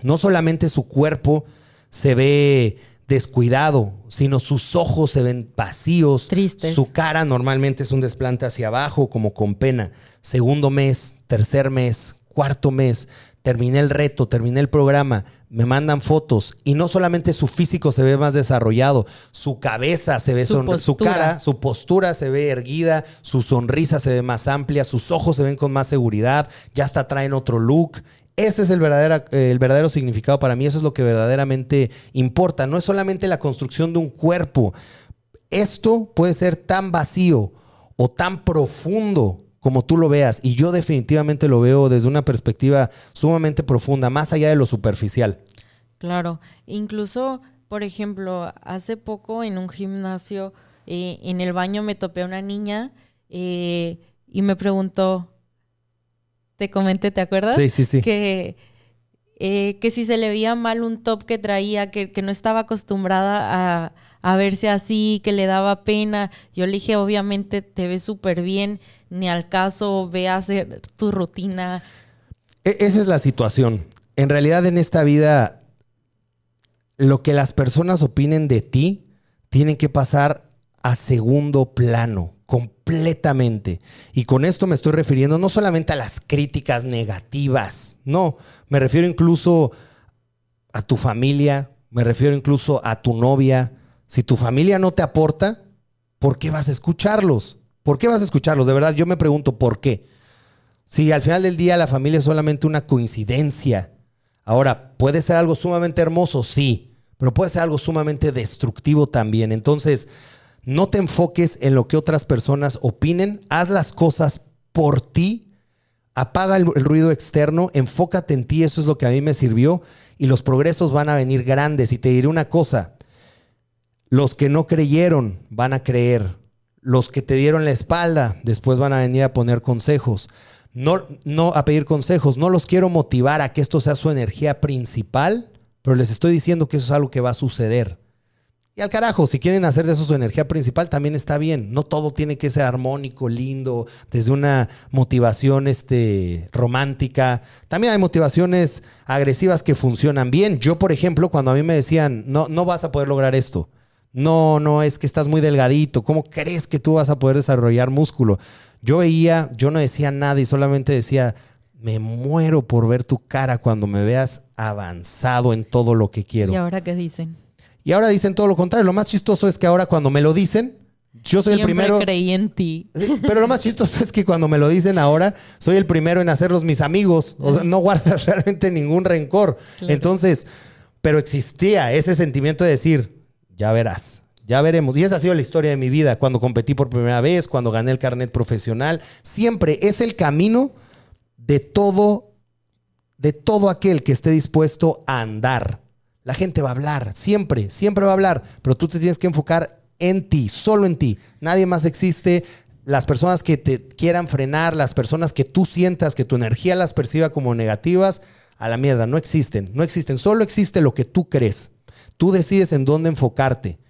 no 0.00 0.16
solamente 0.16 0.68
su 0.68 0.86
cuerpo 0.86 1.44
se 1.90 2.14
ve 2.14 2.78
descuidado, 3.08 3.94
sino 4.06 4.38
sus 4.38 4.76
ojos 4.76 5.10
se 5.10 5.22
ven 5.22 5.52
vacíos. 5.56 6.28
Tristes. 6.28 6.72
Su 6.72 6.92
cara 6.92 7.24
normalmente 7.24 7.82
es 7.82 7.90
un 7.90 8.00
desplante 8.00 8.46
hacia 8.46 8.68
abajo, 8.68 9.10
como 9.10 9.34
con 9.34 9.56
pena. 9.56 9.90
Segundo 10.20 10.70
mes, 10.70 11.16
tercer 11.26 11.70
mes, 11.70 12.14
cuarto 12.32 12.70
mes, 12.70 13.08
terminé 13.42 13.80
el 13.80 13.90
reto, 13.90 14.28
terminé 14.28 14.60
el 14.60 14.68
programa, 14.68 15.24
me 15.48 15.66
mandan 15.66 16.00
fotos 16.00 16.54
y 16.64 16.74
no 16.74 16.88
solamente 16.88 17.32
su 17.32 17.46
físico 17.46 17.92
se 17.92 18.02
ve 18.02 18.16
más 18.16 18.34
desarrollado, 18.34 19.06
su 19.32 19.60
cabeza 19.60 20.18
se 20.20 20.34
ve, 20.34 20.46
su, 20.46 20.78
su 20.78 20.96
cara, 20.96 21.40
su 21.40 21.60
postura 21.60 22.14
se 22.14 22.30
ve 22.30 22.48
erguida, 22.48 23.04
su 23.20 23.42
sonrisa 23.42 24.00
se 24.00 24.10
ve 24.10 24.22
más 24.22 24.48
amplia, 24.48 24.84
sus 24.84 25.10
ojos 25.10 25.36
se 25.36 25.42
ven 25.42 25.56
con 25.56 25.72
más 25.72 25.88
seguridad, 25.88 26.48
ya 26.74 26.84
hasta 26.84 27.08
traen 27.08 27.32
otro 27.32 27.58
look 27.58 28.02
ese 28.36 28.62
es 28.62 28.70
el 28.70 28.80
verdadero, 28.80 29.24
el 29.30 29.58
verdadero 29.58 29.88
significado 29.88 30.38
para 30.38 30.56
mí, 30.56 30.64
eso 30.64 30.78
es 30.78 30.84
lo 30.84 30.94
que 30.94 31.02
verdaderamente 31.02 31.90
importa. 32.12 32.66
No 32.66 32.78
es 32.78 32.84
solamente 32.84 33.28
la 33.28 33.38
construcción 33.38 33.92
de 33.92 33.98
un 33.98 34.08
cuerpo. 34.08 34.72
Esto 35.50 36.10
puede 36.14 36.32
ser 36.32 36.56
tan 36.56 36.92
vacío 36.92 37.52
o 37.96 38.10
tan 38.10 38.42
profundo 38.44 39.38
como 39.62 39.84
tú 39.84 39.96
lo 39.96 40.08
veas. 40.08 40.40
Y 40.42 40.56
yo 40.56 40.72
definitivamente 40.72 41.46
lo 41.46 41.60
veo 41.60 41.88
desde 41.88 42.08
una 42.08 42.24
perspectiva 42.24 42.90
sumamente 43.12 43.62
profunda, 43.62 44.10
más 44.10 44.32
allá 44.32 44.48
de 44.48 44.56
lo 44.56 44.66
superficial. 44.66 45.38
Claro, 45.98 46.40
incluso, 46.66 47.40
por 47.68 47.84
ejemplo, 47.84 48.52
hace 48.60 48.96
poco 48.96 49.44
en 49.44 49.58
un 49.58 49.68
gimnasio, 49.68 50.52
eh, 50.86 51.20
en 51.22 51.40
el 51.40 51.52
baño 51.52 51.84
me 51.84 51.94
topé 51.94 52.22
a 52.22 52.24
una 52.26 52.42
niña 52.42 52.90
eh, 53.30 54.00
y 54.26 54.42
me 54.42 54.56
preguntó, 54.56 55.32
te 56.56 56.68
comenté, 56.68 57.12
¿te 57.12 57.20
acuerdas? 57.20 57.54
Sí, 57.54 57.68
sí, 57.68 57.84
sí. 57.84 58.02
Que, 58.02 58.56
eh, 59.38 59.78
que 59.80 59.92
si 59.92 60.04
se 60.04 60.16
le 60.16 60.28
veía 60.28 60.56
mal 60.56 60.82
un 60.82 61.04
top 61.04 61.24
que 61.24 61.38
traía, 61.38 61.92
que, 61.92 62.10
no 62.20 62.32
estaba 62.32 62.60
acostumbrada 62.60 63.92
a, 64.22 64.36
verse 64.36 64.68
así, 64.68 65.20
que 65.22 65.30
le 65.30 65.46
daba 65.46 65.84
pena. 65.84 66.32
Yo 66.52 66.66
le 66.66 66.72
dije, 66.72 66.96
obviamente 66.96 67.62
te 67.62 67.86
ves 67.86 68.02
súper 68.02 68.42
bien, 68.42 68.80
ni 69.12 69.28
al 69.28 69.50
caso, 69.50 70.08
ve 70.08 70.28
hacer 70.28 70.80
tu 70.96 71.12
rutina. 71.12 71.82
E, 72.64 72.78
esa 72.80 72.98
es 72.98 73.06
la 73.06 73.18
situación. 73.18 73.86
En 74.16 74.30
realidad 74.30 74.64
en 74.64 74.78
esta 74.78 75.04
vida, 75.04 75.60
lo 76.96 77.22
que 77.22 77.34
las 77.34 77.52
personas 77.52 78.02
opinen 78.02 78.48
de 78.48 78.62
ti, 78.62 79.06
tienen 79.50 79.76
que 79.76 79.90
pasar 79.90 80.50
a 80.82 80.94
segundo 80.94 81.74
plano 81.74 82.34
completamente. 82.46 83.80
Y 84.14 84.24
con 84.24 84.46
esto 84.46 84.66
me 84.66 84.74
estoy 84.74 84.92
refiriendo 84.92 85.36
no 85.36 85.50
solamente 85.50 85.92
a 85.92 85.96
las 85.96 86.18
críticas 86.18 86.86
negativas, 86.86 87.98
no, 88.04 88.38
me 88.68 88.80
refiero 88.80 89.06
incluso 89.06 89.72
a 90.72 90.80
tu 90.80 90.96
familia, 90.96 91.70
me 91.90 92.02
refiero 92.02 92.34
incluso 92.34 92.80
a 92.82 93.02
tu 93.02 93.14
novia. 93.14 93.74
Si 94.06 94.22
tu 94.22 94.36
familia 94.36 94.78
no 94.78 94.92
te 94.92 95.02
aporta, 95.02 95.62
¿por 96.18 96.38
qué 96.38 96.50
vas 96.50 96.68
a 96.68 96.72
escucharlos? 96.72 97.58
¿Por 97.82 97.98
qué 97.98 98.08
vas 98.08 98.20
a 98.20 98.24
escucharlos? 98.24 98.66
De 98.66 98.72
verdad, 98.72 98.94
yo 98.94 99.06
me 99.06 99.16
pregunto 99.16 99.58
por 99.58 99.80
qué. 99.80 100.06
Si 100.86 101.10
al 101.10 101.22
final 101.22 101.42
del 101.42 101.56
día 101.56 101.76
la 101.76 101.86
familia 101.86 102.18
es 102.18 102.24
solamente 102.24 102.66
una 102.66 102.86
coincidencia. 102.86 103.92
Ahora, 104.44 104.94
¿puede 104.96 105.22
ser 105.22 105.36
algo 105.36 105.54
sumamente 105.54 106.02
hermoso? 106.02 106.42
Sí, 106.42 106.96
pero 107.18 107.32
puede 107.32 107.50
ser 107.50 107.62
algo 107.62 107.78
sumamente 107.78 108.32
destructivo 108.32 109.08
también. 109.08 109.52
Entonces, 109.52 110.08
no 110.64 110.88
te 110.88 110.98
enfoques 110.98 111.58
en 111.60 111.74
lo 111.74 111.88
que 111.88 111.96
otras 111.96 112.24
personas 112.24 112.78
opinen, 112.82 113.44
haz 113.48 113.68
las 113.68 113.92
cosas 113.92 114.42
por 114.72 115.00
ti, 115.00 115.52
apaga 116.14 116.56
el, 116.56 116.66
ruido 116.66 117.10
externo, 117.10 117.70
enfócate 117.74 118.34
en 118.34 118.44
ti, 118.44 118.62
eso 118.62 118.80
es 118.80 118.86
lo 118.86 118.98
que 118.98 119.06
a 119.06 119.10
mí 119.10 119.20
me 119.20 119.34
sirvió 119.34 119.82
y 120.18 120.26
los 120.26 120.42
progresos 120.42 120.92
van 120.92 121.08
a 121.08 121.16
venir 121.16 121.44
grandes. 121.44 121.92
Y 121.92 121.98
te 121.98 122.10
diré 122.10 122.28
una 122.28 122.48
cosa, 122.48 122.94
los 124.08 124.34
que 124.34 124.48
no 124.48 124.66
creyeron 124.66 125.40
van 125.50 125.72
a 125.72 125.82
creer, 125.82 126.36
los 126.82 127.08
que 127.08 127.22
te 127.22 127.34
dieron 127.34 127.64
la 127.64 127.70
espalda 127.70 128.36
después 128.42 128.78
van 128.78 128.92
a 128.92 128.98
venir 128.98 129.22
a 129.22 129.32
poner 129.32 129.62
consejos. 129.62 130.28
No, 130.74 131.06
no 131.24 131.48
a 131.54 131.64
pedir 131.64 131.84
consejos, 131.84 132.36
no 132.36 132.50
los 132.50 132.66
quiero 132.66 132.88
motivar 132.88 133.40
a 133.40 133.52
que 133.52 133.60
esto 133.60 133.80
sea 133.80 133.94
su 133.94 134.10
energía 134.10 134.60
principal, 134.60 135.50
pero 135.80 135.94
les 135.94 136.10
estoy 136.10 136.32
diciendo 136.32 136.68
que 136.68 136.78
eso 136.78 136.86
es 136.86 136.92
algo 136.92 137.10
que 137.10 137.20
va 137.20 137.30
a 137.30 137.34
suceder. 137.34 137.98
Y 138.74 138.80
al 138.80 138.88
carajo, 138.88 139.26
si 139.26 139.38
quieren 139.38 139.66
hacer 139.66 139.84
de 139.84 139.92
eso 139.92 140.04
su 140.04 140.14
energía 140.14 140.48
principal, 140.48 140.88
también 140.88 141.14
está 141.14 141.36
bien. 141.36 141.72
No 141.72 141.82
todo 141.82 142.10
tiene 142.10 142.38
que 142.38 142.48
ser 142.48 142.62
armónico, 142.62 143.28
lindo, 143.28 143.86
desde 144.10 144.32
una 144.32 144.70
motivación 144.90 145.68
este, 145.68 146.48
romántica. 146.52 147.42
También 147.68 147.92
hay 147.92 147.98
motivaciones 147.98 148.82
agresivas 149.04 149.62
que 149.62 149.74
funcionan 149.74 150.30
bien. 150.30 150.58
Yo, 150.58 150.78
por 150.78 150.90
ejemplo, 150.90 151.28
cuando 151.28 151.50
a 151.50 151.54
mí 151.54 151.62
me 151.62 151.74
decían, 151.74 152.24
no, 152.26 152.48
no 152.48 152.64
vas 152.64 152.82
a 152.82 152.92
poder 152.92 153.08
lograr 153.08 153.34
esto. 153.34 153.68
No, 154.12 154.60
no, 154.60 154.82
es 154.82 154.98
que 154.98 155.06
estás 155.06 155.28
muy 155.28 155.40
delgadito. 155.40 156.02
¿Cómo 156.02 156.22
crees 156.24 156.66
que 156.66 156.78
tú 156.78 156.94
vas 156.94 157.08
a 157.08 157.18
poder 157.18 157.36
desarrollar 157.36 157.90
músculo? 157.90 158.38
Yo 158.82 158.98
veía, 158.98 159.50
yo 159.56 159.70
no 159.70 159.78
decía 159.78 160.10
nada 160.10 160.40
y 160.40 160.46
solamente 160.46 160.92
decía, 160.92 161.34
me 161.80 161.98
muero 161.98 162.62
por 162.62 162.86
ver 162.88 163.04
tu 163.04 163.18
cara 163.18 163.58
cuando 163.58 163.86
me 163.86 164.04
veas 164.04 164.42
avanzado 164.56 165.52
en 165.52 165.64
todo 165.64 165.94
lo 165.94 166.10
que 166.10 166.24
quiero. 166.24 166.52
¿Y 166.52 166.56
ahora 166.56 166.82
qué 166.82 166.94
dicen? 166.94 167.36
Y 167.84 167.92
ahora 167.92 168.08
dicen 168.08 168.34
todo 168.34 168.46
lo 168.46 168.56
contrario. 168.56 168.84
Lo 168.84 168.92
más 168.92 169.06
chistoso 169.06 169.48
es 169.48 169.58
que 169.58 169.66
ahora 169.66 169.86
cuando 169.86 170.10
me 170.10 170.20
lo 170.20 170.34
dicen, 170.34 170.76
yo 171.14 171.42
soy 171.42 171.54
Siempre 171.54 171.72
el 171.72 171.76
primero. 171.78 171.98
creí 171.98 172.30
en 172.32 172.50
ti. 172.50 172.90
Pero 173.22 173.40
lo 173.40 173.48
más 173.48 173.62
chistoso 173.62 174.02
es 174.02 174.12
que 174.12 174.24
cuando 174.24 174.48
me 174.48 174.58
lo 174.58 174.68
dicen 174.68 174.98
ahora, 174.98 175.34
soy 175.58 175.76
el 175.76 175.86
primero 175.86 176.20
en 176.20 176.28
hacerlos 176.28 176.64
mis 176.64 176.80
amigos. 176.80 177.36
O 177.38 177.54
sea, 177.54 177.64
no 177.64 177.78
guardas 177.78 178.26
realmente 178.26 178.70
ningún 178.70 179.04
rencor. 179.04 179.58
Claro. 179.78 179.92
Entonces, 179.92 180.46
pero 181.00 181.18
existía 181.18 181.92
ese 181.92 182.14
sentimiento 182.14 182.64
de 182.64 182.70
decir, 182.70 183.21
ya 183.56 183.72
verás, 183.72 184.22
ya 184.46 184.62
veremos. 184.62 184.96
Y 184.96 185.04
esa 185.04 185.16
ha 185.16 185.20
sido 185.20 185.34
la 185.34 185.42
historia 185.42 185.70
de 185.70 185.76
mi 185.76 185.90
vida. 185.90 186.18
Cuando 186.18 186.40
competí 186.40 186.74
por 186.74 186.90
primera 186.90 187.20
vez, 187.20 187.48
cuando 187.48 187.70
gané 187.70 187.90
el 187.90 187.98
carnet 187.98 188.30
profesional, 188.30 189.00
siempre 189.22 189.78
es 189.82 190.00
el 190.00 190.16
camino 190.16 190.72
de 191.36 191.60
todo, 191.60 192.32
de 193.18 193.32
todo 193.32 193.70
aquel 193.70 194.02
que 194.02 194.12
esté 194.12 194.30
dispuesto 194.30 195.04
a 195.06 195.20
andar. 195.20 195.80
La 196.24 196.34
gente 196.34 196.62
va 196.62 196.68
a 196.68 196.72
hablar, 196.72 197.12
siempre, 197.14 197.68
siempre 197.70 198.04
va 198.04 198.12
a 198.12 198.14
hablar, 198.14 198.42
pero 198.62 198.76
tú 198.76 198.86
te 198.88 198.98
tienes 198.98 199.18
que 199.18 199.26
enfocar 199.26 199.80
en 199.98 200.28
ti, 200.28 200.48
solo 200.48 200.86
en 200.86 200.96
ti. 200.96 201.18
Nadie 201.40 201.66
más 201.66 201.84
existe. 201.84 202.44
Las 202.84 203.06
personas 203.06 203.42
que 203.42 203.56
te 203.56 203.86
quieran 203.86 204.26
frenar, 204.26 204.74
las 204.74 204.94
personas 204.94 205.32
que 205.32 205.44
tú 205.44 205.66
sientas 205.66 206.14
que 206.16 206.24
tu 206.24 206.34
energía 206.34 206.74
las 206.74 206.92
perciba 206.92 207.30
como 207.30 207.54
negativas, 207.54 208.22
a 208.58 208.68
la 208.68 208.76
mierda, 208.76 209.06
no 209.06 209.16
existen, 209.16 209.68
no 209.72 209.82
existen. 209.82 210.18
Solo 210.18 210.44
existe 210.44 210.80
lo 210.80 210.94
que 210.94 211.04
tú 211.04 211.28
crees. 211.28 211.72
Tú 212.22 212.30
decides 212.30 212.70
en 212.70 212.84
dónde 212.84 213.08
enfocarte. 213.08 213.80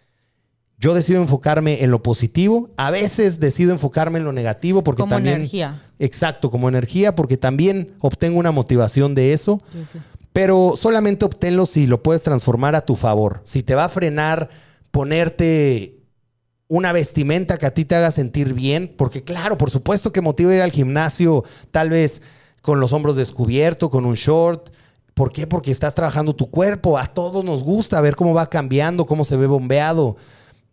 Yo 0.78 0.94
decido 0.94 1.20
enfocarme 1.20 1.84
en 1.84 1.90
lo 1.90 2.02
positivo, 2.02 2.70
a 2.78 2.90
veces 2.90 3.40
decido 3.40 3.72
enfocarme 3.72 4.20
en 4.20 4.24
lo 4.24 4.32
negativo 4.32 4.82
porque 4.82 5.02
Como 5.02 5.10
también 5.10 5.34
energía. 5.34 5.82
Exacto, 5.98 6.50
como 6.50 6.66
energía 6.70 7.14
porque 7.14 7.36
también 7.36 7.92
obtengo 7.98 8.38
una 8.38 8.50
motivación 8.50 9.14
de 9.14 9.34
eso. 9.34 9.58
Pero 10.32 10.72
solamente 10.78 11.26
obténlo 11.26 11.66
si 11.66 11.86
lo 11.86 12.02
puedes 12.02 12.22
transformar 12.22 12.74
a 12.74 12.86
tu 12.86 12.96
favor. 12.96 13.42
Si 13.44 13.62
te 13.62 13.74
va 13.74 13.84
a 13.84 13.90
frenar 13.90 14.48
ponerte 14.92 15.98
una 16.68 16.92
vestimenta 16.92 17.58
que 17.58 17.66
a 17.66 17.74
ti 17.74 17.84
te 17.84 17.96
haga 17.96 18.10
sentir 18.12 18.54
bien, 18.54 18.94
porque 18.96 19.24
claro, 19.24 19.58
por 19.58 19.70
supuesto 19.70 20.10
que 20.10 20.22
motiva 20.22 20.54
ir 20.54 20.62
al 20.62 20.72
gimnasio 20.72 21.44
tal 21.70 21.90
vez 21.90 22.22
con 22.62 22.80
los 22.80 22.94
hombros 22.94 23.16
descubiertos, 23.16 23.90
con 23.90 24.06
un 24.06 24.14
short. 24.14 24.70
¿Por 25.14 25.32
qué? 25.32 25.46
Porque 25.46 25.70
estás 25.70 25.94
trabajando 25.94 26.34
tu 26.34 26.50
cuerpo. 26.50 26.98
A 26.98 27.06
todos 27.06 27.44
nos 27.44 27.62
gusta 27.62 28.00
ver 28.00 28.16
cómo 28.16 28.34
va 28.34 28.48
cambiando, 28.48 29.06
cómo 29.06 29.24
se 29.24 29.36
ve 29.36 29.46
bombeado. 29.46 30.16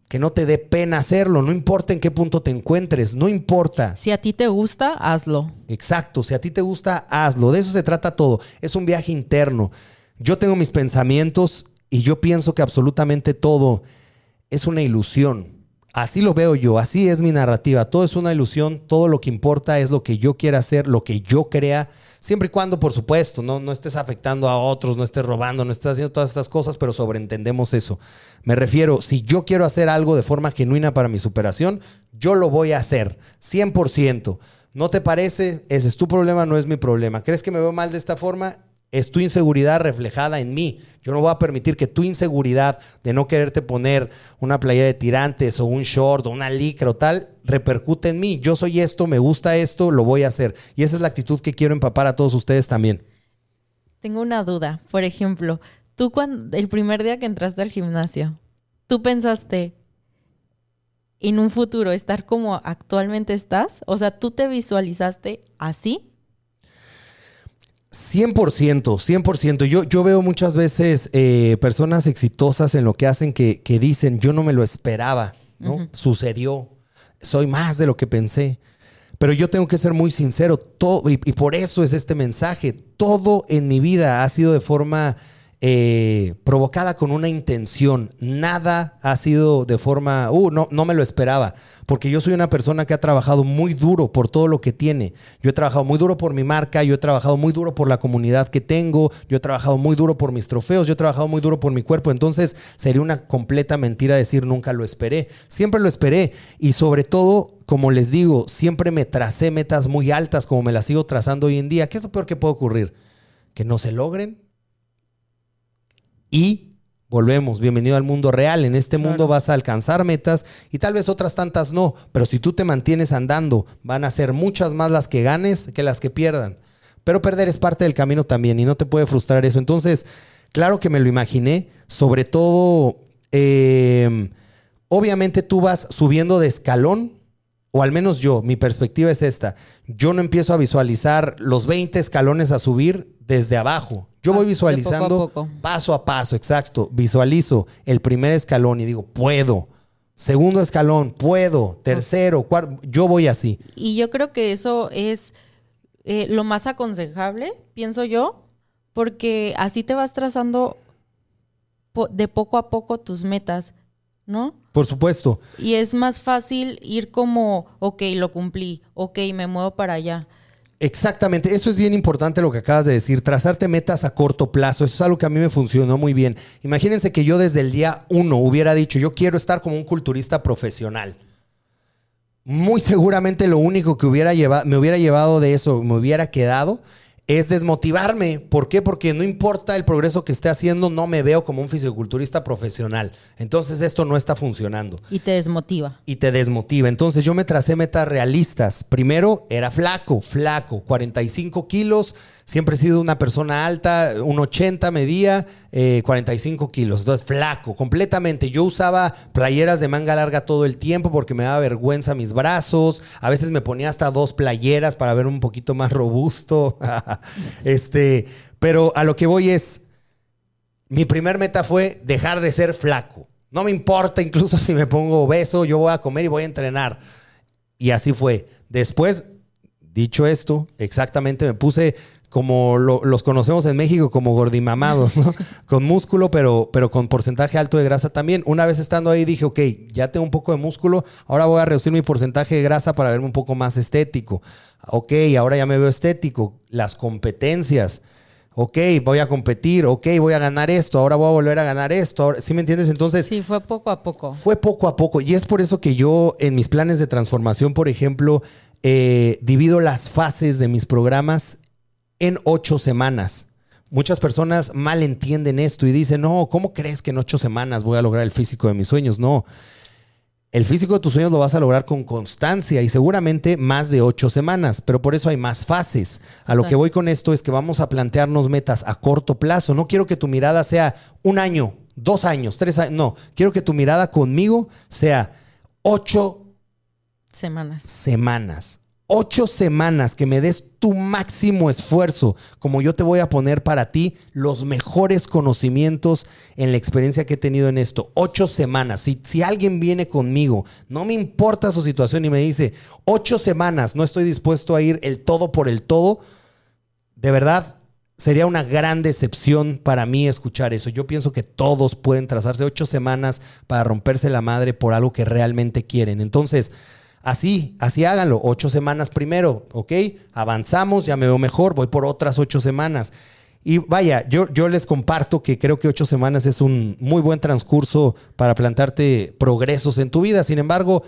Que 0.08 0.18
no 0.18 0.32
te 0.32 0.46
dé 0.46 0.58
pena 0.58 0.98
hacerlo, 0.98 1.44
no 1.44 1.52
importa 1.52 1.94
en 1.94 2.00
qué 2.00 2.10
punto 2.10 2.42
te 2.42 2.50
encuentres, 2.50 3.16
no 3.16 3.30
importa. 3.30 3.96
Si 3.96 4.10
a 4.10 4.20
ti 4.20 4.34
te 4.34 4.48
gusta, 4.48 4.94
hazlo. 4.94 5.52
Exacto, 5.68 6.24
si 6.24 6.34
a 6.34 6.42
ti 6.42 6.50
te 6.50 6.62
gusta, 6.62 7.06
hazlo. 7.12 7.52
De 7.52 7.60
eso 7.60 7.72
se 7.72 7.84
trata 7.84 8.16
todo. 8.16 8.40
Es 8.60 8.76
un 8.76 8.88
viaje 8.88 9.12
interno. 9.12 9.72
Yo 10.18 10.40
tengo 10.40 10.56
mis 10.56 10.72
pensamientos 10.72 11.66
y 11.92 12.02
yo 12.02 12.22
pienso 12.22 12.56
que 12.56 12.64
absolutamente 12.64 13.36
todo 13.36 13.84
es 14.50 14.66
una 14.66 14.82
ilusión. 14.82 15.60
Así 15.94 16.22
lo 16.22 16.34
veo 16.34 16.56
yo, 16.56 16.78
así 16.78 17.08
es 17.08 17.20
mi 17.20 17.32
narrativa. 17.32 17.86
Todo 17.86 18.04
es 18.04 18.16
una 18.16 18.32
ilusión, 18.32 18.80
todo 18.80 19.08
lo 19.08 19.22
que 19.22 19.30
importa 19.30 19.80
es 19.80 19.92
lo 19.92 20.04
que 20.04 20.18
yo 20.18 20.38
quiera 20.38 20.60
hacer, 20.60 20.88
lo 20.88 21.04
que 21.04 21.22
yo 21.22 21.50
crea, 21.50 21.90
siempre 22.20 22.48
y 22.48 22.50
cuando, 22.50 22.80
por 22.80 22.94
supuesto, 22.94 23.42
no, 23.42 23.60
no 23.60 23.72
estés 23.72 23.96
afectando 23.96 24.50
a 24.50 24.58
otros, 24.58 24.98
no 24.98 25.04
estés 25.04 25.26
robando, 25.26 25.66
no 25.66 25.72
estés 25.72 25.94
haciendo 25.94 26.12
todas 26.12 26.30
estas 26.30 26.50
cosas, 26.50 26.78
pero 26.78 26.94
sobreentendemos 26.94 27.74
eso. 27.74 28.00
Me 28.44 28.56
refiero, 28.56 29.02
si 29.02 29.22
yo 29.22 29.46
quiero 29.46 29.66
hacer 29.66 29.90
algo 29.90 30.16
de 30.16 30.24
forma 30.24 30.52
genuina 30.52 30.94
para 30.94 31.10
mi 31.10 31.20
superación, 31.20 31.82
yo 32.12 32.36
lo 32.36 32.50
voy 32.50 32.74
a 32.74 32.78
hacer, 32.78 33.18
100%. 33.42 34.40
¿No 34.74 34.90
te 34.90 35.02
parece? 35.02 35.66
Ese 35.70 35.88
es 35.88 35.98
tu 35.98 36.08
problema, 36.08 36.46
no 36.46 36.58
es 36.58 36.68
mi 36.68 36.78
problema. 36.78 37.24
¿Crees 37.24 37.42
que 37.42 37.52
me 37.52 37.60
veo 37.60 37.72
mal 37.72 37.92
de 37.92 37.98
esta 37.98 38.16
forma? 38.16 38.60
Es 38.92 39.12
tu 39.12 39.20
inseguridad 39.20 39.82
reflejada 39.82 40.40
en 40.40 40.54
mí. 40.54 40.80
Yo 41.04 41.12
no 41.12 41.22
voy 41.22 41.32
a 41.32 41.40
permitir 41.40 41.78
que 41.78 41.88
tu 41.88 42.04
inseguridad 42.04 42.80
de 43.04 43.14
no 43.14 43.28
quererte 43.28 43.62
poner 43.62 44.10
una 44.40 44.60
playa 44.60 44.84
de 44.84 44.94
tirantes 44.94 45.60
o 45.60 45.66
un 45.66 45.84
short 45.84 46.26
o 46.26 46.32
una 46.32 46.50
licra 46.50 46.90
o 46.90 46.96
tal 46.96 47.30
repercute 47.44 48.10
en 48.10 48.20
mí. 48.20 48.40
Yo 48.40 48.56
soy 48.56 48.80
esto, 48.80 49.06
me 49.06 49.20
gusta 49.20 49.58
esto, 49.58 49.92
lo 49.92 50.04
voy 50.04 50.24
a 50.24 50.28
hacer. 50.28 50.56
Y 50.76 50.84
esa 50.84 50.96
es 50.96 51.02
la 51.02 51.08
actitud 51.10 51.40
que 51.40 51.54
quiero 51.54 51.74
empapar 51.74 52.08
a 52.08 52.16
todos 52.16 52.34
ustedes 52.34 52.68
también. 52.68 53.04
Tengo 54.00 54.22
una 54.22 54.44
duda. 54.44 54.82
Por 54.90 55.04
ejemplo, 55.04 55.60
tú 55.96 56.10
cuando 56.10 56.58
el 56.58 56.68
primer 56.68 57.04
día 57.04 57.20
que 57.20 57.26
entraste 57.26 57.62
al 57.62 57.72
gimnasio, 57.72 58.40
¿tú 58.88 59.02
pensaste 59.04 59.76
en 61.20 61.38
un 61.38 61.50
futuro 61.50 61.92
estar 61.92 62.26
como 62.26 62.56
actualmente 62.56 63.34
estás? 63.34 63.82
O 63.86 63.98
sea, 63.98 64.18
¿tú 64.18 64.32
te 64.32 64.48
visualizaste 64.48 65.42
así? 65.58 66.09
100%, 67.92 68.84
100%. 68.84 69.66
Yo, 69.66 69.84
yo 69.84 70.04
veo 70.04 70.22
muchas 70.22 70.56
veces 70.56 71.10
eh, 71.14 71.58
personas 71.60 72.06
exitosas 72.08 72.76
en 72.76 72.84
lo 72.84 72.94
que 72.94 73.08
hacen 73.08 73.34
que, 73.34 73.62
que 73.62 73.80
dicen, 73.80 74.20
yo 74.20 74.32
no 74.32 74.44
me 74.44 74.54
lo 74.54 74.64
esperaba, 74.64 75.34
¿no? 75.58 75.90
Sucedió, 75.94 76.70
soy 77.20 77.48
más 77.48 77.78
de 77.78 77.88
lo 77.88 77.98
que 77.98 78.08
pensé. 78.08 78.60
Pero 79.18 79.34
yo 79.34 79.50
tengo 79.50 79.68
que 79.68 79.78
ser 79.78 79.94
muy 79.94 80.12
sincero, 80.12 80.58
todo, 80.58 81.10
y, 81.10 81.20
y 81.26 81.34
por 81.34 81.56
eso 81.56 81.84
es 81.84 81.92
este 81.94 82.16
mensaje. 82.16 82.74
Todo 82.74 83.46
en 83.50 83.68
mi 83.68 83.80
vida 83.80 84.24
ha 84.24 84.30
sido 84.30 84.54
de 84.54 84.62
forma 84.62 85.18
eh, 85.62 86.36
provocada 86.45 86.95
con 86.95 87.12
una 87.12 87.28
intención. 87.28 88.12
Nada 88.20 88.97
ha 89.01 89.16
sido 89.18 89.66
de 89.66 89.78
forma, 89.78 90.32
uh, 90.32 90.51
no, 90.51 90.68
no 90.72 90.86
me 90.86 90.93
lo 90.93 91.03
esperaba. 91.03 91.53
Porque 91.86 92.10
yo 92.10 92.22
soy 92.22 92.34
una 92.34 92.49
persona 92.49 92.86
que 92.86 92.93
ha 92.93 93.01
trabajado 93.01 93.43
muy 93.43 93.74
duro 93.74 94.12
por 94.12 94.30
todo 94.30 94.47
lo 94.47 94.62
que 94.62 94.72
tiene. 94.72 95.14
Yo 95.41 95.49
he 95.49 95.53
trabajado 95.53 95.84
muy 95.84 95.97
duro 95.97 96.18
por 96.18 96.34
mi 96.34 96.43
marca, 96.43 96.84
yo 96.84 96.95
he 96.95 96.99
trabajado 96.99 97.36
muy 97.36 97.51
duro 97.51 97.76
por 97.76 97.89
la 97.89 97.97
comunidad 97.97 98.47
que 98.47 98.62
tengo, 98.62 99.12
yo 99.28 99.38
he 99.38 99.39
trabajado 99.39 99.78
muy 99.78 99.95
duro 99.95 100.18
por 100.18 100.32
mis 100.32 100.47
trofeos, 100.47 100.88
yo 100.88 100.93
he 100.93 100.95
trabajado 100.95 101.28
muy 101.28 101.41
duro 101.41 101.60
por 101.60 101.74
mi 101.74 101.82
cuerpo. 101.82 102.12
Entonces 102.12 102.55
sería 102.78 103.01
una 103.01 103.28
completa 103.28 103.76
mentira 103.78 104.16
decir 104.16 104.45
nunca 104.45 104.72
lo 104.72 104.86
esperé. 104.86 105.28
Siempre 105.47 105.82
lo 105.82 105.89
esperé. 105.89 106.32
Y 106.57 106.74
sobre 106.74 107.03
todo, 107.03 107.60
como 107.66 107.91
les 107.91 108.12
digo, 108.12 108.45
siempre 108.47 108.91
me 108.91 109.05
tracé 109.05 109.51
metas 109.51 109.88
muy 109.88 110.12
altas 110.12 110.47
como 110.47 110.64
me 110.64 110.72
las 110.72 110.86
sigo 110.86 111.05
trazando 111.05 111.47
hoy 111.47 111.57
en 111.57 111.70
día. 111.70 111.88
¿Qué 111.88 111.97
es 111.97 112.03
lo 112.03 112.12
peor 112.12 112.26
que 112.26 112.36
puede 112.36 112.53
ocurrir? 112.53 112.93
Que 113.53 113.66
no 113.66 113.78
se 113.78 113.91
logren, 113.91 114.38
y 116.30 116.76
volvemos, 117.10 117.60
bienvenido 117.60 117.96
al 117.96 118.04
mundo 118.04 118.32
real. 118.32 118.66
En 118.66 118.76
este 118.76 118.98
mundo 118.98 119.28
vas 119.28 119.50
a 119.50 119.54
alcanzar 119.54 120.04
metas 120.04 120.46
y 120.70 120.78
tal 120.78 120.94
vez 120.94 121.10
otras 121.10 121.36
tantas 121.36 121.74
no, 121.74 121.96
pero 122.12 122.26
si 122.26 122.40
tú 122.40 122.54
te 122.54 122.64
mantienes 122.64 123.12
andando, 123.12 123.66
van 123.84 124.04
a 124.04 124.12
ser 124.12 124.34
muchas 124.34 124.74
más 124.74 124.92
las 124.92 125.08
que 125.08 125.24
ganes 125.24 125.72
que 125.74 125.84
las 125.84 126.00
que 126.00 126.10
pierdan. 126.10 126.58
Pero 127.04 127.22
perder 127.22 127.48
es 127.48 127.58
parte 127.58 127.84
del 127.86 127.94
camino 127.94 128.24
también 128.24 128.60
y 128.60 128.66
no 128.66 128.76
te 128.76 128.86
puede 128.86 129.08
frustrar 129.08 129.46
eso. 129.46 129.58
Entonces, 129.58 130.06
claro 130.52 130.80
que 130.80 130.90
me 130.90 131.00
lo 131.00 131.10
imaginé, 131.10 131.70
sobre 131.88 132.26
todo, 132.26 132.98
eh, 133.32 134.30
obviamente 134.88 135.42
tú 135.42 135.62
vas 135.62 135.88
subiendo 135.90 136.40
de 136.40 136.48
escalón. 136.48 137.19
O 137.72 137.84
al 137.84 137.92
menos 137.92 138.20
yo, 138.20 138.42
mi 138.42 138.56
perspectiva 138.56 139.12
es 139.12 139.22
esta. 139.22 139.56
Yo 139.88 140.14
no 140.14 140.22
empiezo 140.22 140.54
a 140.54 140.58
visualizar 140.58 141.36
los 141.38 141.68
20 141.68 142.00
escalones 142.00 142.52
a 142.52 142.58
subir 142.60 143.16
desde 143.28 143.58
abajo. 143.58 144.08
Yo 144.24 144.34
voy 144.34 144.46
Ah, 144.46 144.50
de 144.50 144.56
poco 144.56 144.68
a 144.68 144.72
visualizando 144.72 145.18
poco. 145.18 145.50
paso 145.62 145.94
a 145.94 146.04
paso, 146.04 146.36
exacto. 146.36 146.90
Visualizo 146.92 147.68
el 147.86 148.00
primer 148.02 148.34
escalón 148.34 148.82
y 148.82 148.86
digo, 148.86 149.04
puedo. 149.04 149.68
Segundo 150.16 150.62
escalón, 150.62 151.12
puedo. 151.12 151.80
Tercero, 151.84 152.42
cuarto, 152.44 152.80
yo 152.88 153.08
voy 153.08 153.28
así. 153.28 153.60
Y 153.76 153.96
yo 153.96 154.10
creo 154.10 154.34
que 154.34 154.52
eso 154.52 154.90
es 154.92 155.34
eh, 156.04 156.26
lo 156.28 156.44
más 156.44 156.66
aconsejable, 156.68 157.54
pienso 157.76 158.04
yo, 158.04 158.44
porque 158.94 159.54
así 159.58 159.84
te 159.84 159.94
vas 159.94 160.12
trazando 160.14 160.76
de 162.10 162.28
poco 162.28 162.58
a 162.58 162.70
poco 162.70 162.98
tus 163.00 163.24
metas, 163.24 163.74
¿no? 164.30 164.54
Por 164.72 164.86
supuesto. 164.86 165.40
Y 165.58 165.74
es 165.74 165.94
más 165.94 166.22
fácil 166.22 166.80
ir 166.84 167.10
como, 167.10 167.66
ok, 167.80 168.04
lo 168.16 168.32
cumplí, 168.32 168.82
ok, 168.94 169.18
me 169.34 169.48
muevo 169.48 169.72
para 169.72 169.94
allá. 169.94 170.28
Exactamente, 170.80 171.54
eso 171.54 171.70
es 171.70 171.78
bien 171.78 171.94
importante 171.94 172.42
lo 172.42 172.52
que 172.52 172.60
acabas 172.60 172.86
de 172.86 172.94
decir, 172.94 173.22
trazarte 173.22 173.68
metas 173.68 174.06
a 174.06 174.14
corto 174.14 174.52
plazo, 174.52 174.86
eso 174.86 174.94
es 174.94 175.02
algo 175.02 175.18
que 175.18 175.26
a 175.26 175.30
mí 175.30 175.40
me 175.40 175.50
funcionó 175.50 175.98
muy 175.98 176.14
bien. 176.14 176.38
Imagínense 176.62 177.12
que 177.12 177.26
yo 177.26 177.38
desde 177.38 177.60
el 177.60 177.72
día 177.72 178.06
uno 178.08 178.38
hubiera 178.38 178.74
dicho, 178.76 179.00
yo 179.00 179.16
quiero 179.16 179.36
estar 179.36 179.62
como 179.62 179.76
un 179.76 179.84
culturista 179.84 180.42
profesional. 180.44 181.18
Muy 182.46 182.80
seguramente 182.80 183.48
lo 183.48 183.58
único 183.58 183.98
que 183.98 184.06
hubiera 184.06 184.32
me 184.64 184.78
hubiera 184.78 184.98
llevado 184.98 185.40
de 185.40 185.54
eso, 185.54 185.84
me 185.84 185.96
hubiera 185.96 186.32
quedado, 186.32 186.80
es 187.30 187.48
desmotivarme. 187.48 188.40
¿Por 188.40 188.70
qué? 188.70 188.82
Porque 188.82 189.14
no 189.14 189.24
importa 189.24 189.76
el 189.76 189.86
progreso 189.86 190.26
que 190.26 190.32
esté 190.32 190.50
haciendo, 190.50 190.90
no 190.90 191.06
me 191.06 191.22
veo 191.22 191.46
como 191.46 191.62
un 191.62 191.70
fisiculturista 191.70 192.44
profesional. 192.44 193.12
Entonces 193.38 193.82
esto 193.82 194.04
no 194.04 194.18
está 194.18 194.36
funcionando. 194.36 194.98
Y 195.12 195.20
te 195.20 195.32
desmotiva. 195.32 196.00
Y 196.08 196.16
te 196.16 196.32
desmotiva. 196.32 196.90
Entonces 196.90 197.24
yo 197.24 197.36
me 197.36 197.46
tracé 197.46 197.76
metas 197.76 198.08
realistas. 198.08 198.84
Primero 198.84 199.46
era 199.52 199.70
flaco, 199.70 200.22
flaco, 200.22 200.82
45 200.82 201.68
kilos. 201.68 202.16
Siempre 202.50 202.74
he 202.74 202.80
sido 202.80 203.00
una 203.00 203.20
persona 203.20 203.68
alta, 203.68 204.16
un 204.24 204.39
80 204.39 204.89
medía, 204.89 205.45
45 205.72 206.66
eh, 206.66 206.72
kilos. 206.72 207.02
Entonces 207.02 207.28
flaco, 207.28 207.76
completamente. 207.76 208.50
Yo 208.50 208.64
usaba 208.64 209.14
playeras 209.34 209.80
de 209.80 209.88
manga 209.88 210.16
larga 210.16 210.47
todo 210.47 210.66
el 210.66 210.78
tiempo 210.78 211.12
porque 211.12 211.36
me 211.36 211.43
daba 211.43 211.60
vergüenza 211.60 212.16
mis 212.16 212.34
brazos. 212.34 213.04
A 213.22 213.30
veces 213.30 213.52
me 213.52 213.62
ponía 213.62 213.88
hasta 213.88 214.10
dos 214.10 214.34
playeras 214.34 214.95
para 214.95 215.14
ver 215.14 215.28
un 215.28 215.39
poquito 215.41 215.76
más 215.76 215.91
robusto. 215.91 216.80
este, 217.66 218.26
pero 218.58 218.93
a 218.95 219.04
lo 219.04 219.16
que 219.16 219.28
voy 219.28 219.52
es, 219.52 219.82
mi 220.88 221.06
primer 221.06 221.38
meta 221.38 221.64
fue 221.64 222.02
dejar 222.04 222.41
de 222.41 222.52
ser 222.52 222.74
flaco. 222.74 223.28
No 223.52 223.64
me 223.64 223.70
importa 223.70 224.24
incluso 224.24 224.58
si 224.58 224.74
me 224.74 224.88
pongo 224.88 225.22
obeso, 225.22 225.66
yo 225.66 225.78
voy 225.78 225.91
a 225.93 226.00
comer 226.00 226.26
y 226.26 226.30
voy 226.30 226.41
a 226.41 226.47
entrenar. 226.47 227.00
Y 227.78 227.91
así 227.91 228.12
fue. 228.12 228.50
Después, 228.70 229.26
dicho 229.82 230.26
esto, 230.26 230.66
exactamente 230.80 231.45
me 231.45 231.54
puse 231.54 231.95
como 232.30 232.78
los 232.78 233.24
conocemos 233.24 233.66
en 233.66 233.76
México 233.76 234.12
como 234.12 234.34
gordimamados, 234.34 235.18
¿no? 235.18 235.34
con 235.66 235.84
músculo, 235.84 236.30
pero, 236.30 236.70
pero 236.72 236.92
con 236.92 237.08
porcentaje 237.08 237.58
alto 237.58 237.78
de 237.78 237.84
grasa 237.84 238.10
también. 238.12 238.44
Una 238.46 238.68
vez 238.68 238.78
estando 238.78 239.10
ahí 239.10 239.26
dije, 239.26 239.46
ok, 239.46 239.60
ya 239.92 240.12
tengo 240.12 240.24
un 240.24 240.32
poco 240.32 240.52
de 240.52 240.60
músculo, 240.60 241.04
ahora 241.26 241.46
voy 241.46 241.60
a 241.60 241.66
reducir 241.66 241.92
mi 241.92 242.04
porcentaje 242.04 242.56
de 242.56 242.62
grasa 242.62 242.94
para 242.94 243.10
verme 243.10 243.26
un 243.26 243.32
poco 243.32 243.56
más 243.56 243.78
estético. 243.78 244.44
Ok, 244.88 245.12
ahora 245.38 245.58
ya 245.58 245.66
me 245.66 245.78
veo 245.78 245.90
estético. 245.90 246.54
Las 246.70 246.96
competencias. 246.96 248.02
Ok, 248.54 248.78
voy 249.04 249.20
a 249.20 249.28
competir, 249.28 249.86
ok, 249.86 250.08
voy 250.20 250.34
a 250.34 250.40
ganar 250.40 250.70
esto, 250.70 251.00
ahora 251.00 251.16
voy 251.16 251.28
a 251.28 251.32
volver 251.32 251.58
a 251.60 251.64
ganar 251.64 251.92
esto. 251.92 252.36
¿Sí 252.40 252.54
me 252.54 252.60
entiendes? 252.60 252.90
Entonces... 252.90 253.26
Sí, 253.26 253.42
fue 253.42 253.62
poco 253.62 253.90
a 253.90 254.04
poco. 254.04 254.34
Fue 254.34 254.56
poco 254.56 254.88
a 254.88 254.96
poco. 254.96 255.22
Y 255.22 255.34
es 255.34 255.46
por 255.46 255.62
eso 255.62 255.80
que 255.80 255.96
yo 255.96 256.36
en 256.40 256.56
mis 256.56 256.68
planes 256.68 257.00
de 257.00 257.08
transformación, 257.08 257.74
por 257.74 257.88
ejemplo, 257.88 258.44
eh, 258.84 259.40
divido 259.42 259.80
las 259.80 260.10
fases 260.10 260.58
de 260.58 260.68
mis 260.68 260.86
programas 260.86 261.58
en 262.20 262.38
ocho 262.44 262.78
semanas. 262.78 263.48
Muchas 263.92 264.20
personas 264.20 264.74
mal 264.76 265.02
entienden 265.02 265.58
esto 265.58 265.88
y 265.88 265.92
dicen, 265.92 266.22
no, 266.22 266.48
¿cómo 266.52 266.74
crees 266.74 267.02
que 267.02 267.10
en 267.10 267.18
ocho 267.18 267.40
semanas 267.40 267.84
voy 267.84 267.98
a 267.98 268.04
lograr 268.04 268.24
el 268.24 268.32
físico 268.32 268.68
de 268.68 268.76
mis 268.76 268.88
sueños? 268.88 269.20
No. 269.20 269.46
El 270.52 270.66
físico 270.66 270.94
de 270.94 271.00
tus 271.00 271.14
sueños 271.14 271.32
lo 271.32 271.40
vas 271.40 271.56
a 271.56 271.60
lograr 271.60 271.86
con 271.86 272.04
constancia 272.04 272.82
y 272.82 272.90
seguramente 272.90 273.58
más 273.58 273.90
de 273.90 274.02
ocho 274.02 274.30
semanas, 274.30 274.82
pero 274.82 275.02
por 275.02 275.16
eso 275.16 275.30
hay 275.30 275.38
más 275.38 275.66
fases. 275.66 276.22
A 276.46 276.56
lo 276.56 276.66
que 276.66 276.76
voy 276.76 276.90
con 276.90 277.08
esto 277.08 277.34
es 277.34 277.42
que 277.42 277.52
vamos 277.52 277.80
a 277.80 277.90
plantearnos 277.90 278.50
metas 278.50 278.84
a 278.88 278.96
corto 278.96 279.40
plazo. 279.40 279.74
No 279.74 279.88
quiero 279.88 280.06
que 280.06 280.18
tu 280.18 280.28
mirada 280.28 280.64
sea 280.64 280.96
un 281.24 281.40
año, 281.40 281.76
dos 281.96 282.26
años, 282.26 282.58
tres 282.58 282.80
años. 282.80 282.94
No, 282.94 283.16
quiero 283.36 283.52
que 283.52 283.62
tu 283.62 283.74
mirada 283.74 284.12
conmigo 284.12 284.70
sea 284.88 285.34
ocho 285.84 286.46
semanas. 287.32 287.84
Semanas 287.84 288.80
ocho 289.12 289.47
semanas 289.47 290.16
que 290.16 290.28
me 290.28 290.39
des 290.39 290.64
tu 290.78 290.93
máximo 290.93 291.70
esfuerzo, 291.70 292.38
como 292.60 292.82
yo 292.82 292.93
te 292.93 293.03
voy 293.03 293.20
a 293.20 293.30
poner 293.30 293.64
para 293.64 293.91
ti 293.91 294.16
los 294.34 294.64
mejores 294.64 295.28
conocimientos 295.28 296.28
en 296.55 296.72
la 296.72 296.78
experiencia 296.78 297.26
que 297.26 297.34
he 297.34 297.38
tenido 297.38 297.70
en 297.70 297.80
esto. 297.80 298.12
Ocho 298.14 298.47
semanas. 298.47 299.01
Si, 299.01 299.20
si 299.24 299.41
alguien 299.41 299.80
viene 299.80 300.07
conmigo, 300.07 300.64
no 300.88 301.05
me 301.05 301.14
importa 301.14 301.72
su 301.72 301.82
situación 301.82 302.24
y 302.24 302.30
me 302.30 302.38
dice, 302.38 302.74
ocho 303.03 303.39
semanas, 303.39 303.95
no 303.95 304.03
estoy 304.03 304.24
dispuesto 304.24 304.76
a 304.76 304.82
ir 304.82 304.99
el 305.01 305.20
todo 305.20 305.51
por 305.51 305.68
el 305.68 305.82
todo, 305.82 306.20
de 307.16 307.32
verdad. 307.32 307.78
Sería 308.16 308.45
una 308.45 308.64
gran 308.64 309.01
decepción 309.01 309.80
para 309.82 310.05
mí 310.05 310.28
escuchar 310.28 310.74
eso. 310.74 310.89
Yo 310.89 311.07
pienso 311.07 311.32
que 311.32 311.41
todos 311.41 311.95
pueden 311.95 312.28
trazarse 312.28 312.64
ocho 312.64 312.86
semanas 312.86 313.41
para 313.66 313.86
romperse 313.86 314.30
la 314.30 314.41
madre 314.41 314.74
por 314.74 314.93
algo 314.93 315.14
que 315.14 315.26
realmente 315.26 315.86
quieren. 315.86 316.20
Entonces, 316.22 316.74
Así, 317.22 317.76
así 317.80 318.06
háganlo. 318.06 318.40
Ocho 318.44 318.70
semanas 318.70 319.10
primero, 319.10 319.66
¿ok? 319.74 319.92
Avanzamos, 320.34 321.06
ya 321.06 321.18
me 321.18 321.26
veo 321.26 321.38
mejor, 321.38 321.76
voy 321.76 321.88
por 321.88 322.06
otras 322.06 322.40
ocho 322.40 322.62
semanas. 322.62 323.12
Y 323.64 323.80
vaya, 323.80 324.28
yo, 324.30 324.48
yo 324.54 324.70
les 324.70 324.86
comparto 324.86 325.44
que 325.44 325.60
creo 325.60 325.80
que 325.80 325.90
ocho 325.90 326.06
semanas 326.06 326.46
es 326.46 326.62
un 326.62 326.96
muy 327.00 327.22
buen 327.22 327.40
transcurso 327.40 328.16
para 328.36 328.56
plantarte 328.56 329.36
progresos 329.38 329.98
en 329.98 330.10
tu 330.10 330.22
vida. 330.22 330.44
Sin 330.44 330.60
embargo, 330.60 331.04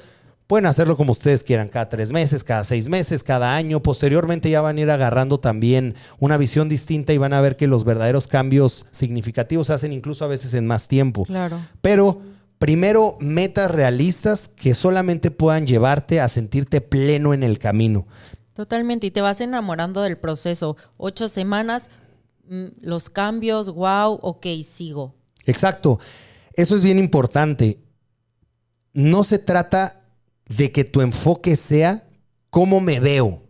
pueden 0.48 0.66
hacerlo 0.66 0.98
como 0.98 1.14
ustedes 1.14 1.46
quieran, 1.46 1.70
cada 1.70 1.88
tres 1.88 2.12
meses, 2.12 2.44
cada 2.44 2.66
seis 2.66 2.90
meses, 2.90 3.24
cada 3.24 3.56
año. 3.56 3.82
Posteriormente 3.82 4.50
ya 4.50 4.60
van 4.60 4.78
a 4.78 4.82
ir 4.82 4.92
agarrando 4.92 5.40
también 5.40 5.96
una 6.20 6.36
visión 6.36 6.68
distinta 6.68 7.14
y 7.14 7.18
van 7.18 7.32
a 7.32 7.40
ver 7.40 7.56
que 7.56 7.68
los 7.68 7.86
verdaderos 7.86 8.28
cambios 8.28 8.86
significativos 8.92 9.68
se 9.68 9.74
hacen 9.74 9.94
incluso 9.94 10.26
a 10.26 10.28
veces 10.28 10.54
en 10.54 10.68
más 10.68 10.90
tiempo. 10.90 11.24
Claro. 11.24 11.58
Pero 11.82 12.20
Primero, 12.62 13.18
metas 13.20 13.72
realistas 13.72 14.48
que 14.48 14.76
solamente 14.76 15.32
puedan 15.32 15.66
llevarte 15.66 16.22
a 16.22 16.30
sentirte 16.30 16.80
pleno 16.80 17.34
en 17.34 17.42
el 17.42 17.58
camino. 17.58 18.06
Totalmente, 18.54 19.08
y 19.08 19.12
te 19.12 19.20
vas 19.20 19.42
enamorando 19.42 20.04
del 20.04 20.20
proceso. 20.20 20.78
Ocho 20.98 21.28
semanas, 21.28 21.90
mm, 22.48 22.66
los 22.82 23.10
cambios, 23.10 23.74
wow, 23.74 24.20
ok, 24.22 24.46
sigo. 24.64 25.16
Exacto, 25.48 26.00
eso 26.54 26.76
es 26.76 26.84
bien 26.84 27.00
importante. 27.00 27.80
No 28.94 29.24
se 29.24 29.40
trata 29.40 30.04
de 30.48 30.72
que 30.72 30.84
tu 30.84 31.02
enfoque 31.02 31.56
sea 31.56 32.06
cómo 32.52 32.80
me 32.80 33.00
veo. 33.00 33.42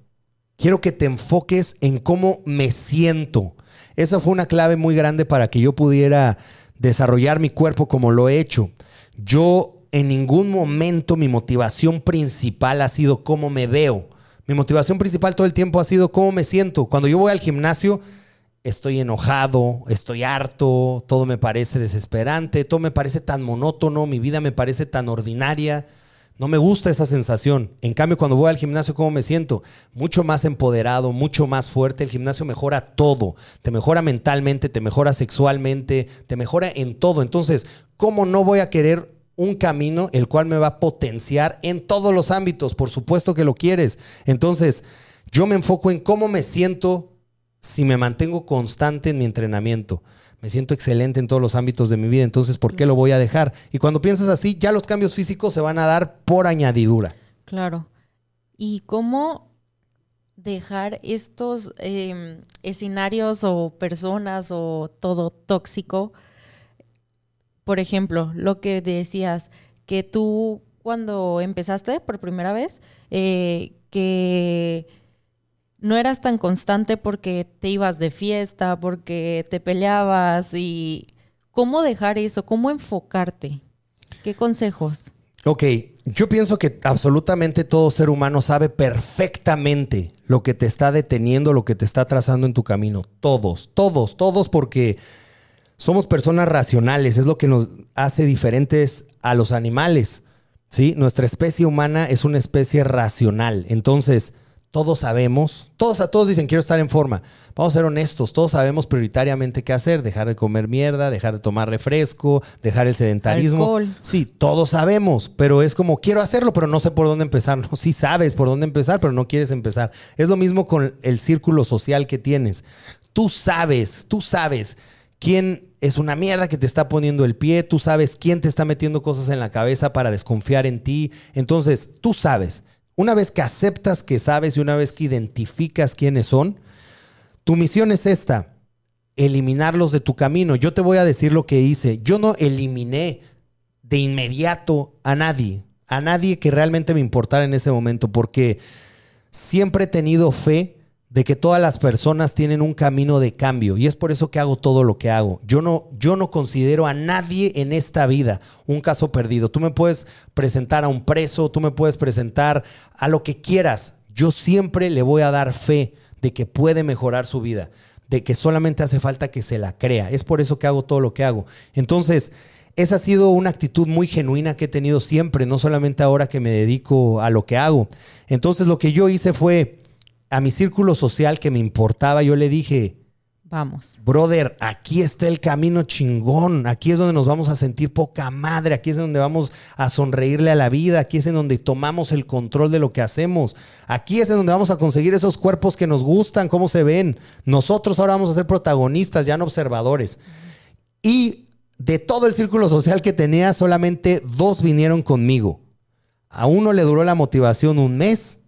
Quiero 0.55 0.79
que 0.79 0.93
te 0.93 1.03
enfoques 1.03 1.75
en 1.81 1.99
cómo 1.99 2.39
me 2.45 2.71
siento. 2.71 3.57
Esa 3.97 4.21
fue 4.21 4.31
una 4.31 4.45
clave 4.45 4.77
muy 4.77 4.95
grande 4.95 5.25
para 5.25 5.49
que 5.49 5.59
yo 5.59 5.75
pudiera 5.75 6.37
desarrollar 6.79 7.41
mi 7.41 7.49
cuerpo 7.49 7.89
como 7.89 8.11
lo 8.11 8.29
he 8.29 8.39
hecho. 8.39 8.71
Yo 9.23 9.81
en 9.91 10.07
ningún 10.07 10.49
momento 10.49 11.15
mi 11.15 11.27
motivación 11.27 12.01
principal 12.01 12.81
ha 12.81 12.87
sido 12.87 13.23
cómo 13.23 13.49
me 13.49 13.67
veo. 13.67 14.09
Mi 14.47 14.55
motivación 14.55 14.97
principal 14.97 15.35
todo 15.35 15.45
el 15.45 15.53
tiempo 15.53 15.79
ha 15.79 15.83
sido 15.83 16.11
cómo 16.11 16.31
me 16.31 16.43
siento. 16.43 16.85
Cuando 16.85 17.07
yo 17.07 17.17
voy 17.17 17.31
al 17.31 17.39
gimnasio, 17.39 17.99
estoy 18.63 18.99
enojado, 18.99 19.83
estoy 19.87 20.23
harto, 20.23 21.03
todo 21.07 21.25
me 21.25 21.37
parece 21.37 21.79
desesperante, 21.79 22.63
todo 22.63 22.79
me 22.79 22.91
parece 22.91 23.21
tan 23.21 23.41
monótono, 23.41 24.05
mi 24.07 24.19
vida 24.19 24.41
me 24.41 24.51
parece 24.51 24.85
tan 24.85 25.09
ordinaria. 25.09 25.85
No 26.37 26.47
me 26.47 26.57
gusta 26.57 26.89
esa 26.89 27.05
sensación. 27.05 27.71
En 27.81 27.93
cambio, 27.93 28.17
cuando 28.17 28.35
voy 28.35 28.49
al 28.49 28.57
gimnasio, 28.57 28.95
¿cómo 28.95 29.11
me 29.11 29.21
siento? 29.21 29.61
Mucho 29.93 30.23
más 30.23 30.43
empoderado, 30.43 31.11
mucho 31.11 31.45
más 31.45 31.69
fuerte. 31.69 32.03
El 32.03 32.09
gimnasio 32.09 32.45
mejora 32.45 32.95
todo. 32.95 33.35
Te 33.61 33.69
mejora 33.69 34.01
mentalmente, 34.01 34.67
te 34.67 34.81
mejora 34.81 35.13
sexualmente, 35.13 36.07
te 36.27 36.35
mejora 36.35 36.71
en 36.73 36.95
todo. 36.95 37.21
Entonces, 37.21 37.67
¿cómo 37.95 38.25
no 38.25 38.43
voy 38.43 38.59
a 38.59 38.69
querer 38.69 39.13
un 39.35 39.55
camino 39.55 40.09
el 40.13 40.27
cual 40.27 40.47
me 40.47 40.57
va 40.57 40.67
a 40.67 40.79
potenciar 40.79 41.59
en 41.61 41.85
todos 41.85 42.13
los 42.13 42.31
ámbitos? 42.31 42.73
Por 42.73 42.89
supuesto 42.89 43.35
que 43.35 43.45
lo 43.45 43.53
quieres. 43.53 43.99
Entonces, 44.25 44.83
yo 45.31 45.45
me 45.45 45.55
enfoco 45.55 45.91
en 45.91 45.99
cómo 45.99 46.27
me 46.27 46.41
siento 46.41 47.13
si 47.61 47.85
me 47.85 47.97
mantengo 47.97 48.47
constante 48.47 49.11
en 49.11 49.19
mi 49.19 49.25
entrenamiento 49.25 50.01
me 50.41 50.49
siento 50.49 50.73
excelente 50.73 51.19
en 51.19 51.27
todos 51.27 51.41
los 51.41 51.55
ámbitos 51.55 51.89
de 51.89 51.97
mi 51.97 52.07
vida, 52.07 52.23
entonces 52.23 52.57
¿por 52.57 52.75
qué 52.75 52.85
lo 52.85 52.95
voy 52.95 53.11
a 53.11 53.19
dejar? 53.19 53.53
Y 53.71 53.77
cuando 53.77 54.01
piensas 54.01 54.27
así, 54.27 54.57
ya 54.59 54.71
los 54.71 54.83
cambios 54.83 55.13
físicos 55.13 55.53
se 55.53 55.61
van 55.61 55.77
a 55.77 55.85
dar 55.85 56.17
por 56.25 56.47
añadidura. 56.47 57.13
Claro. 57.45 57.87
¿Y 58.57 58.81
cómo 58.81 59.51
dejar 60.35 60.99
estos 61.03 61.73
em, 61.77 62.41
escenarios 62.63 63.43
o 63.43 63.75
personas 63.77 64.49
o 64.51 64.89
todo 64.99 65.29
tóxico? 65.29 66.13
Por 67.63 67.79
ejemplo, 67.79 68.31
lo 68.35 68.59
que 68.59 68.81
decías, 68.81 69.51
que 69.85 70.03
tú 70.03 70.61
cuando 70.81 71.41
empezaste 71.41 71.99
por 71.99 72.19
primera 72.19 72.53
vez, 72.53 72.81
eh, 73.11 73.73
que 73.89 74.87
no 75.81 75.97
eras 75.97 76.21
tan 76.21 76.37
constante 76.37 76.95
porque 76.95 77.45
te 77.59 77.69
ibas 77.69 77.99
de 77.99 78.11
fiesta, 78.11 78.79
porque 78.79 79.45
te 79.49 79.59
peleabas 79.59 80.53
y 80.53 81.07
cómo 81.49 81.81
dejar 81.81 82.17
eso, 82.17 82.45
cómo 82.45 82.69
enfocarte. 82.69 83.61
¿Qué 84.23 84.35
consejos? 84.35 85.11
Ok, 85.43 85.63
yo 86.05 86.29
pienso 86.29 86.59
que 86.59 86.79
absolutamente 86.83 87.63
todo 87.63 87.89
ser 87.89 88.11
humano 88.11 88.41
sabe 88.41 88.69
perfectamente 88.69 90.11
lo 90.25 90.43
que 90.43 90.53
te 90.53 90.67
está 90.67 90.91
deteniendo, 90.91 91.51
lo 91.51 91.65
que 91.65 91.73
te 91.73 91.83
está 91.83 92.05
trazando 92.05 92.45
en 92.45 92.53
tu 92.53 92.63
camino. 92.63 93.03
Todos, 93.19 93.71
todos, 93.73 94.17
todos 94.17 94.49
porque 94.49 94.97
somos 95.77 96.05
personas 96.05 96.47
racionales, 96.47 97.17
es 97.17 97.25
lo 97.25 97.39
que 97.39 97.47
nos 97.47 97.69
hace 97.95 98.25
diferentes 98.25 99.05
a 99.23 99.33
los 99.33 99.51
animales. 99.51 100.21
¿sí? 100.69 100.93
Nuestra 100.95 101.25
especie 101.25 101.65
humana 101.65 102.05
es 102.05 102.23
una 102.23 102.37
especie 102.37 102.83
racional. 102.83 103.65
Entonces, 103.67 104.33
todos 104.71 104.99
sabemos, 104.99 105.69
todos 105.75 105.99
a 105.99 106.07
todos 106.07 106.29
dicen 106.29 106.47
quiero 106.47 106.61
estar 106.61 106.79
en 106.79 106.89
forma. 106.89 107.21
Vamos 107.55 107.73
a 107.75 107.79
ser 107.79 107.85
honestos, 107.85 108.31
todos 108.31 108.51
sabemos 108.51 108.87
prioritariamente 108.87 109.65
qué 109.65 109.73
hacer, 109.73 110.01
dejar 110.01 110.29
de 110.29 110.35
comer 110.37 110.69
mierda, 110.69 111.11
dejar 111.11 111.33
de 111.33 111.39
tomar 111.39 111.69
refresco, 111.69 112.41
dejar 112.63 112.87
el 112.87 112.95
sedentarismo. 112.95 113.63
Alcohol. 113.63 113.95
Sí, 114.01 114.25
todos 114.25 114.69
sabemos, 114.69 115.29
pero 115.29 115.61
es 115.61 115.75
como 115.75 115.97
quiero 115.97 116.21
hacerlo, 116.21 116.53
pero 116.53 116.67
no 116.67 116.79
sé 116.79 116.91
por 116.91 117.07
dónde 117.07 117.23
empezar. 117.23 117.51
No, 117.61 117.75
sí 117.75 117.91
sabes 117.91 118.33
por 118.33 118.47
dónde 118.47 118.65
empezar, 118.65 118.99
pero 118.99 119.11
no 119.13 119.27
quieres 119.27 119.51
empezar. 119.51 119.91
Es 120.15 120.29
lo 120.29 120.37
mismo 120.37 120.67
con 120.67 120.95
el 121.01 121.19
círculo 121.19 121.65
social 121.65 122.07
que 122.07 122.17
tienes. 122.17 122.63
Tú 123.13 123.29
sabes, 123.29 124.05
tú 124.07 124.21
sabes 124.21 124.77
quién 125.19 125.67
es 125.81 125.97
una 125.97 126.15
mierda 126.15 126.47
que 126.47 126.57
te 126.57 126.65
está 126.65 126.87
poniendo 126.87 127.25
el 127.25 127.35
pie, 127.35 127.63
tú 127.63 127.77
sabes 127.77 128.15
quién 128.15 128.39
te 128.39 128.47
está 128.47 128.65
metiendo 128.65 129.01
cosas 129.01 129.29
en 129.29 129.39
la 129.39 129.51
cabeza 129.51 129.91
para 129.93 130.11
desconfiar 130.11 130.65
en 130.65 130.81
ti. 130.81 131.11
Entonces, 131.33 131.89
tú 131.99 132.13
sabes. 132.13 132.63
Una 132.95 133.13
vez 133.13 133.31
que 133.31 133.41
aceptas 133.41 134.03
que 134.03 134.19
sabes 134.19 134.57
y 134.57 134.59
una 134.59 134.75
vez 134.75 134.91
que 134.91 135.05
identificas 135.05 135.95
quiénes 135.95 136.25
son, 136.27 136.59
tu 137.43 137.55
misión 137.55 137.91
es 137.91 138.05
esta, 138.05 138.53
eliminarlos 139.15 139.91
de 139.91 139.99
tu 139.99 140.15
camino. 140.15 140.55
Yo 140.55 140.73
te 140.73 140.81
voy 140.81 140.97
a 140.97 141.05
decir 141.05 141.33
lo 141.33 141.45
que 141.45 141.61
hice. 141.61 141.99
Yo 142.03 142.19
no 142.19 142.35
eliminé 142.35 143.21
de 143.83 143.97
inmediato 143.97 144.95
a 145.03 145.15
nadie, 145.15 145.63
a 145.87 146.01
nadie 146.01 146.39
que 146.39 146.51
realmente 146.51 146.93
me 146.93 146.99
importara 146.99 147.43
en 147.43 147.53
ese 147.53 147.71
momento, 147.71 148.11
porque 148.11 148.59
siempre 149.31 149.85
he 149.85 149.87
tenido 149.87 150.31
fe 150.31 150.77
de 151.11 151.25
que 151.25 151.35
todas 151.35 151.61
las 151.61 151.77
personas 151.77 152.35
tienen 152.35 152.61
un 152.61 152.73
camino 152.73 153.19
de 153.19 153.35
cambio 153.35 153.75
y 153.75 153.85
es 153.85 153.97
por 153.97 154.13
eso 154.13 154.31
que 154.31 154.39
hago 154.39 154.55
todo 154.55 154.85
lo 154.85 154.97
que 154.97 155.09
hago. 155.09 155.41
Yo 155.45 155.61
no, 155.61 155.89
yo 155.99 156.15
no 156.15 156.31
considero 156.31 156.87
a 156.87 156.93
nadie 156.93 157.51
en 157.55 157.73
esta 157.73 158.07
vida 158.07 158.39
un 158.65 158.79
caso 158.79 159.11
perdido. 159.11 159.51
Tú 159.51 159.59
me 159.59 159.71
puedes 159.71 160.07
presentar 160.33 160.85
a 160.85 160.87
un 160.87 161.03
preso, 161.03 161.51
tú 161.51 161.59
me 161.59 161.71
puedes 161.71 161.97
presentar 161.97 162.63
a 162.95 163.09
lo 163.09 163.23
que 163.23 163.41
quieras. 163.41 163.95
Yo 164.15 164.31
siempre 164.31 164.89
le 164.89 165.01
voy 165.01 165.21
a 165.21 165.31
dar 165.31 165.51
fe 165.51 165.95
de 166.21 166.31
que 166.31 166.45
puede 166.45 166.83
mejorar 166.83 167.25
su 167.25 167.41
vida, 167.41 167.71
de 168.07 168.23
que 168.23 168.33
solamente 168.33 168.83
hace 168.83 169.01
falta 169.01 169.31
que 169.31 169.41
se 169.41 169.57
la 169.57 169.77
crea. 169.77 170.09
Es 170.09 170.23
por 170.23 170.39
eso 170.39 170.59
que 170.59 170.67
hago 170.67 170.85
todo 170.85 171.01
lo 171.01 171.13
que 171.13 171.25
hago. 171.25 171.45
Entonces, 171.73 172.31
esa 172.77 172.95
ha 172.95 172.99
sido 172.99 173.31
una 173.31 173.49
actitud 173.49 173.85
muy 173.85 174.07
genuina 174.07 174.55
que 174.55 174.65
he 174.65 174.69
tenido 174.69 175.01
siempre, 175.01 175.45
no 175.45 175.59
solamente 175.59 176.03
ahora 176.03 176.27
que 176.27 176.39
me 176.39 176.51
dedico 176.51 177.19
a 177.19 177.29
lo 177.29 177.45
que 177.45 177.57
hago. 177.57 177.89
Entonces, 178.27 178.65
lo 178.65 178.77
que 178.77 178.93
yo 178.93 179.09
hice 179.09 179.33
fue 179.33 179.80
a 180.31 180.41
mi 180.41 180.49
círculo 180.49 180.95
social 180.95 181.39
que 181.39 181.51
me 181.51 181.59
importaba, 181.59 182.23
yo 182.23 182.35
le 182.37 182.47
dije, 182.47 182.97
Vamos. 183.43 183.99
brother, 184.05 184.55
aquí 184.61 185.01
está 185.01 185.27
el 185.27 185.41
camino 185.41 185.83
chingón, 185.83 186.65
aquí 186.67 186.91
es 186.91 186.97
donde 186.97 187.11
nos 187.11 187.27
vamos 187.27 187.49
a 187.49 187.57
sentir 187.57 187.93
poca 187.93 188.31
madre, 188.31 188.73
aquí 188.73 188.91
es 188.91 188.95
donde 188.95 189.19
vamos 189.19 189.51
a 189.75 189.89
sonreírle 189.89 190.49
a 190.49 190.55
la 190.55 190.69
vida, 190.69 190.99
aquí 190.99 191.17
es 191.17 191.27
en 191.27 191.35
donde 191.35 191.57
tomamos 191.57 192.13
el 192.13 192.25
control 192.25 192.71
de 192.71 192.79
lo 192.79 192.93
que 192.93 193.01
hacemos, 193.01 193.57
aquí 193.87 194.21
es 194.21 194.29
en 194.29 194.37
donde 194.37 194.53
vamos 194.53 194.71
a 194.71 194.77
conseguir 194.77 195.13
esos 195.13 195.37
cuerpos 195.37 195.75
que 195.75 195.85
nos 195.85 196.01
gustan, 196.01 196.47
cómo 196.47 196.69
se 196.69 196.83
ven. 196.83 197.19
Nosotros 197.43 197.99
ahora 197.99 198.13
vamos 198.13 198.31
a 198.31 198.35
ser 198.35 198.47
protagonistas, 198.47 199.25
ya 199.25 199.37
no 199.37 199.43
observadores. 199.43 200.17
Y 201.01 201.49
de 201.77 201.99
todo 201.99 202.25
el 202.25 202.33
círculo 202.33 202.69
social 202.69 203.01
que 203.01 203.11
tenía, 203.11 203.53
solamente 203.53 204.21
dos 204.37 204.61
vinieron 204.61 205.01
conmigo. 205.01 205.59
A 206.29 206.47
uno 206.47 206.71
le 206.71 206.83
duró 206.83 207.03
la 207.03 207.15
motivación 207.15 207.79
un 207.79 207.97
mes 207.97 208.40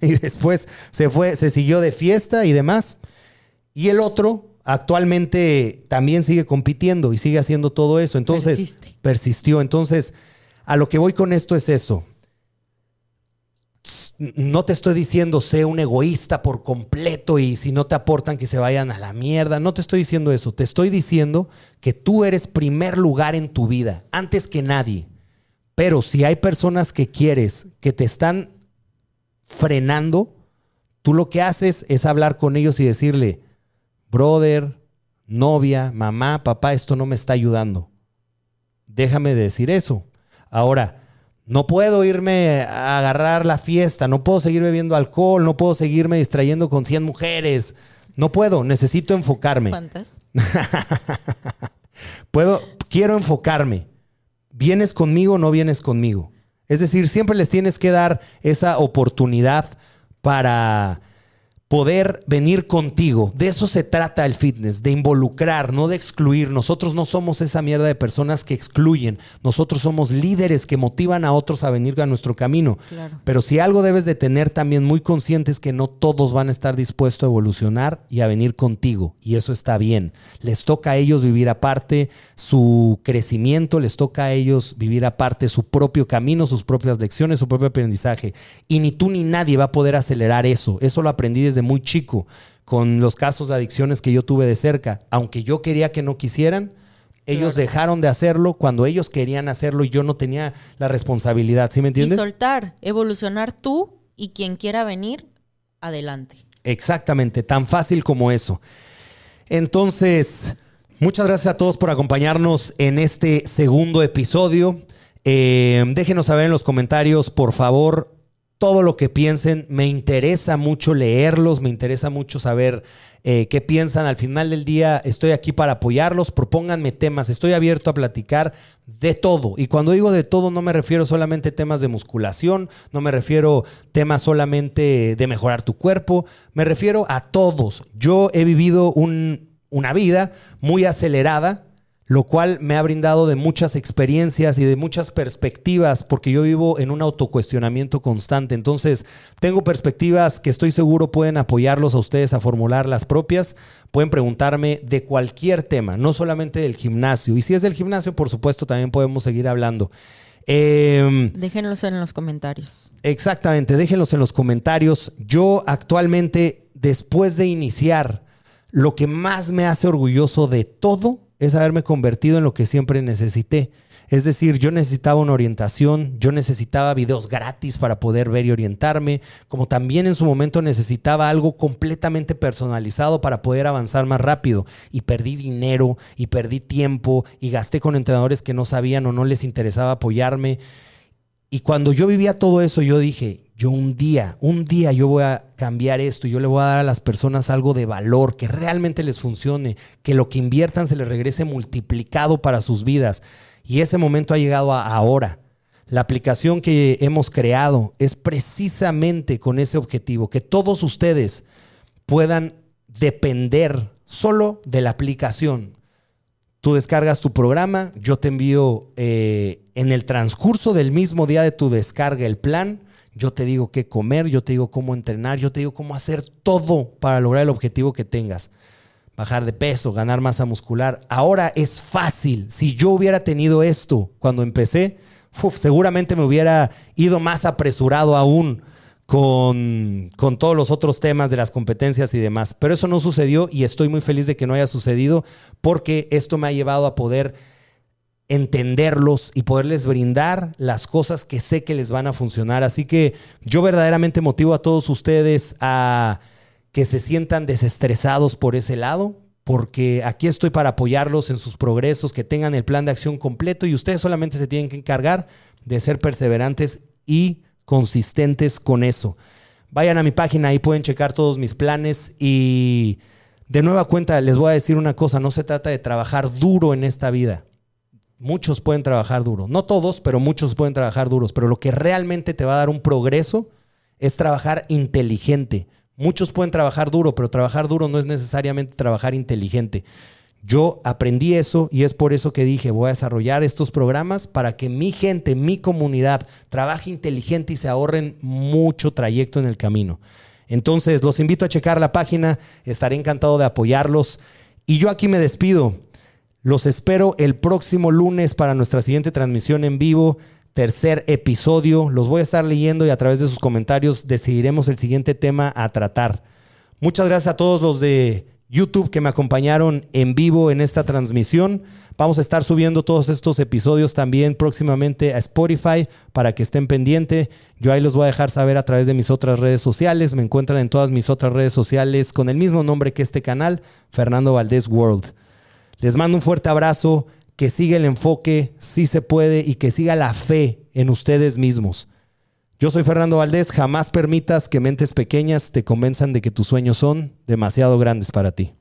y 0.02 0.14
después 0.14 0.68
se 0.90 1.10
fue, 1.10 1.36
se 1.36 1.50
siguió 1.50 1.80
de 1.80 1.92
fiesta 1.92 2.46
y 2.46 2.52
demás. 2.52 2.96
Y 3.74 3.88
el 3.88 4.00
otro 4.00 4.50
actualmente 4.64 5.84
también 5.88 6.22
sigue 6.22 6.46
compitiendo 6.46 7.12
y 7.12 7.18
sigue 7.18 7.38
haciendo 7.38 7.70
todo 7.70 8.00
eso. 8.00 8.18
Entonces, 8.18 8.58
Persiste. 8.58 8.94
persistió. 9.02 9.60
Entonces, 9.60 10.14
a 10.64 10.76
lo 10.76 10.88
que 10.88 10.98
voy 10.98 11.12
con 11.12 11.32
esto 11.32 11.56
es 11.56 11.68
eso. 11.68 12.04
No 14.18 14.64
te 14.64 14.74
estoy 14.74 14.92
diciendo 14.92 15.40
sé 15.40 15.64
un 15.64 15.80
egoísta 15.80 16.42
por 16.42 16.62
completo 16.62 17.38
y 17.38 17.56
si 17.56 17.72
no 17.72 17.86
te 17.86 17.94
aportan 17.94 18.36
que 18.36 18.46
se 18.46 18.58
vayan 18.58 18.90
a 18.90 18.98
la 18.98 19.12
mierda. 19.12 19.58
No 19.58 19.72
te 19.72 19.80
estoy 19.80 20.00
diciendo 20.00 20.32
eso. 20.32 20.52
Te 20.52 20.64
estoy 20.64 20.90
diciendo 20.90 21.48
que 21.80 21.94
tú 21.94 22.24
eres 22.24 22.46
primer 22.46 22.98
lugar 22.98 23.34
en 23.34 23.48
tu 23.48 23.66
vida, 23.66 24.04
antes 24.12 24.46
que 24.46 24.62
nadie. 24.62 25.08
Pero 25.74 26.02
si 26.02 26.24
hay 26.24 26.36
personas 26.36 26.92
que 26.92 27.10
quieres, 27.10 27.68
que 27.80 27.94
te 27.94 28.04
están 28.04 28.59
frenando, 29.50 30.34
tú 31.02 31.12
lo 31.12 31.28
que 31.28 31.42
haces 31.42 31.84
es 31.88 32.06
hablar 32.06 32.38
con 32.38 32.56
ellos 32.56 32.80
y 32.80 32.84
decirle, 32.84 33.40
brother, 34.10 34.78
novia, 35.26 35.92
mamá, 35.92 36.42
papá, 36.44 36.72
esto 36.72 36.96
no 36.96 37.04
me 37.04 37.16
está 37.16 37.34
ayudando. 37.34 37.90
Déjame 38.86 39.34
decir 39.34 39.70
eso. 39.70 40.06
Ahora, 40.50 41.02
no 41.46 41.66
puedo 41.66 42.04
irme 42.04 42.62
a 42.62 42.98
agarrar 42.98 43.44
la 43.44 43.58
fiesta, 43.58 44.08
no 44.08 44.24
puedo 44.24 44.40
seguir 44.40 44.62
bebiendo 44.62 44.96
alcohol, 44.96 45.44
no 45.44 45.56
puedo 45.56 45.74
seguirme 45.74 46.18
distrayendo 46.18 46.70
con 46.70 46.84
100 46.84 47.02
mujeres. 47.02 47.74
No 48.16 48.32
puedo, 48.32 48.64
necesito 48.64 49.14
enfocarme. 49.14 49.70
¿Cuántas? 49.70 50.12
Puedo, 52.30 52.60
quiero 52.88 53.16
enfocarme. 53.16 53.88
¿Vienes 54.52 54.94
conmigo 54.94 55.34
o 55.34 55.38
no 55.38 55.50
vienes 55.50 55.80
conmigo? 55.80 56.29
Es 56.70 56.78
decir, 56.78 57.08
siempre 57.08 57.36
les 57.36 57.50
tienes 57.50 57.80
que 57.80 57.90
dar 57.90 58.20
esa 58.42 58.78
oportunidad 58.78 59.66
para 60.22 61.00
poder 61.70 62.24
venir 62.26 62.66
contigo. 62.66 63.32
De 63.36 63.46
eso 63.46 63.68
se 63.68 63.84
trata 63.84 64.26
el 64.26 64.34
fitness, 64.34 64.82
de 64.82 64.90
involucrar, 64.90 65.72
no 65.72 65.86
de 65.86 65.94
excluir. 65.94 66.50
Nosotros 66.50 66.96
no 66.96 67.04
somos 67.04 67.40
esa 67.42 67.62
mierda 67.62 67.86
de 67.86 67.94
personas 67.94 68.42
que 68.42 68.54
excluyen. 68.54 69.20
Nosotros 69.44 69.82
somos 69.82 70.10
líderes 70.10 70.66
que 70.66 70.76
motivan 70.76 71.24
a 71.24 71.30
otros 71.32 71.62
a 71.62 71.70
venir 71.70 72.00
a 72.00 72.06
nuestro 72.06 72.34
camino. 72.34 72.76
Claro. 72.88 73.20
Pero 73.22 73.40
si 73.40 73.60
algo 73.60 73.82
debes 73.82 74.04
de 74.04 74.16
tener 74.16 74.50
también 74.50 74.82
muy 74.82 75.00
consciente 75.00 75.52
es 75.52 75.60
que 75.60 75.72
no 75.72 75.86
todos 75.86 76.32
van 76.32 76.48
a 76.48 76.50
estar 76.50 76.74
dispuestos 76.74 77.22
a 77.22 77.26
evolucionar 77.26 78.04
y 78.08 78.22
a 78.22 78.26
venir 78.26 78.56
contigo. 78.56 79.14
Y 79.22 79.36
eso 79.36 79.52
está 79.52 79.78
bien. 79.78 80.12
Les 80.40 80.64
toca 80.64 80.90
a 80.90 80.96
ellos 80.96 81.22
vivir 81.22 81.48
aparte 81.48 82.10
su 82.34 82.98
crecimiento, 83.04 83.78
les 83.78 83.94
toca 83.94 84.24
a 84.24 84.32
ellos 84.32 84.74
vivir 84.76 85.04
aparte 85.04 85.48
su 85.48 85.62
propio 85.62 86.08
camino, 86.08 86.48
sus 86.48 86.64
propias 86.64 86.98
lecciones, 86.98 87.38
su 87.38 87.46
propio 87.46 87.68
aprendizaje. 87.68 88.34
Y 88.66 88.80
ni 88.80 88.90
tú 88.90 89.08
ni 89.08 89.22
nadie 89.22 89.56
va 89.56 89.64
a 89.66 89.72
poder 89.72 89.94
acelerar 89.94 90.46
eso. 90.46 90.76
Eso 90.80 91.00
lo 91.00 91.08
aprendí 91.08 91.42
desde 91.42 91.59
muy 91.62 91.80
chico 91.80 92.26
con 92.64 93.00
los 93.00 93.16
casos 93.16 93.48
de 93.48 93.54
adicciones 93.56 94.00
que 94.00 94.12
yo 94.12 94.22
tuve 94.24 94.46
de 94.46 94.54
cerca. 94.54 95.00
Aunque 95.10 95.42
yo 95.42 95.60
quería 95.62 95.90
que 95.92 96.02
no 96.02 96.16
quisieran, 96.16 96.72
ellos 97.26 97.54
Claro. 97.54 97.66
dejaron 97.66 98.00
de 98.00 98.08
hacerlo 98.08 98.54
cuando 98.54 98.86
ellos 98.86 99.10
querían 99.10 99.48
hacerlo 99.48 99.84
y 99.84 99.90
yo 99.90 100.02
no 100.02 100.14
tenía 100.16 100.54
la 100.78 100.88
responsabilidad. 100.88 101.70
¿Sí 101.72 101.80
me 101.82 101.88
Y 101.88 101.90
entiendes? 101.90 102.18
soltar, 102.18 102.74
evolucionar 102.80 103.52
tú 103.52 103.98
y 104.16 104.30
quien 104.30 104.56
quiera 104.56 104.84
venir, 104.84 105.26
adelante. 105.80 106.36
Exactamente, 106.64 107.42
tan 107.42 107.66
fácil 107.66 108.04
como 108.04 108.30
eso. 108.30 108.60
Entonces, 109.48 110.56
muchas 111.00 111.26
gracias 111.26 111.54
a 111.54 111.56
todos 111.56 111.76
por 111.76 111.90
acompañarnos 111.90 112.72
en 112.78 112.98
este 112.98 113.42
segundo 113.46 114.02
episodio. 114.02 114.82
Eh, 115.24 115.84
déjenos 115.88 116.26
saber 116.26 116.46
en 116.46 116.50
los 116.52 116.62
comentarios, 116.64 117.30
por 117.30 117.52
favor, 117.52 118.14
todo 118.60 118.82
lo 118.82 118.96
que 118.98 119.08
piensen. 119.08 119.64
Me 119.70 119.86
interesa 119.86 120.58
mucho 120.58 120.92
leerlos, 120.92 121.62
me 121.62 121.70
interesa 121.70 122.10
mucho 122.10 122.38
saber 122.38 122.82
eh, 123.24 123.48
qué 123.48 123.62
piensan. 123.62 124.04
Al 124.04 124.16
final 124.16 124.50
del 124.50 124.66
día 124.66 124.98
estoy 125.02 125.32
aquí 125.32 125.50
para 125.52 125.72
apoyarlos. 125.72 126.30
Propónganme 126.30 126.92
temas. 126.92 127.30
Estoy 127.30 127.54
abierto 127.54 127.88
a 127.88 127.94
platicar 127.94 128.52
de 128.86 129.14
todo. 129.14 129.54
Y 129.56 129.66
cuando 129.66 129.92
digo 129.92 130.12
de 130.12 130.24
todo, 130.24 130.50
no 130.50 130.60
me 130.60 130.74
refiero 130.74 131.06
solamente 131.06 131.48
a 131.48 131.56
temas 131.56 131.80
de 131.80 131.88
musculación, 131.88 132.68
no 132.92 133.00
me 133.00 133.10
refiero 133.10 133.64
a 133.66 133.90
temas 133.92 134.20
solamente 134.20 135.16
de 135.16 135.26
mejorar 135.26 135.62
tu 135.62 135.72
cuerpo. 135.72 136.26
Me 136.52 136.66
refiero 136.66 137.06
a 137.08 137.22
todos. 137.22 137.82
Yo 137.98 138.30
he 138.34 138.44
vivido 138.44 138.92
un- 138.92 139.48
una 139.70 139.94
vida 139.94 140.32
muy 140.60 140.84
acelerada 140.84 141.64
lo 142.10 142.24
cual 142.24 142.58
me 142.60 142.74
ha 142.74 142.82
brindado 142.82 143.28
de 143.28 143.36
muchas 143.36 143.76
experiencias 143.76 144.58
y 144.58 144.64
de 144.64 144.74
muchas 144.74 145.12
perspectivas, 145.12 146.02
porque 146.02 146.32
yo 146.32 146.42
vivo 146.42 146.80
en 146.80 146.90
un 146.90 147.02
autocuestionamiento 147.02 148.02
constante. 148.02 148.56
Entonces, 148.56 149.06
tengo 149.38 149.62
perspectivas 149.62 150.40
que 150.40 150.50
estoy 150.50 150.72
seguro 150.72 151.12
pueden 151.12 151.36
apoyarlos 151.36 151.94
a 151.94 151.98
ustedes 151.98 152.34
a 152.34 152.40
formular 152.40 152.88
las 152.88 153.04
propias. 153.04 153.54
Pueden 153.92 154.10
preguntarme 154.10 154.80
de 154.82 155.04
cualquier 155.04 155.62
tema, 155.62 155.96
no 155.96 156.12
solamente 156.12 156.58
del 156.58 156.74
gimnasio. 156.74 157.36
Y 157.36 157.42
si 157.42 157.54
es 157.54 157.62
del 157.62 157.74
gimnasio, 157.74 158.16
por 158.16 158.28
supuesto, 158.28 158.66
también 158.66 158.90
podemos 158.90 159.22
seguir 159.22 159.46
hablando. 159.46 159.92
Em, 160.48 161.32
Déjenlos 161.34 161.84
en 161.84 162.00
los 162.00 162.12
comentarios. 162.12 162.90
Exactamente, 163.04 163.76
déjenlos 163.76 164.12
en 164.12 164.18
los 164.18 164.32
comentarios. 164.32 165.12
Yo 165.16 165.62
actualmente, 165.64 166.66
después 166.74 167.36
de 167.36 167.46
iniciar, 167.46 168.24
lo 168.72 168.96
que 168.96 169.06
más 169.06 169.52
me 169.52 169.64
hace 169.64 169.86
orgulloso 169.86 170.48
de 170.48 170.64
todo 170.64 171.29
es 171.40 171.54
haberme 171.56 171.82
convertido 171.82 172.38
en 172.38 172.44
lo 172.44 172.54
que 172.54 172.66
siempre 172.66 173.02
necesité. 173.02 173.70
Es 174.08 174.24
decir, 174.24 174.58
yo 174.58 174.72
necesitaba 174.72 175.20
una 175.20 175.32
orientación, 175.32 176.16
yo 176.18 176.32
necesitaba 176.32 176.94
videos 176.94 177.28
gratis 177.28 177.78
para 177.78 178.00
poder 178.00 178.28
ver 178.28 178.44
y 178.44 178.50
orientarme, 178.50 179.20
como 179.48 179.66
también 179.66 180.06
en 180.06 180.16
su 180.16 180.24
momento 180.24 180.62
necesitaba 180.62 181.30
algo 181.30 181.56
completamente 181.56 182.34
personalizado 182.34 183.20
para 183.20 183.40
poder 183.40 183.68
avanzar 183.68 184.06
más 184.06 184.20
rápido. 184.20 184.66
Y 184.90 185.02
perdí 185.02 185.36
dinero, 185.36 185.96
y 186.16 186.26
perdí 186.26 186.60
tiempo, 186.60 187.24
y 187.38 187.50
gasté 187.50 187.80
con 187.80 187.94
entrenadores 187.94 188.42
que 188.42 188.52
no 188.52 188.64
sabían 188.64 189.06
o 189.06 189.12
no 189.12 189.24
les 189.24 189.44
interesaba 189.44 189.92
apoyarme. 189.92 190.58
Y 191.48 191.60
cuando 191.60 191.92
yo 191.92 192.08
vivía 192.08 192.38
todo 192.38 192.62
eso, 192.62 192.82
yo 192.82 192.98
dije, 192.98 193.49
yo 193.60 193.68
un 193.70 193.94
día, 193.94 194.38
un 194.40 194.64
día 194.64 194.90
yo 194.90 195.06
voy 195.06 195.22
a 195.22 195.44
cambiar 195.54 196.00
esto, 196.00 196.26
yo 196.26 196.40
le 196.40 196.46
voy 196.46 196.62
a 196.62 196.64
dar 196.64 196.78
a 196.78 196.82
las 196.82 197.00
personas 197.00 197.50
algo 197.50 197.74
de 197.74 197.84
valor, 197.84 198.34
que 198.34 198.48
realmente 198.48 199.04
les 199.04 199.20
funcione, 199.20 199.76
que 200.00 200.14
lo 200.14 200.30
que 200.30 200.38
inviertan 200.38 200.88
se 200.88 200.96
les 200.96 201.06
regrese 201.06 201.44
multiplicado 201.44 202.40
para 202.40 202.62
sus 202.62 202.84
vidas. 202.84 203.22
Y 203.62 203.82
ese 203.82 203.98
momento 203.98 204.32
ha 204.32 204.38
llegado 204.38 204.72
a 204.72 204.86
ahora. 204.86 205.40
La 205.84 206.00
aplicación 206.00 206.62
que 206.62 206.96
hemos 207.02 207.28
creado 207.28 207.94
es 207.98 208.14
precisamente 208.14 209.38
con 209.38 209.58
ese 209.58 209.76
objetivo, 209.76 210.30
que 210.30 210.40
todos 210.40 210.82
ustedes 210.82 211.44
puedan 212.06 212.54
depender 212.88 213.90
solo 214.04 214.62
de 214.64 214.80
la 214.80 214.88
aplicación. 214.88 215.76
Tú 216.62 216.76
descargas 216.76 217.20
tu 217.20 217.34
programa, 217.34 217.92
yo 217.94 218.18
te 218.18 218.28
envío 218.28 218.90
eh, 218.96 219.66
en 219.74 219.92
el 219.92 220.06
transcurso 220.06 220.72
del 220.72 220.92
mismo 220.92 221.26
día 221.26 221.42
de 221.42 221.52
tu 221.52 221.68
descarga 221.68 222.24
el 222.24 222.38
plan 222.38 222.80
yo 223.14 223.32
te 223.32 223.44
digo 223.44 223.70
qué 223.70 223.88
comer, 223.88 224.28
yo 224.28 224.42
te 224.42 224.52
digo 224.52 224.70
cómo 224.70 224.94
entrenar, 224.94 225.38
yo 225.38 225.50
te 225.52 225.60
digo 225.60 225.74
cómo 225.74 225.94
hacer 225.94 226.22
todo 226.22 226.92
para 227.00 227.20
lograr 227.20 227.42
el 227.42 227.48
objetivo 227.48 227.92
que 227.92 228.04
tengas. 228.04 228.50
Bajar 229.16 229.44
de 229.44 229.52
peso, 229.52 229.92
ganar 229.92 230.20
masa 230.20 230.44
muscular. 230.44 231.00
Ahora 231.08 231.52
es 231.54 231.80
fácil. 231.80 232.46
Si 232.50 232.74
yo 232.74 232.90
hubiera 232.90 233.24
tenido 233.24 233.62
esto 233.62 234.10
cuando 234.18 234.42
empecé, 234.42 234.98
seguramente 235.54 236.16
me 236.16 236.24
hubiera 236.24 236.70
ido 236.94 237.20
más 237.20 237.44
apresurado 237.44 238.16
aún 238.16 238.62
con, 239.04 240.10
con, 240.16 240.38
todos 240.38 240.56
los 240.56 240.70
otros 240.70 241.00
temas 241.00 241.30
de 241.30 241.36
las 241.36 241.50
competencias 241.50 242.14
y 242.14 242.18
demás. 242.18 242.54
Pero 242.54 242.72
eso 242.72 242.86
no 242.86 243.00
sucedió 243.00 243.48
y 243.50 243.64
estoy 243.64 243.88
muy 243.88 244.00
feliz 244.00 244.26
de 244.26 244.36
que 244.36 244.46
no 244.46 244.54
haya 244.54 244.68
sucedido 244.68 245.24
porque 245.60 246.08
esto 246.12 246.38
me 246.38 246.46
ha 246.46 246.52
llevado 246.52 246.86
a 246.86 246.94
poder 246.94 247.34
entenderlos 248.30 249.32
y 249.34 249.42
poderles 249.42 249.86
brindar 249.86 250.52
las 250.56 250.86
cosas 250.86 251.24
que 251.24 251.40
sé 251.40 251.64
que 251.64 251.74
les 251.74 251.90
van 251.90 252.06
a 252.06 252.12
funcionar. 252.12 252.62
Así 252.62 252.84
que 252.84 253.14
yo 253.44 253.60
verdaderamente 253.60 254.20
motivo 254.20 254.54
a 254.54 254.62
todos 254.62 254.88
ustedes 254.88 255.56
a 255.60 256.20
que 256.70 256.84
se 256.84 257.00
sientan 257.00 257.44
desestresados 257.44 258.36
por 258.36 258.54
ese 258.54 258.76
lado, 258.76 259.16
porque 259.42 260.02
aquí 260.04 260.28
estoy 260.28 260.50
para 260.50 260.70
apoyarlos 260.70 261.28
en 261.30 261.38
sus 261.38 261.56
progresos, 261.56 262.12
que 262.12 262.22
tengan 262.22 262.54
el 262.54 262.64
plan 262.64 262.84
de 262.84 262.92
acción 262.92 263.18
completo 263.18 263.66
y 263.66 263.74
ustedes 263.74 264.00
solamente 264.00 264.38
se 264.38 264.46
tienen 264.46 264.70
que 264.70 264.76
encargar 264.76 265.26
de 265.64 265.80
ser 265.80 265.98
perseverantes 265.98 266.82
y 267.06 267.42
consistentes 267.64 268.60
con 268.60 268.84
eso. 268.84 269.16
Vayan 269.72 269.98
a 269.98 270.04
mi 270.04 270.12
página, 270.12 270.48
ahí 270.48 270.60
pueden 270.60 270.84
checar 270.84 271.12
todos 271.12 271.36
mis 271.36 271.54
planes 271.54 272.14
y 272.20 273.00
de 273.48 273.64
nueva 273.64 273.86
cuenta 273.86 274.20
les 274.20 274.38
voy 274.38 274.50
a 274.50 274.54
decir 274.54 274.76
una 274.76 274.94
cosa, 274.94 275.18
no 275.18 275.32
se 275.32 275.42
trata 275.42 275.68
de 275.70 275.80
trabajar 275.80 276.32
duro 276.32 276.74
en 276.74 276.84
esta 276.84 277.10
vida 277.10 277.44
Muchos 278.20 278.60
pueden 278.60 278.82
trabajar 278.82 279.24
duro. 279.24 279.48
No 279.48 279.64
todos, 279.64 280.02
pero 280.02 280.20
muchos 280.20 280.54
pueden 280.54 280.74
trabajar 280.74 281.08
duros. 281.08 281.32
Pero 281.32 281.48
lo 281.48 281.58
que 281.58 281.72
realmente 281.72 282.34
te 282.34 282.44
va 282.44 282.52
a 282.54 282.58
dar 282.58 282.68
un 282.68 282.80
progreso 282.80 283.48
es 283.98 284.16
trabajar 284.16 284.66
inteligente. 284.68 285.66
Muchos 285.96 286.30
pueden 286.30 286.50
trabajar 286.50 286.90
duro, 286.90 287.14
pero 287.14 287.30
trabajar 287.30 287.66
duro 287.66 287.88
no 287.88 287.98
es 287.98 288.04
necesariamente 288.04 288.76
trabajar 288.76 289.14
inteligente. 289.14 289.84
Yo 290.42 290.82
aprendí 290.84 291.32
eso 291.32 291.70
y 291.72 291.84
es 291.84 291.94
por 291.94 292.12
eso 292.12 292.34
que 292.34 292.44
dije, 292.44 292.70
voy 292.70 292.88
a 292.88 292.90
desarrollar 292.90 293.42
estos 293.42 293.70
programas 293.70 294.26
para 294.26 294.54
que 294.54 294.68
mi 294.68 294.92
gente, 294.92 295.34
mi 295.34 295.56
comunidad, 295.56 296.26
trabaje 296.50 296.90
inteligente 296.90 297.54
y 297.54 297.56
se 297.56 297.68
ahorren 297.68 298.18
mucho 298.20 298.92
trayecto 298.92 299.40
en 299.40 299.46
el 299.46 299.56
camino. 299.56 299.98
Entonces, 300.46 301.02
los 301.02 301.20
invito 301.20 301.46
a 301.46 301.48
checar 301.48 301.80
la 301.80 301.92
página, 301.92 302.38
estaré 302.64 302.96
encantado 302.96 303.38
de 303.38 303.46
apoyarlos. 303.46 304.20
Y 304.66 304.76
yo 304.76 304.90
aquí 304.90 305.08
me 305.08 305.18
despido. 305.18 305.74
Los 306.42 306.64
espero 306.64 307.14
el 307.18 307.36
próximo 307.36 307.90
lunes 307.90 308.34
para 308.34 308.54
nuestra 308.54 308.80
siguiente 308.80 309.12
transmisión 309.12 309.62
en 309.62 309.78
vivo, 309.78 310.16
tercer 310.54 311.04
episodio. 311.06 311.90
Los 311.90 312.08
voy 312.08 312.20
a 312.20 312.22
estar 312.22 312.46
leyendo 312.46 312.86
y 312.86 312.90
a 312.90 312.96
través 312.96 313.20
de 313.20 313.28
sus 313.28 313.38
comentarios 313.38 314.06
decidiremos 314.06 314.68
el 314.68 314.78
siguiente 314.78 315.14
tema 315.14 315.52
a 315.54 315.68
tratar. 315.68 316.22
Muchas 316.80 317.06
gracias 317.08 317.34
a 317.34 317.36
todos 317.36 317.60
los 317.60 317.78
de 317.78 318.26
YouTube 318.48 318.88
que 318.88 319.02
me 319.02 319.10
acompañaron 319.10 319.84
en 319.92 320.14
vivo 320.14 320.50
en 320.50 320.62
esta 320.62 320.84
transmisión. 320.84 321.62
Vamos 321.98 322.16
a 322.16 322.22
estar 322.22 322.42
subiendo 322.42 322.84
todos 322.84 323.10
estos 323.10 323.38
episodios 323.38 323.92
también 323.92 324.34
próximamente 324.34 325.12
a 325.12 325.18
Spotify 325.18 325.88
para 326.14 326.34
que 326.34 326.42
estén 326.42 326.66
pendientes. 326.66 327.28
Yo 327.58 327.70
ahí 327.70 327.82
los 327.82 327.94
voy 327.94 328.04
a 328.04 328.06
dejar 328.06 328.30
saber 328.30 328.56
a 328.56 328.64
través 328.64 328.86
de 328.86 328.94
mis 328.94 329.10
otras 329.10 329.40
redes 329.40 329.60
sociales. 329.60 330.14
Me 330.14 330.22
encuentran 330.22 330.58
en 330.58 330.70
todas 330.70 330.88
mis 330.88 331.10
otras 331.10 331.34
redes 331.34 331.52
sociales 331.52 332.14
con 332.14 332.30
el 332.30 332.38
mismo 332.38 332.62
nombre 332.62 332.94
que 332.94 333.02
este 333.02 333.20
canal, 333.20 333.60
Fernando 333.90 334.32
Valdés 334.32 334.68
World. 334.68 335.12
Les 335.80 335.96
mando 335.96 336.16
un 336.16 336.22
fuerte 336.22 336.48
abrazo, 336.48 337.06
que 337.36 337.48
siga 337.48 337.76
el 337.76 337.86
enfoque, 337.86 338.54
si 338.58 338.86
se 338.86 339.00
puede, 339.00 339.40
y 339.40 339.54
que 339.54 339.70
siga 339.70 339.96
la 339.96 340.12
fe 340.12 340.68
en 340.74 340.90
ustedes 340.90 341.38
mismos. 341.38 341.88
Yo 342.58 342.70
soy 342.70 342.82
Fernando 342.82 343.16
Valdés, 343.16 343.50
jamás 343.50 343.90
permitas 343.90 344.46
que 344.46 344.60
mentes 344.60 344.92
pequeñas 344.92 345.50
te 345.50 345.64
convenzan 345.64 346.12
de 346.12 346.20
que 346.20 346.30
tus 346.30 346.46
sueños 346.46 346.76
son 346.76 347.14
demasiado 347.26 347.78
grandes 347.78 348.12
para 348.12 348.32
ti. 348.32 348.52